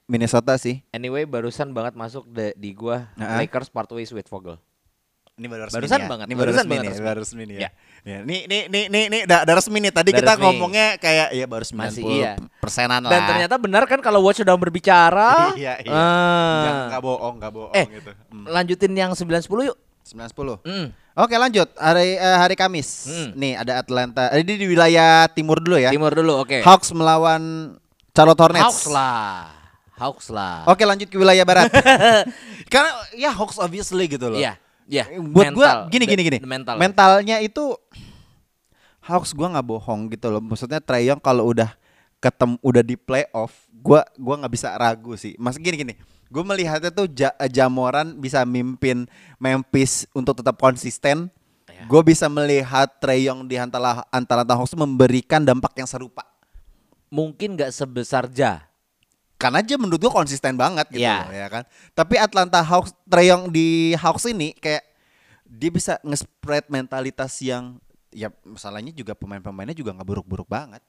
Minnesota 0.06 0.56
sih. 0.56 0.84
Anyway, 0.90 1.24
barusan 1.24 1.72
banget 1.72 1.94
masuk 1.94 2.28
de- 2.28 2.52
di 2.54 2.72
gua 2.72 3.08
Nah. 3.14 3.38
Lakers 3.38 3.68
part 3.68 3.88
ways 3.90 4.10
with 4.10 4.28
Vogel. 4.28 4.60
Ini 5.34 5.48
baru 5.48 5.64
resmi 5.64 5.78
Barusan 5.80 6.00
ya. 6.00 6.08
banget, 6.08 6.26
Ini 6.26 6.36
baru 6.36 6.44
barusan 6.44 6.60
resmi 6.60 6.76
banget 6.76 6.92
resmi. 6.92 7.06
baru 7.08 7.20
resmi 7.20 7.42
nih 7.42 7.56
ya. 7.56 7.62
Ya. 7.62 7.70
Ya, 8.04 8.18
Nih 8.22 8.40
nih 8.44 8.62
nih 8.68 8.84
nih 8.90 9.04
nih 9.08 9.22
udah, 9.24 9.40
udah 9.42 9.56
resmi 9.56 9.78
nih. 9.80 9.92
Tadi 9.92 10.10
Udah 10.10 10.20
kita 10.20 10.32
resmi. 10.34 10.44
ngomongnya 10.44 10.88
kayak 10.98 11.28
ya 11.32 11.46
baru 11.46 11.64
90 11.64 11.82
Masih 11.88 12.04
iya. 12.04 12.32
persenan 12.60 13.02
lah. 13.02 13.10
Dan 13.10 13.22
ternyata 13.26 13.56
benar 13.58 13.84
kan 13.86 14.00
kalau 14.00 14.20
Watch 14.22 14.38
sudah 14.38 14.54
berbicara. 14.54 15.32
Iya, 15.56 15.74
iya. 15.80 15.90
Ah. 15.90 16.60
Nggak, 16.60 16.74
nggak 16.90 17.02
bohong, 17.02 17.36
nggak 17.38 17.52
bohong 17.52 17.74
Eh, 17.74 17.86
gitu. 17.90 18.12
Hmm. 18.28 18.46
lanjutin 18.46 18.92
yang 18.92 19.12
9-10 19.14 19.48
yuk. 19.66 19.78
910. 20.04 20.60
Mm. 20.62 20.88
Oke 21.16 21.36
lanjut 21.36 21.70
hari 21.76 22.14
eh, 22.14 22.38
hari 22.38 22.54
Kamis. 22.54 23.08
Hmm. 23.08 23.30
Nih 23.34 23.54
ada 23.56 23.80
Atlanta. 23.80 24.30
Eh, 24.30 24.42
Ini 24.42 24.54
di 24.56 24.68
wilayah 24.68 25.26
timur 25.28 25.58
dulu 25.58 25.78
ya. 25.78 25.90
Timur 25.90 26.12
dulu, 26.12 26.38
oke. 26.38 26.60
Hawks 26.60 26.92
melawan 26.92 27.74
Charlotte 28.12 28.42
Hornets. 28.44 28.64
Hawks 28.68 28.86
lah. 28.92 29.48
Hawks 29.96 30.28
lah. 30.34 30.66
Oke 30.68 30.84
lanjut 30.84 31.08
ke 31.08 31.16
wilayah 31.16 31.46
barat. 31.46 31.70
Karena 32.74 32.92
ya 33.16 33.30
Hawks 33.32 33.62
obviously 33.62 34.10
gitu 34.10 34.34
loh. 34.34 34.40
Iya, 34.40 34.58
iya. 34.90 35.08
Buat 35.22 35.54
Mental. 35.54 35.80
gini 35.94 36.06
gini 36.10 36.22
gini. 36.26 36.38
the 36.42 36.50
mental. 36.50 36.76
Mentalnya 36.82 37.38
itu 37.40 37.78
Hawks 39.02 39.34
gua 39.34 39.54
nggak 39.54 39.68
bohong 39.68 40.10
gitu 40.10 40.28
loh. 40.30 40.42
Maksudnya 40.42 40.82
Trae 40.82 41.06
Young 41.06 41.22
kalau 41.22 41.50
udah 41.50 41.74
ketemu 42.22 42.56
udah 42.62 42.84
di 42.86 42.96
playoff, 42.98 43.66
gua 43.74 44.06
gua 44.18 44.42
nggak 44.42 44.54
bisa 44.54 44.74
ragu 44.74 45.14
sih. 45.18 45.38
Mas 45.38 45.58
gini 45.58 45.78
gini. 45.78 45.94
Gue 46.32 46.48
melihatnya 46.48 46.88
tuh 46.96 47.12
Ja- 47.12 47.36
Jamoran 47.52 48.16
bisa 48.16 48.48
mimpin 48.48 49.04
Memphis 49.36 50.08
untuk 50.16 50.40
tetap 50.40 50.56
konsisten. 50.56 51.28
Ya. 51.68 51.84
Gue 51.92 52.00
bisa 52.08 52.32
melihat 52.32 52.88
Trae 53.04 53.28
Young 53.28 53.52
di 53.52 53.60
antara 53.60 54.08
antara 54.08 54.48
Hawks 54.48 54.72
memberikan 54.72 55.44
dampak 55.44 55.76
yang 55.76 55.92
serupa. 55.92 56.31
Mungkin 57.12 57.60
nggak 57.60 57.76
sebesar 57.76 58.32
Ja. 58.34 58.66
Karena 59.36 59.58
aja 59.66 59.74
menurut 59.74 59.98
gue 59.98 60.14
konsisten 60.14 60.54
banget 60.54 60.86
gitu 60.94 61.02
loh, 61.02 61.34
ya 61.34 61.50
kan. 61.50 61.66
Tapi 61.98 62.14
Atlanta 62.22 62.62
Hawks 62.62 62.94
Trae 63.10 63.26
Young 63.26 63.50
di 63.50 63.98
Hawks 63.98 64.30
ini 64.30 64.54
kayak 64.54 64.86
dia 65.50 65.74
bisa 65.74 65.98
nge-spread 66.06 66.70
mentalitas 66.70 67.42
yang 67.42 67.82
ya 68.14 68.30
masalahnya 68.46 68.94
juga 68.94 69.18
pemain-pemainnya 69.18 69.74
juga 69.74 69.98
nggak 69.98 70.08
buruk-buruk 70.08 70.46
banget. 70.46 70.86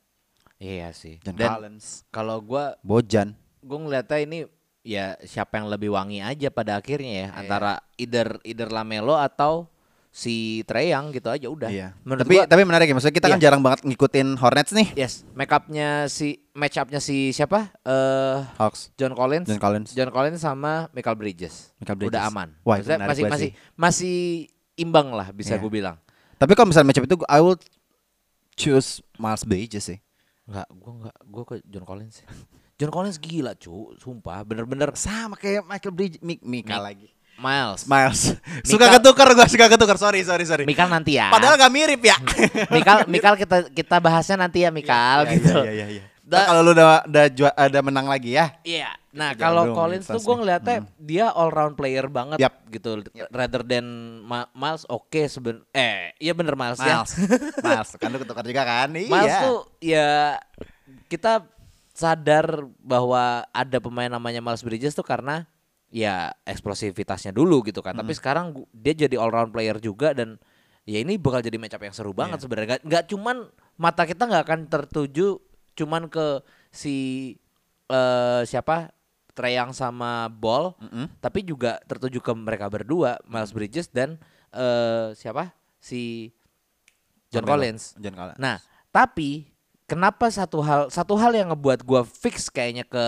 Iya 0.61 0.93
sih. 0.93 1.17
John 1.25 1.35
Dan 1.35 1.49
Collins, 1.49 2.07
kalau 2.13 2.39
gua 2.45 2.77
Bojan. 2.85 3.35
gue 3.63 3.79
ngeliatnya 3.79 4.19
ini 4.21 4.39
ya 4.85 5.15
siapa 5.23 5.59
yang 5.59 5.71
lebih 5.71 5.95
wangi 5.95 6.19
aja 6.21 6.51
pada 6.51 6.77
akhirnya 6.77 7.13
ya 7.15 7.29
antara 7.33 7.79
either 7.97 8.37
either 8.43 8.69
Lamelo 8.69 9.15
atau 9.15 9.71
si 10.13 10.61
Trae 10.69 10.93
Young 10.93 11.09
gitu 11.11 11.33
aja 11.33 11.49
udah. 11.49 11.73
Iya. 11.73 11.97
Menurut 12.05 12.21
tapi 12.23 12.37
gua 12.37 12.45
tapi 12.45 12.63
menarik 12.63 12.85
ya 12.85 12.93
maksudnya 12.93 13.17
kita 13.17 13.27
kan 13.27 13.41
Iya. 13.41 13.45
jarang 13.49 13.65
banget 13.65 13.81
ngikutin 13.83 14.37
Hornets 14.37 14.71
nih. 14.71 14.89
yes, 14.95 15.25
make 15.33 15.49
upnya 15.49 16.05
si 16.07 16.37
match 16.53 16.77
upnya 16.77 17.01
si 17.01 17.33
siapa? 17.33 17.73
Eh 17.83 18.39
Hawks. 18.61 18.93
John 18.95 19.17
Collins. 19.17 19.49
John 19.49 19.57
Collins. 19.57 19.97
John 19.97 20.13
Collins 20.13 20.37
sama 20.39 20.93
Michael 20.93 21.17
Bridges. 21.17 21.73
Michael 21.81 21.97
Udah 21.97 22.09
Bridges. 22.13 22.29
aman. 22.29 22.49
Wah, 22.61 22.77
itu 22.77 22.93
masih 22.93 23.25
masih 23.25 23.49
sih. 23.49 23.53
masih 23.73 24.17
imbang 24.77 25.09
lah 25.11 25.33
bisa 25.33 25.57
Iya. 25.57 25.65
gue 25.65 25.73
bilang. 25.73 25.97
Tapi 26.37 26.53
kalau 26.53 26.69
misalnya 26.69 26.93
matchup 26.93 27.09
itu 27.09 27.17
I 27.25 27.41
will 27.41 27.57
choose 28.53 29.01
Miles 29.17 29.43
Bridges 29.43 29.89
sih. 29.89 29.99
Enggak, 30.45 30.69
gua 30.75 30.93
enggak, 30.93 31.17
gua 31.25 31.43
ke 31.47 31.55
John 31.65 31.87
Collins. 31.87 32.21
sih. 32.21 32.27
John 32.77 32.91
Collins 32.91 33.17
gila, 33.17 33.55
cu, 33.55 33.95
sumpah, 33.95 34.43
bener-bener 34.43 34.91
Sama 34.93 35.39
kayak 35.39 35.63
Michael 35.63 35.95
Bridges, 35.95 36.21
Mik 36.21 36.43
Mika 36.43 36.77
Mi- 36.77 36.85
lagi. 36.85 37.09
Miles. 37.39 37.89
Miles. 37.89 38.21
suka 38.63 38.87
ketukar 38.99 39.35
gua, 39.35 39.47
suka 39.51 39.67
ketukar. 39.67 39.97
Sorry, 39.99 40.23
sorry, 40.23 40.45
sorry. 40.47 40.65
Mikal 40.69 40.87
nanti 40.87 41.19
ya. 41.19 41.33
Padahal 41.33 41.59
gak 41.59 41.73
mirip 41.73 42.03
ya. 42.03 42.17
Mikal, 42.77 43.09
Mikal 43.11 43.35
kita 43.41 43.69
kita 43.73 43.97
bahasnya 43.99 44.37
nanti 44.47 44.63
ya 44.63 44.71
Mikal 44.71 45.27
Iya, 45.27 45.33
gitu. 45.37 45.59
Iya, 45.65 45.73
iya, 45.73 45.87
iya. 46.01 46.05
Ntar 46.23 46.49
kalau 46.49 46.61
lu 46.65 46.71
udah 46.73 47.03
udah 47.05 47.53
ada 47.59 47.79
menang 47.83 48.07
lagi 48.07 48.39
ya. 48.39 48.55
Iya. 48.63 48.95
Nah, 49.13 49.37
Jangan 49.37 49.45
kalau 49.45 49.65
Collins 49.77 50.09
tuh 50.09 50.23
gue 50.25 50.37
ngeliatnya 50.41 50.77
dia 50.97 51.29
all 51.37 51.53
round 51.53 51.77
player 51.77 52.09
banget 52.09 52.41
Yap. 52.41 52.65
gitu. 52.73 53.05
Rather 53.29 53.61
than 53.61 53.85
Ma- 54.25 54.49
Miles 54.57 54.89
oke 54.89 55.21
seben 55.29 55.61
eh 55.77 56.17
iya 56.17 56.33
bener 56.33 56.57
Miles, 56.57 56.81
ya. 56.81 57.05
Miles. 57.05 57.13
Miles 57.67 57.91
kan 58.01 58.09
lu 58.09 58.19
ketukar 58.25 58.45
juga 58.49 58.63
kan? 58.65 58.89
Miles 58.89 59.13
iya. 59.29 59.41
tuh 59.45 59.59
ya 59.85 60.11
kita 61.13 61.45
sadar 61.93 62.65
bahwa 62.81 63.45
ada 63.53 63.79
pemain 63.85 64.09
namanya 64.09 64.41
Miles 64.41 64.65
Bridges 64.65 64.97
tuh 64.97 65.05
karena 65.05 65.45
ya 65.93 66.33
eksplosivitasnya 66.43 67.31
dulu 67.31 67.61
gitu 67.63 67.85
kan. 67.85 67.93
Hmm. 67.93 68.01
Tapi 68.03 68.13
sekarang 68.17 68.47
gu- 68.51 68.69
dia 68.73 68.97
jadi 68.97 69.21
all 69.21 69.29
round 69.29 69.53
player 69.53 69.77
juga 69.77 70.17
dan 70.17 70.41
ya 70.83 70.99
ini 70.99 71.15
bakal 71.15 71.39
jadi 71.39 71.61
matchup 71.61 71.85
yang 71.85 71.93
seru 71.93 72.11
banget 72.11 72.41
Iya. 72.41 72.45
sebenarnya. 72.49 72.77
Nggak 72.81 73.05
cuman 73.13 73.37
mata 73.77 74.03
kita 74.03 74.25
nggak 74.25 74.45
akan 74.49 74.61
tertuju 74.67 75.37
cuman 75.73 76.09
ke 76.09 76.41
si 76.69 76.97
eh 77.87 78.43
siapa 78.43 78.91
Trae 79.33 79.57
Young 79.57 79.73
sama 79.73 80.29
Ball, 80.29 80.77
Mm-mm. 80.77 81.09
tapi 81.17 81.41
juga 81.41 81.81
tertuju 81.85 82.21
ke 82.21 82.33
mereka 82.33 82.69
berdua, 82.69 83.17
Miles 83.25 83.53
Bridges 83.53 83.89
dan 83.89 84.21
eh 84.53 85.13
siapa 85.13 85.53
si 85.77 86.33
John 87.33 87.45
Carmelo. 87.45 87.65
Collins. 87.65 87.97
John 87.97 88.13
Collins. 88.13 88.37
Nah, 88.37 88.61
tapi 88.89 89.49
kenapa 89.89 90.29
satu 90.29 90.61
hal 90.61 90.89
satu 90.89 91.17
hal 91.17 91.33
yang 91.33 91.49
ngebuat 91.49 91.81
gua 91.81 92.05
fix 92.05 92.53
kayaknya 92.53 92.85
ke 92.85 93.05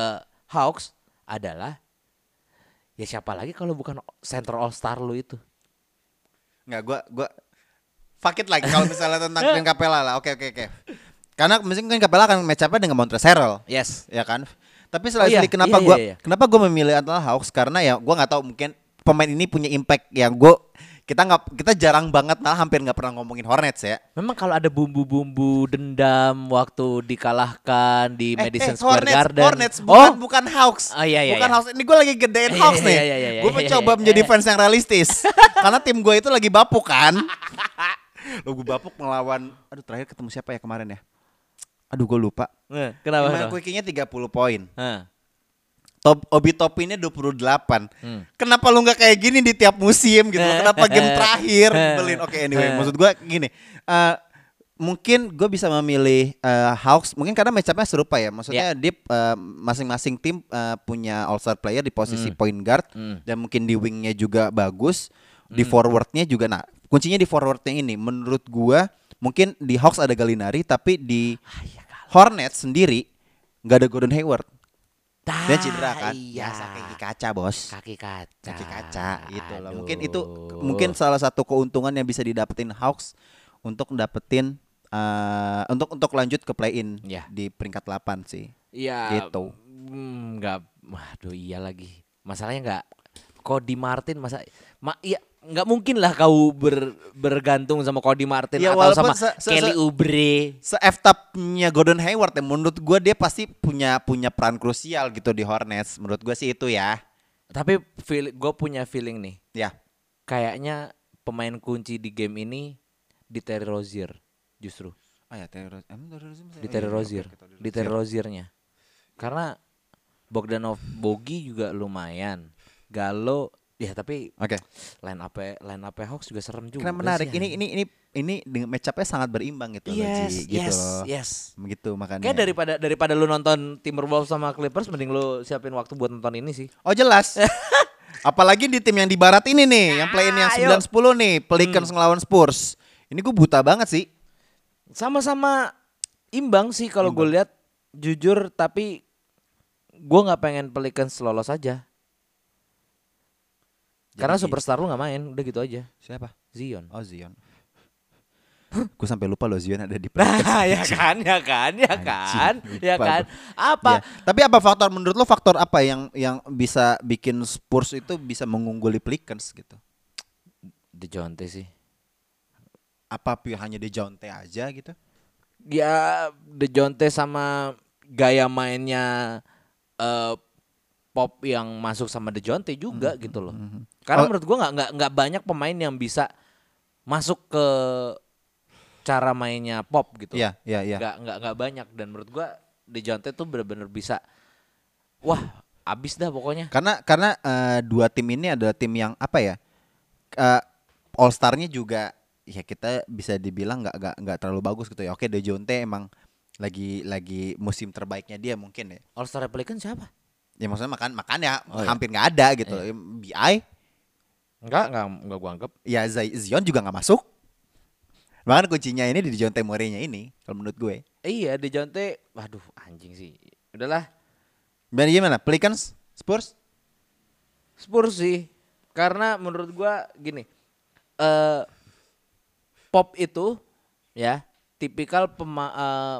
Hawks 0.49 0.97
adalah 1.24 1.84
ya 2.95 3.07
siapa 3.07 3.35
lagi 3.35 3.51
kalau 3.51 3.75
bukan 3.75 3.99
center 4.23 4.59
All 4.59 4.71
Star 4.71 5.03
lu 5.03 5.15
itu. 5.15 5.35
Nggak, 6.65 6.83
gua 6.87 6.99
gua 7.11 7.29
fuck 8.23 8.41
it 8.41 8.49
lagi 8.49 8.71
kalau 8.71 8.89
misalnya 8.89 9.29
tentang 9.29 9.43
Clint 9.43 9.67
Capella 9.67 10.01
lah. 10.01 10.15
Oke, 10.17 10.33
oke, 10.33 10.55
oke. 10.55 10.65
Karena 11.35 11.59
mungkin 11.61 11.91
Clint 11.91 12.03
Capella 12.03 12.31
kan 12.31 12.41
match 12.41 12.63
up-nya 12.65 12.81
dengan 12.89 12.97
Montrezl. 12.97 13.61
Yes. 13.69 14.07
ya 14.09 14.23
kan. 14.25 14.47
Tapi 14.89 15.11
Oh 15.11 15.13
selain 15.19 15.43
iya, 15.43 15.51
kenapa 15.51 15.83
iya, 15.83 15.87
gua 15.87 15.97
iya, 15.99 16.07
iya. 16.15 16.17
kenapa 16.23 16.47
gua 16.47 16.71
memilih 16.71 16.95
Atlanta 16.95 17.19
Hawks 17.19 17.51
karena 17.51 17.83
ya 17.83 17.99
gua 17.99 18.15
nggak 18.15 18.31
tahu 18.31 18.43
mungkin 18.55 18.71
pemain 19.03 19.27
ini 19.27 19.45
punya 19.51 19.67
impact 19.67 20.07
yang 20.15 20.31
gua 20.39 20.55
kita 21.05 21.21
nggak 21.21 21.41
kita 21.53 21.73
jarang 21.77 22.09
banget 22.09 22.41
malah 22.41 22.57
hampir 22.57 22.81
nggak 22.81 22.97
pernah 22.97 23.21
ngomongin 23.21 23.45
Hornets 23.45 23.85
ya. 23.85 24.01
Memang 24.17 24.33
kalau 24.33 24.57
ada 24.57 24.73
bumbu-bumbu 24.73 25.69
dendam 25.69 26.49
waktu 26.49 27.05
dikalahkan 27.05 28.17
di 28.17 28.33
Madison 28.41 28.73
eh, 28.73 28.79
Square 28.81 29.05
Hornets, 29.05 29.17
Garden. 29.17 29.45
Hornets 29.45 29.77
bukan 29.85 30.01
oh, 30.01 30.13
bukan 30.17 30.45
Hawks. 30.49 30.97
Oh, 30.97 31.05
iya, 31.05 31.21
iya, 31.29 31.37
bukan 31.37 31.49
iya. 31.53 31.55
Hawks. 31.61 31.69
Ini 31.77 31.83
gue 31.85 31.97
lagi 32.01 32.15
gedein 32.17 32.53
Iya, 32.57 32.61
Hawks 32.65 32.81
iya, 32.81 32.89
nih. 32.89 32.97
iya, 32.97 33.05
iya, 33.05 33.17
iya, 33.21 33.43
gue 33.45 33.53
iya, 33.53 33.59
mencoba 33.61 33.91
iya, 33.93 33.99
menjadi 34.01 34.21
iya. 34.25 34.29
fans 34.33 34.45
yang 34.49 34.59
realistis. 34.59 35.11
Karena 35.65 35.79
tim 35.85 35.99
gue 36.01 36.15
itu 36.17 36.29
lagi 36.33 36.49
bapuk 36.49 36.85
kan. 36.89 37.15
Lo 38.49 38.57
gue 38.57 38.65
bapuk 38.65 38.97
melawan 38.97 39.53
aduh 39.69 39.85
terakhir 39.85 40.09
ketemu 40.09 40.29
siapa 40.33 40.57
ya 40.57 40.61
kemarin 40.61 40.89
ya? 40.97 40.99
Aduh 41.93 42.09
gue 42.09 42.17
lupa. 42.17 42.49
Eh, 42.73 42.97
kenapa? 43.05 43.29
Gimana 43.29 43.39
kenapa? 43.45 43.53
quickie-nya 43.53 43.85
30 43.85 44.09
poin. 44.33 44.61
Hah. 44.73 45.05
Top 46.05 46.29
Obi 46.29 46.53
Topinnya 46.53 47.01
28. 47.01 47.41
Hmm. 48.05 48.29
Kenapa 48.37 48.69
lu 48.69 48.85
nggak 48.85 49.01
kayak 49.01 49.17
gini 49.17 49.41
di 49.41 49.57
tiap 49.57 49.73
musim 49.75 50.29
gitu? 50.29 50.45
Kenapa 50.61 50.85
game 50.85 51.17
terakhir 51.17 51.73
belin? 51.97 52.21
Oke 52.21 52.45
anyway, 52.45 52.77
maksud 52.77 52.93
gua 52.93 53.17
gini. 53.17 53.49
eh, 53.83 54.15
mungkin 54.75 55.31
gue 55.31 55.49
bisa 55.49 55.71
memilih 55.73 56.35
eh, 56.35 56.73
Hawks 56.77 57.15
mungkin 57.15 57.33
karena 57.33 57.49
match-up-nya 57.49 57.89
serupa 57.89 58.21
ya. 58.21 58.29
Maksudnya 58.29 58.77
dia 58.77 58.93
eh, 58.93 59.37
masing-masing 59.39 60.21
tim 60.21 60.45
eh, 60.45 60.77
punya 60.85 61.25
all 61.25 61.39
star 61.39 61.57
player 61.57 61.81
di 61.81 61.89
posisi 61.89 62.29
point 62.31 62.61
guard 62.61 62.85
Hmm. 62.93 63.25
dan 63.25 63.41
mungkin 63.41 63.65
di 63.65 63.73
wingnya 63.73 64.13
juga 64.13 64.53
bagus. 64.53 65.09
Di 65.49 65.65
forwardnya 65.65 66.27
juga 66.27 66.45
nah 66.45 66.61
kuncinya 66.85 67.17
di 67.17 67.25
forwardnya 67.25 67.73
ini 67.73 67.97
menurut 67.97 68.45
gua 68.45 68.93
mungkin 69.19 69.57
di 69.57 69.75
Hawks 69.75 69.97
ada 69.97 70.13
Galinari 70.13 70.61
tapi 70.61 70.95
di 70.95 71.39
Ah, 71.41 71.63
iya 71.63 71.83
Hornets 72.11 72.61
sendiri 72.61 73.09
nggak 73.63 73.77
ada 73.81 73.89
Gordon 73.89 74.13
Hayward. 74.13 74.45
Dia 75.25 75.57
Dah, 75.57 75.57
cedera 75.57 75.93
kan? 75.97 76.12
Iya. 76.12 76.53
Biasa 76.53 76.64
kaki 76.68 76.95
kaca, 77.01 77.29
Bos. 77.33 77.59
Kaki 77.72 77.95
kaca. 77.97 78.45
Kaki 78.45 78.64
kaca 78.68 79.09
gitu 79.33 79.55
loh. 79.57 79.70
Aduh. 79.72 79.77
Mungkin 79.81 79.99
itu 80.05 80.20
mungkin 80.61 80.91
salah 80.93 81.16
satu 81.16 81.49
keuntungan 81.49 81.93
yang 81.97 82.05
bisa 82.05 82.20
didapetin 82.20 82.68
Hawks 82.77 83.16
untuk 83.64 83.89
dapetin 83.97 84.61
eh, 84.93 85.62
untuk 85.72 85.97
untuk 85.97 86.12
lanjut 86.12 86.45
ke 86.45 86.53
play-in 86.53 87.01
Iya. 87.01 87.25
di 87.33 87.49
peringkat 87.49 87.89
8 87.89 88.29
sih. 88.29 88.53
Iya. 88.68 89.25
Gitu. 89.25 89.49
mm, 89.89 90.45
Nggak, 90.45 90.59
waduh 90.93 91.33
iya 91.33 91.57
lagi. 91.57 92.05
Masalahnya 92.20 92.61
nggak. 92.61 92.85
Cody 93.45 93.77
Martin 93.77 94.16
masa, 94.20 94.41
ma, 94.81 94.97
iya 95.05 95.20
nggak 95.45 95.67
mungkin 95.69 95.97
lah 96.01 96.17
kau 96.17 96.51
ber, 96.51 96.97
bergantung 97.13 97.85
sama 97.85 98.01
Cody 98.01 98.25
Martin 98.25 98.61
Ya, 98.61 98.73
atau 98.73 98.97
sama 98.97 99.13
se- 99.13 99.37
se- 99.37 99.53
Kelly 99.53 99.73
se- 99.73 99.79
Oubre. 99.79 100.33
Se 100.65 100.77
nya 101.37 101.69
Gordon 101.69 102.01
Hayward 102.01 102.33
ya 102.37 102.43
menurut 102.45 102.77
gua 102.81 102.99
dia 102.99 103.13
pasti 103.13 103.45
punya 103.47 104.01
punya 104.01 104.33
peran 104.33 104.57
krusial 104.57 105.13
gitu 105.13 105.31
di 105.37 105.45
Hornets. 105.45 106.01
Menurut 106.01 106.21
gua 106.25 106.33
sih 106.33 106.53
itu 106.53 106.73
ya. 106.73 107.01
Tapi 107.55 107.79
feel, 108.03 108.35
gue 108.35 108.53
punya 108.57 108.83
feeling 108.83 109.21
nih, 109.23 109.37
Ya. 109.55 109.71
kayaknya 110.27 110.91
pemain 111.23 111.55
kunci 111.63 112.03
di 112.03 112.11
game 112.11 112.43
ini 112.43 112.63
di 113.31 113.39
Terry 113.39 113.63
Rozier 113.63 114.11
justru. 114.59 114.91
Oh 115.31 115.37
ya, 115.39 115.47
Terry 115.47 115.71
Rozier. 115.71 115.95
Di 116.59 116.67
oh, 116.67 116.73
Terry 116.73 116.89
iya, 116.89 116.95
Rozier, 116.95 117.27
di 117.61 117.69
Terry 117.71 117.87
Rozier. 117.87 118.27
Roziernya. 118.27 118.45
Karena 119.15 119.55
Bogdanov 120.27 120.83
Bogi 120.83 121.47
juga 121.47 121.71
lumayan. 121.71 122.51
Galo 122.91 123.55
ya 123.85 123.93
tapi 123.93 124.32
Oke. 124.41 124.57
line 125.05 125.20
up 125.20 125.37
line 125.39 125.85
up 125.85 125.97
Hawks 126.01 126.32
juga 126.32 126.41
serem 126.41 126.72
juga. 126.72 126.89
Karena 126.89 126.97
menarik. 126.97 127.28
sih, 127.28 127.37
Ini 127.37 127.61
ini 127.61 127.66
ini 127.76 127.85
ini 128.14 128.35
dengan 128.47 128.70
match 128.70 128.89
up-nya 128.89 129.07
sangat 129.07 129.28
berimbang 129.28 129.74
gitu 129.76 129.91
loh, 129.91 130.07
yes, 130.07 130.30
Ji, 130.30 130.41
gitu 130.47 130.70
yes, 130.70 130.76
loh. 130.78 131.03
yes. 131.05 131.28
Begitu 131.59 131.91
makanya. 131.99 132.22
Kayak 132.24 132.39
daripada 132.47 132.72
daripada 132.78 133.12
lu 133.12 133.26
nonton 133.26 133.82
Timberwolves 133.82 134.30
sama 134.30 134.55
Clippers 134.55 134.87
mending 134.87 135.11
lu 135.11 135.43
siapin 135.43 135.74
waktu 135.74 135.93
buat 135.99 136.09
nonton 136.09 136.35
ini 136.39 136.55
sih. 136.55 136.70
Oh 136.87 136.95
jelas. 136.95 137.37
Apalagi 138.28 138.70
di 138.70 138.80
tim 138.80 138.95
yang 138.97 139.11
di 139.11 139.18
barat 139.18 139.45
ini 139.51 139.68
nih, 139.68 140.01
yang 140.01 140.09
play-in 140.09 140.32
yang 140.39 140.49
Ayo. 140.57 140.80
9-10 140.80 141.20
nih, 141.20 141.35
Pelicans 141.45 141.93
ngelawan 141.93 142.16
Spurs. 142.22 142.78
Ini 143.12 143.20
gue 143.20 143.35
buta 143.37 143.61
banget 143.61 143.91
sih. 143.91 144.05
Sama-sama 144.95 145.74
imbang 146.32 146.72
sih 146.72 146.89
kalau 146.89 147.12
gue 147.12 147.26
lihat 147.37 147.53
jujur 147.93 148.49
tapi 148.55 149.05
gue 149.93 150.20
nggak 150.24 150.41
pengen 150.41 150.66
Pelicans 150.72 151.12
lolos 151.20 151.53
aja. 151.53 151.85
Karena 154.15 154.35
Jadi- 154.35 154.45
superstar 154.47 154.79
lu 154.79 154.87
nggak 154.87 155.01
main, 155.01 155.21
udah 155.27 155.43
gitu 155.43 155.59
aja. 155.59 155.83
Siapa? 155.99 156.31
Zion. 156.51 156.87
Oh 156.91 157.03
Zion. 157.03 157.35
gue 158.75 159.07
sampai 159.07 159.31
lupa 159.31 159.47
loh 159.47 159.55
Zion 159.55 159.79
ada 159.79 159.95
di 159.95 160.11
Pelicans. 160.12 160.43
Nah, 160.43 160.67
ya 160.67 160.83
kan, 160.83 161.15
ya 161.23 161.39
kan, 161.39 161.73
ya 161.79 161.95
kan, 161.95 162.55
ya 162.83 162.97
kan. 162.99 163.23
Apa? 163.55 164.03
Ya, 164.03 164.27
Tapi 164.27 164.41
apa 164.43 164.59
faktor 164.59 164.91
menurut 164.91 165.15
lo 165.15 165.23
faktor 165.23 165.55
apa 165.55 165.79
yang 165.87 166.11
yang 166.11 166.43
bisa 166.51 166.99
bikin 166.99 167.39
Spurs 167.47 167.95
itu 167.95 168.19
bisa 168.19 168.43
mengungguli 168.43 168.99
Pelicans 168.99 169.55
gitu? 169.55 169.79
Dejounte 170.91 171.47
sih. 171.47 171.67
Apa 173.07 173.39
hanya 173.62 173.79
di 173.79 173.87
Jonte 173.87 174.27
aja 174.27 174.67
gitu? 174.75 174.91
Ya, 175.71 176.35
Dejounte 176.43 177.07
sama 177.09 177.79
gaya 178.05 178.51
mainnya 178.51 179.39
eh 179.95 180.35
Pop 181.15 181.47
yang 181.47 181.79
masuk 181.79 182.11
sama 182.11 182.35
Dejounte 182.35 182.75
juga 182.75 183.15
gitu 183.15 183.39
loh. 183.39 183.55
Karena 184.05 184.23
Oh. 184.25 184.29
menurut 184.29 184.45
gua 184.45 184.57
nggak 184.61 184.73
nggak 184.77 184.91
nggak 184.95 185.13
banyak 185.13 185.43
pemain 185.43 185.73
yang 185.75 185.95
bisa 185.97 186.29
masuk 187.03 187.41
ke 187.49 187.67
cara 189.05 189.33
mainnya 189.37 189.85
Pop 189.85 190.17
gitu. 190.17 190.37
Iya, 190.37 190.57
iya, 190.65 190.81
iya. 190.81 190.97
Nggak 190.97 191.15
nggak 191.21 191.37
nggak 191.41 191.57
banyak 191.57 191.87
dan 191.93 192.07
menurut 192.09 192.31
gua 192.31 192.47
Dejounte 192.85 193.33
tuh 193.33 193.49
bener-bener 193.49 193.89
bisa 193.89 194.21
wah, 195.25 195.41
abis 195.83 196.21
dah 196.21 196.29
pokoknya. 196.29 196.69
Karena 196.69 197.01
karena 197.01 197.33
eh, 197.41 197.81
dua 197.81 198.13
tim 198.13 198.29
ini 198.29 198.53
adalah 198.53 198.77
tim 198.77 198.93
yang 198.93 199.17
apa 199.17 199.41
ya? 199.41 199.55
Eh, 200.37 200.63
All 201.17 201.33
Star-nya 201.33 201.65
juga 201.65 202.13
ya 202.45 202.61
kita 202.61 203.09
bisa 203.09 203.41
dibilang 203.41 203.81
nggak 203.81 203.97
nggak 203.97 204.15
nggak 204.21 204.37
terlalu 204.37 204.61
bagus 204.63 204.93
gitu 204.93 205.01
ya. 205.01 205.17
Oke, 205.17 205.33
Dejounte 205.33 205.81
emang 205.81 206.13
lagi 206.61 207.01
lagi 207.03 207.57
musim 207.57 207.89
terbaiknya 207.89 208.37
dia 208.37 208.53
mungkin 208.55 208.93
ya. 208.93 209.01
All 209.17 209.25
Star 209.25 209.49
Pelicans 209.49 209.81
siapa? 209.81 210.13
Ya 210.55 210.69
maksudnya 210.69 210.93
makan 210.93 211.17
makan 211.17 211.39
ya 211.41 211.55
Oh, 211.67 211.81
iya. 211.83 211.89
hampir 211.89 212.13
nggak 212.13 212.27
ada 212.37 212.47
gitu. 212.55 212.77
BI 213.19 213.55
Enggak, 214.65 214.89
enggak 214.89 215.05
enggak 215.29 215.39
gua 215.39 215.51
anggap. 215.53 215.71
Ya 215.85 216.09
Zion 216.09 216.65
juga 216.65 216.81
nggak 216.81 216.97
masuk. 217.05 217.21
Bahkan 218.45 218.69
kuncinya 218.69 219.09
ini 219.09 219.25
di 219.25 219.33
Dejounte 219.33 219.65
Murray-nya 219.65 220.05
ini 220.05 220.29
kalau 220.45 220.61
menurut 220.61 220.77
gue. 220.77 220.97
Iya, 221.25 221.57
di 221.57 221.73
Jonte, 221.73 222.21
waduh 222.37 222.61
anjing 222.85 223.17
sih. 223.17 223.33
Udahlah, 223.73 224.05
Dan 224.93 225.09
gimana? 225.09 225.41
Pelicans, 225.41 225.97
Spurs? 226.12 226.53
Spurs 227.75 228.21
sih. 228.21 228.45
Karena 228.93 229.41
menurut 229.41 229.73
gua 229.73 230.07
gini, 230.21 230.45
eh 231.17 231.62
Pop 232.93 233.17
itu 233.19 233.59
ya 234.15 234.45
tipikal 234.79 235.27
pema, 235.27 235.67
eh, 235.75 236.19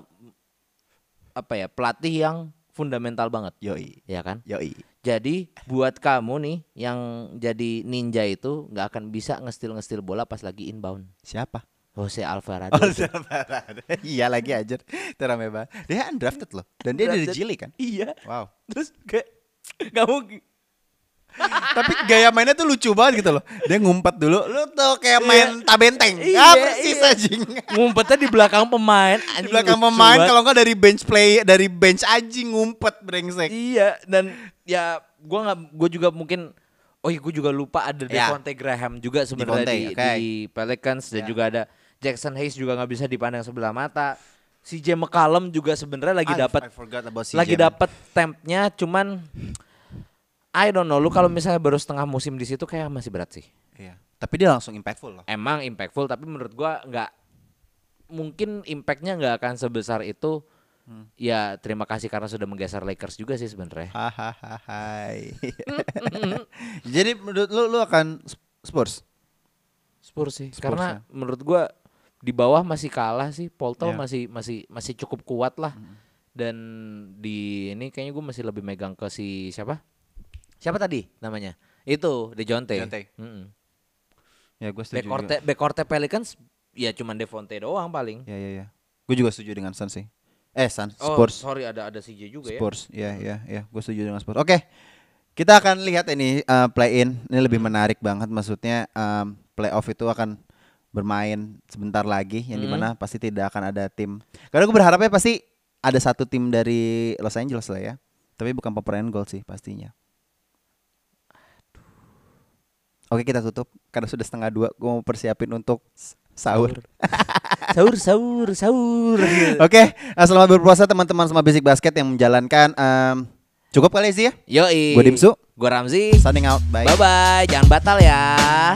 apa 1.37 1.55
ya 1.55 1.67
pelatih 1.71 2.15
yang 2.25 2.37
fundamental 2.75 3.31
banget, 3.31 3.55
Yoi. 3.63 4.03
ya 4.11 4.25
kan? 4.27 4.43
Yoi. 4.43 4.75
Jadi 5.05 5.53
buat 5.69 6.01
kamu 6.01 6.35
nih 6.41 6.57
yang 6.81 6.99
jadi 7.37 7.85
ninja 7.85 8.25
itu 8.25 8.73
nggak 8.73 8.89
akan 8.89 9.13
bisa 9.13 9.37
ngestil-ngestil 9.37 10.01
bola 10.01 10.25
pas 10.25 10.41
lagi 10.41 10.73
inbound. 10.73 11.05
Siapa? 11.21 11.61
Jose 11.95 12.27
Alvarado. 12.27 12.75
Oh, 12.75 12.91
iya 14.03 14.27
lagi 14.27 14.51
aja. 14.51 14.81
Itu 14.81 15.23
rame 15.23 15.47
banget. 15.53 15.71
Dia 15.87 16.11
undrafted 16.11 16.51
loh. 16.51 16.67
Dan 16.83 16.99
dia 16.99 17.07
dari. 17.07 17.29
Gili 17.31 17.55
kan? 17.55 17.71
Iya. 17.79 18.19
Wow. 18.27 18.51
Terus 18.67 18.91
kayak 19.07 19.29
nggak 19.95 20.07
mungkin. 20.11 20.41
Tapi 21.75 21.93
gaya 22.07 22.31
mainnya 22.31 22.55
tuh 22.55 22.67
lucu 22.67 22.95
banget 22.95 23.23
gitu 23.25 23.31
loh. 23.35 23.43
Dia 23.67 23.79
ngumpet 23.83 24.15
dulu. 24.17 24.47
Lu 24.47 24.63
tuh 24.71 24.95
kayak 25.03 25.21
main 25.27 25.49
tabenteng. 25.67 26.15
Iya, 26.23 26.39
ah, 26.39 26.55
persis 26.55 26.99
iya. 26.99 27.11
anjing. 27.11 27.41
Ngumpetnya 27.75 28.17
di 28.23 28.29
belakang 28.31 28.65
pemain. 28.71 29.19
Di 29.19 29.49
belakang 29.51 29.79
pemain 29.83 30.19
kalau 30.23 30.41
nggak 30.47 30.59
dari 30.63 30.75
bench 30.79 31.03
play, 31.03 31.43
dari 31.43 31.67
bench 31.67 32.07
anjing 32.07 32.55
ngumpet 32.55 33.03
brengsek. 33.03 33.51
Iya 33.51 33.99
dan 34.07 34.31
ya 34.63 35.03
gua 35.19 35.51
nggak 35.51 35.59
gua 35.75 35.89
juga 35.91 36.09
mungkin 36.15 36.55
oh 37.03 37.11
iya 37.11 37.19
gua 37.19 37.33
juga 37.35 37.51
lupa 37.51 37.91
ada 37.91 38.07
Ya. 38.07 38.31
Devonte 38.31 38.53
Graham 38.55 39.03
juga 39.03 39.27
sebenarnya 39.27 39.67
Devonte, 39.67 39.75
di, 39.75 39.85
oke. 39.91 40.09
di 40.15 40.31
Pelicans 40.55 41.05
dan 41.11 41.23
Ya. 41.25 41.27
juga 41.27 41.43
ada 41.51 41.63
Jackson 41.99 42.35
Hayes 42.39 42.55
juga 42.55 42.79
nggak 42.79 42.91
bisa 42.91 43.05
dipandang 43.11 43.43
sebelah 43.43 43.75
mata. 43.75 44.15
CJ 44.65 44.97
McCollum 44.97 45.53
juga 45.53 45.77
sebenarnya 45.77 46.25
lagi 46.25 46.33
dapat 46.33 46.73
lagi 47.37 47.53
dapat 47.53 47.91
tempnya 48.17 48.73
cuman 48.73 49.21
I 50.55 50.71
don't 50.71 50.87
know 50.87 51.03
lu 51.03 51.11
kalau 51.11 51.27
misalnya 51.27 51.59
baru 51.59 51.75
setengah 51.75 52.07
musim 52.07 52.39
di 52.39 52.47
situ 52.47 52.63
kayak 52.63 52.87
masih 52.87 53.11
berat 53.11 53.35
sih. 53.35 53.43
Iya. 53.75 53.99
Tapi 54.17 54.35
dia 54.39 54.55
langsung 54.55 54.73
impactful 54.73 55.11
loh. 55.11 55.25
Emang 55.27 55.61
impactful 55.61 56.07
tapi 56.07 56.25
menurut 56.25 56.55
gua 56.55 56.79
nggak 56.87 57.11
mungkin 58.09 58.63
impactnya 58.63 59.19
nggak 59.19 59.35
akan 59.43 59.55
sebesar 59.59 60.07
itu. 60.07 60.47
Hmm. 60.85 61.09
Ya 61.17 61.57
terima 61.59 61.89
kasih 61.89 62.07
karena 62.07 62.29
sudah 62.29 62.45
menggeser 62.45 62.85
Lakers 62.85 63.17
juga 63.17 63.35
sih 63.35 63.49
sebenarnya. 63.49 63.91
Hahaha. 63.91 65.17
Jadi 66.95 67.11
menurut 67.19 67.51
lu 67.51 67.73
lu 67.73 67.79
akan 67.81 68.21
Spurs? 68.63 69.03
Spurs 70.05 70.35
sih. 70.37 70.49
Spurs, 70.53 70.61
Karena 70.61 71.01
ya. 71.01 71.09
menurut 71.09 71.41
gua 71.41 71.73
di 72.21 72.33
bawah 72.33 72.61
masih 72.61 72.93
kalah 72.93 73.33
sih. 73.33 73.49
Poltel 73.49 73.93
Ya. 73.93 73.97
masih 73.97 74.23
masih 74.29 74.69
masih 74.69 74.93
cukup 74.97 75.25
kuat 75.25 75.57
lah. 75.57 75.73
Dan 76.35 76.57
di 77.17 77.71
ini 77.71 77.95
kayaknya 77.95 78.11
gue 78.11 78.25
masih 78.27 78.43
lebih 78.43 78.67
megang 78.67 78.99
ke 78.99 79.07
si 79.07 79.55
siapa? 79.55 79.79
Siapa 80.65 80.81
tadi 80.81 81.05
namanya? 81.21 81.53
Itu 81.85 82.33
Dejounte. 82.33 82.73
Dejounte. 82.73 83.13
Mm-mm. 83.21 83.53
Ya 84.57 84.73
gue 84.73 84.81
setuju. 84.81 85.05
Backcourtnya 85.05 85.39
backcourtnya 85.45 85.85
Pelicans 85.85 86.41
ya 86.73 86.89
cuman 86.91 87.21
Devonte 87.21 87.53
doang 87.61 87.93
paling. 87.93 88.25
Ya 88.25 88.33
ya 88.35 88.51
ya. 88.65 88.67
Gue 89.05 89.15
juga 89.15 89.29
setuju 89.29 89.53
dengan 89.53 89.77
Suns 89.77 89.93
sih. 89.93 90.09
Eh 90.55 90.71
Suns, 90.71 90.97
Oh, 91.03 91.19
Spurs. 91.19 91.35
sorry 91.37 91.67
ada 91.67 91.93
ada 91.93 92.01
CJ 92.01 92.31
juga 92.31 92.49
ya. 92.49 92.57
Spurs, 92.57 92.87
ya 92.89 93.11
ya 93.19 93.37
ya, 93.45 93.61
gue 93.67 93.81
setuju 93.83 94.07
dengan 94.07 94.23
Spurs. 94.23 94.39
Oke, 94.39 94.63
kita 95.35 95.59
akan 95.59 95.83
lihat 95.83 96.07
ini 96.09 96.47
uh, 96.47 96.71
play 96.71 97.03
in, 97.03 97.19
ini 97.27 97.43
lebih 97.43 97.59
menarik 97.59 97.99
banget. 97.99 98.31
Maksudnya 98.31 98.87
um, 98.95 99.35
playoff 99.59 99.85
itu 99.91 100.07
akan 100.07 100.39
bermain 100.95 101.59
sebentar 101.67 102.07
lagi, 102.07 102.47
yang 102.47 102.63
Hmm. 102.63 102.65
di 102.65 102.71
mana 102.71 102.89
pasti 102.95 103.19
tidak 103.19 103.51
akan 103.51 103.75
ada 103.75 103.91
tim. 103.91 104.23
Karena 104.55 104.65
gue 104.65 104.77
berharapnya 104.79 105.11
pasti 105.11 105.43
ada 105.83 105.99
satu 105.99 106.23
tim 106.23 106.55
dari 106.55 107.19
Los 107.19 107.35
Angeles 107.35 107.67
lah 107.67 107.83
ya, 107.83 107.95
tapi 108.39 108.55
bukan 108.55 108.71
Purple 108.71 109.11
Gold 109.11 109.27
sih 109.29 109.43
pastinya. 109.43 109.91
Oke 113.15 113.23
kita 113.23 113.39
tutup 113.39 113.71
karena 113.95 114.11
sudah 114.11 114.27
setengah 114.27 114.51
dua. 114.51 114.69
Gue 114.75 114.91
mau 114.91 115.03
persiapin 115.07 115.47
untuk 115.55 115.79
sahur. 116.35 116.83
Sahur 117.71 117.95
sahur 117.95 118.49
sahur. 118.59 119.19
Oke, 119.67 119.95
uh, 119.95 120.27
selamat 120.27 120.59
berpuasa 120.59 120.85
teman-teman 120.91 121.31
sama 121.31 121.47
Basic 121.47 121.63
Basket 121.63 121.95
yang 121.95 122.11
menjalankan. 122.11 122.75
um, 122.75 123.31
cukup 123.71 123.95
kali 123.95 124.11
sih 124.11 124.29
ya. 124.29 124.33
Yoi. 124.67 124.99
Gua 124.99 125.05
Dimsu. 125.07 125.31
Gua 125.55 125.71
Ramzi. 125.71 126.19
Signing 126.19 126.51
out. 126.51 126.63
Bye. 126.75 126.91
Bye 126.91 126.99
bye. 126.99 127.47
Jangan 127.47 127.71
batal 127.71 128.03
ya. 128.03 128.75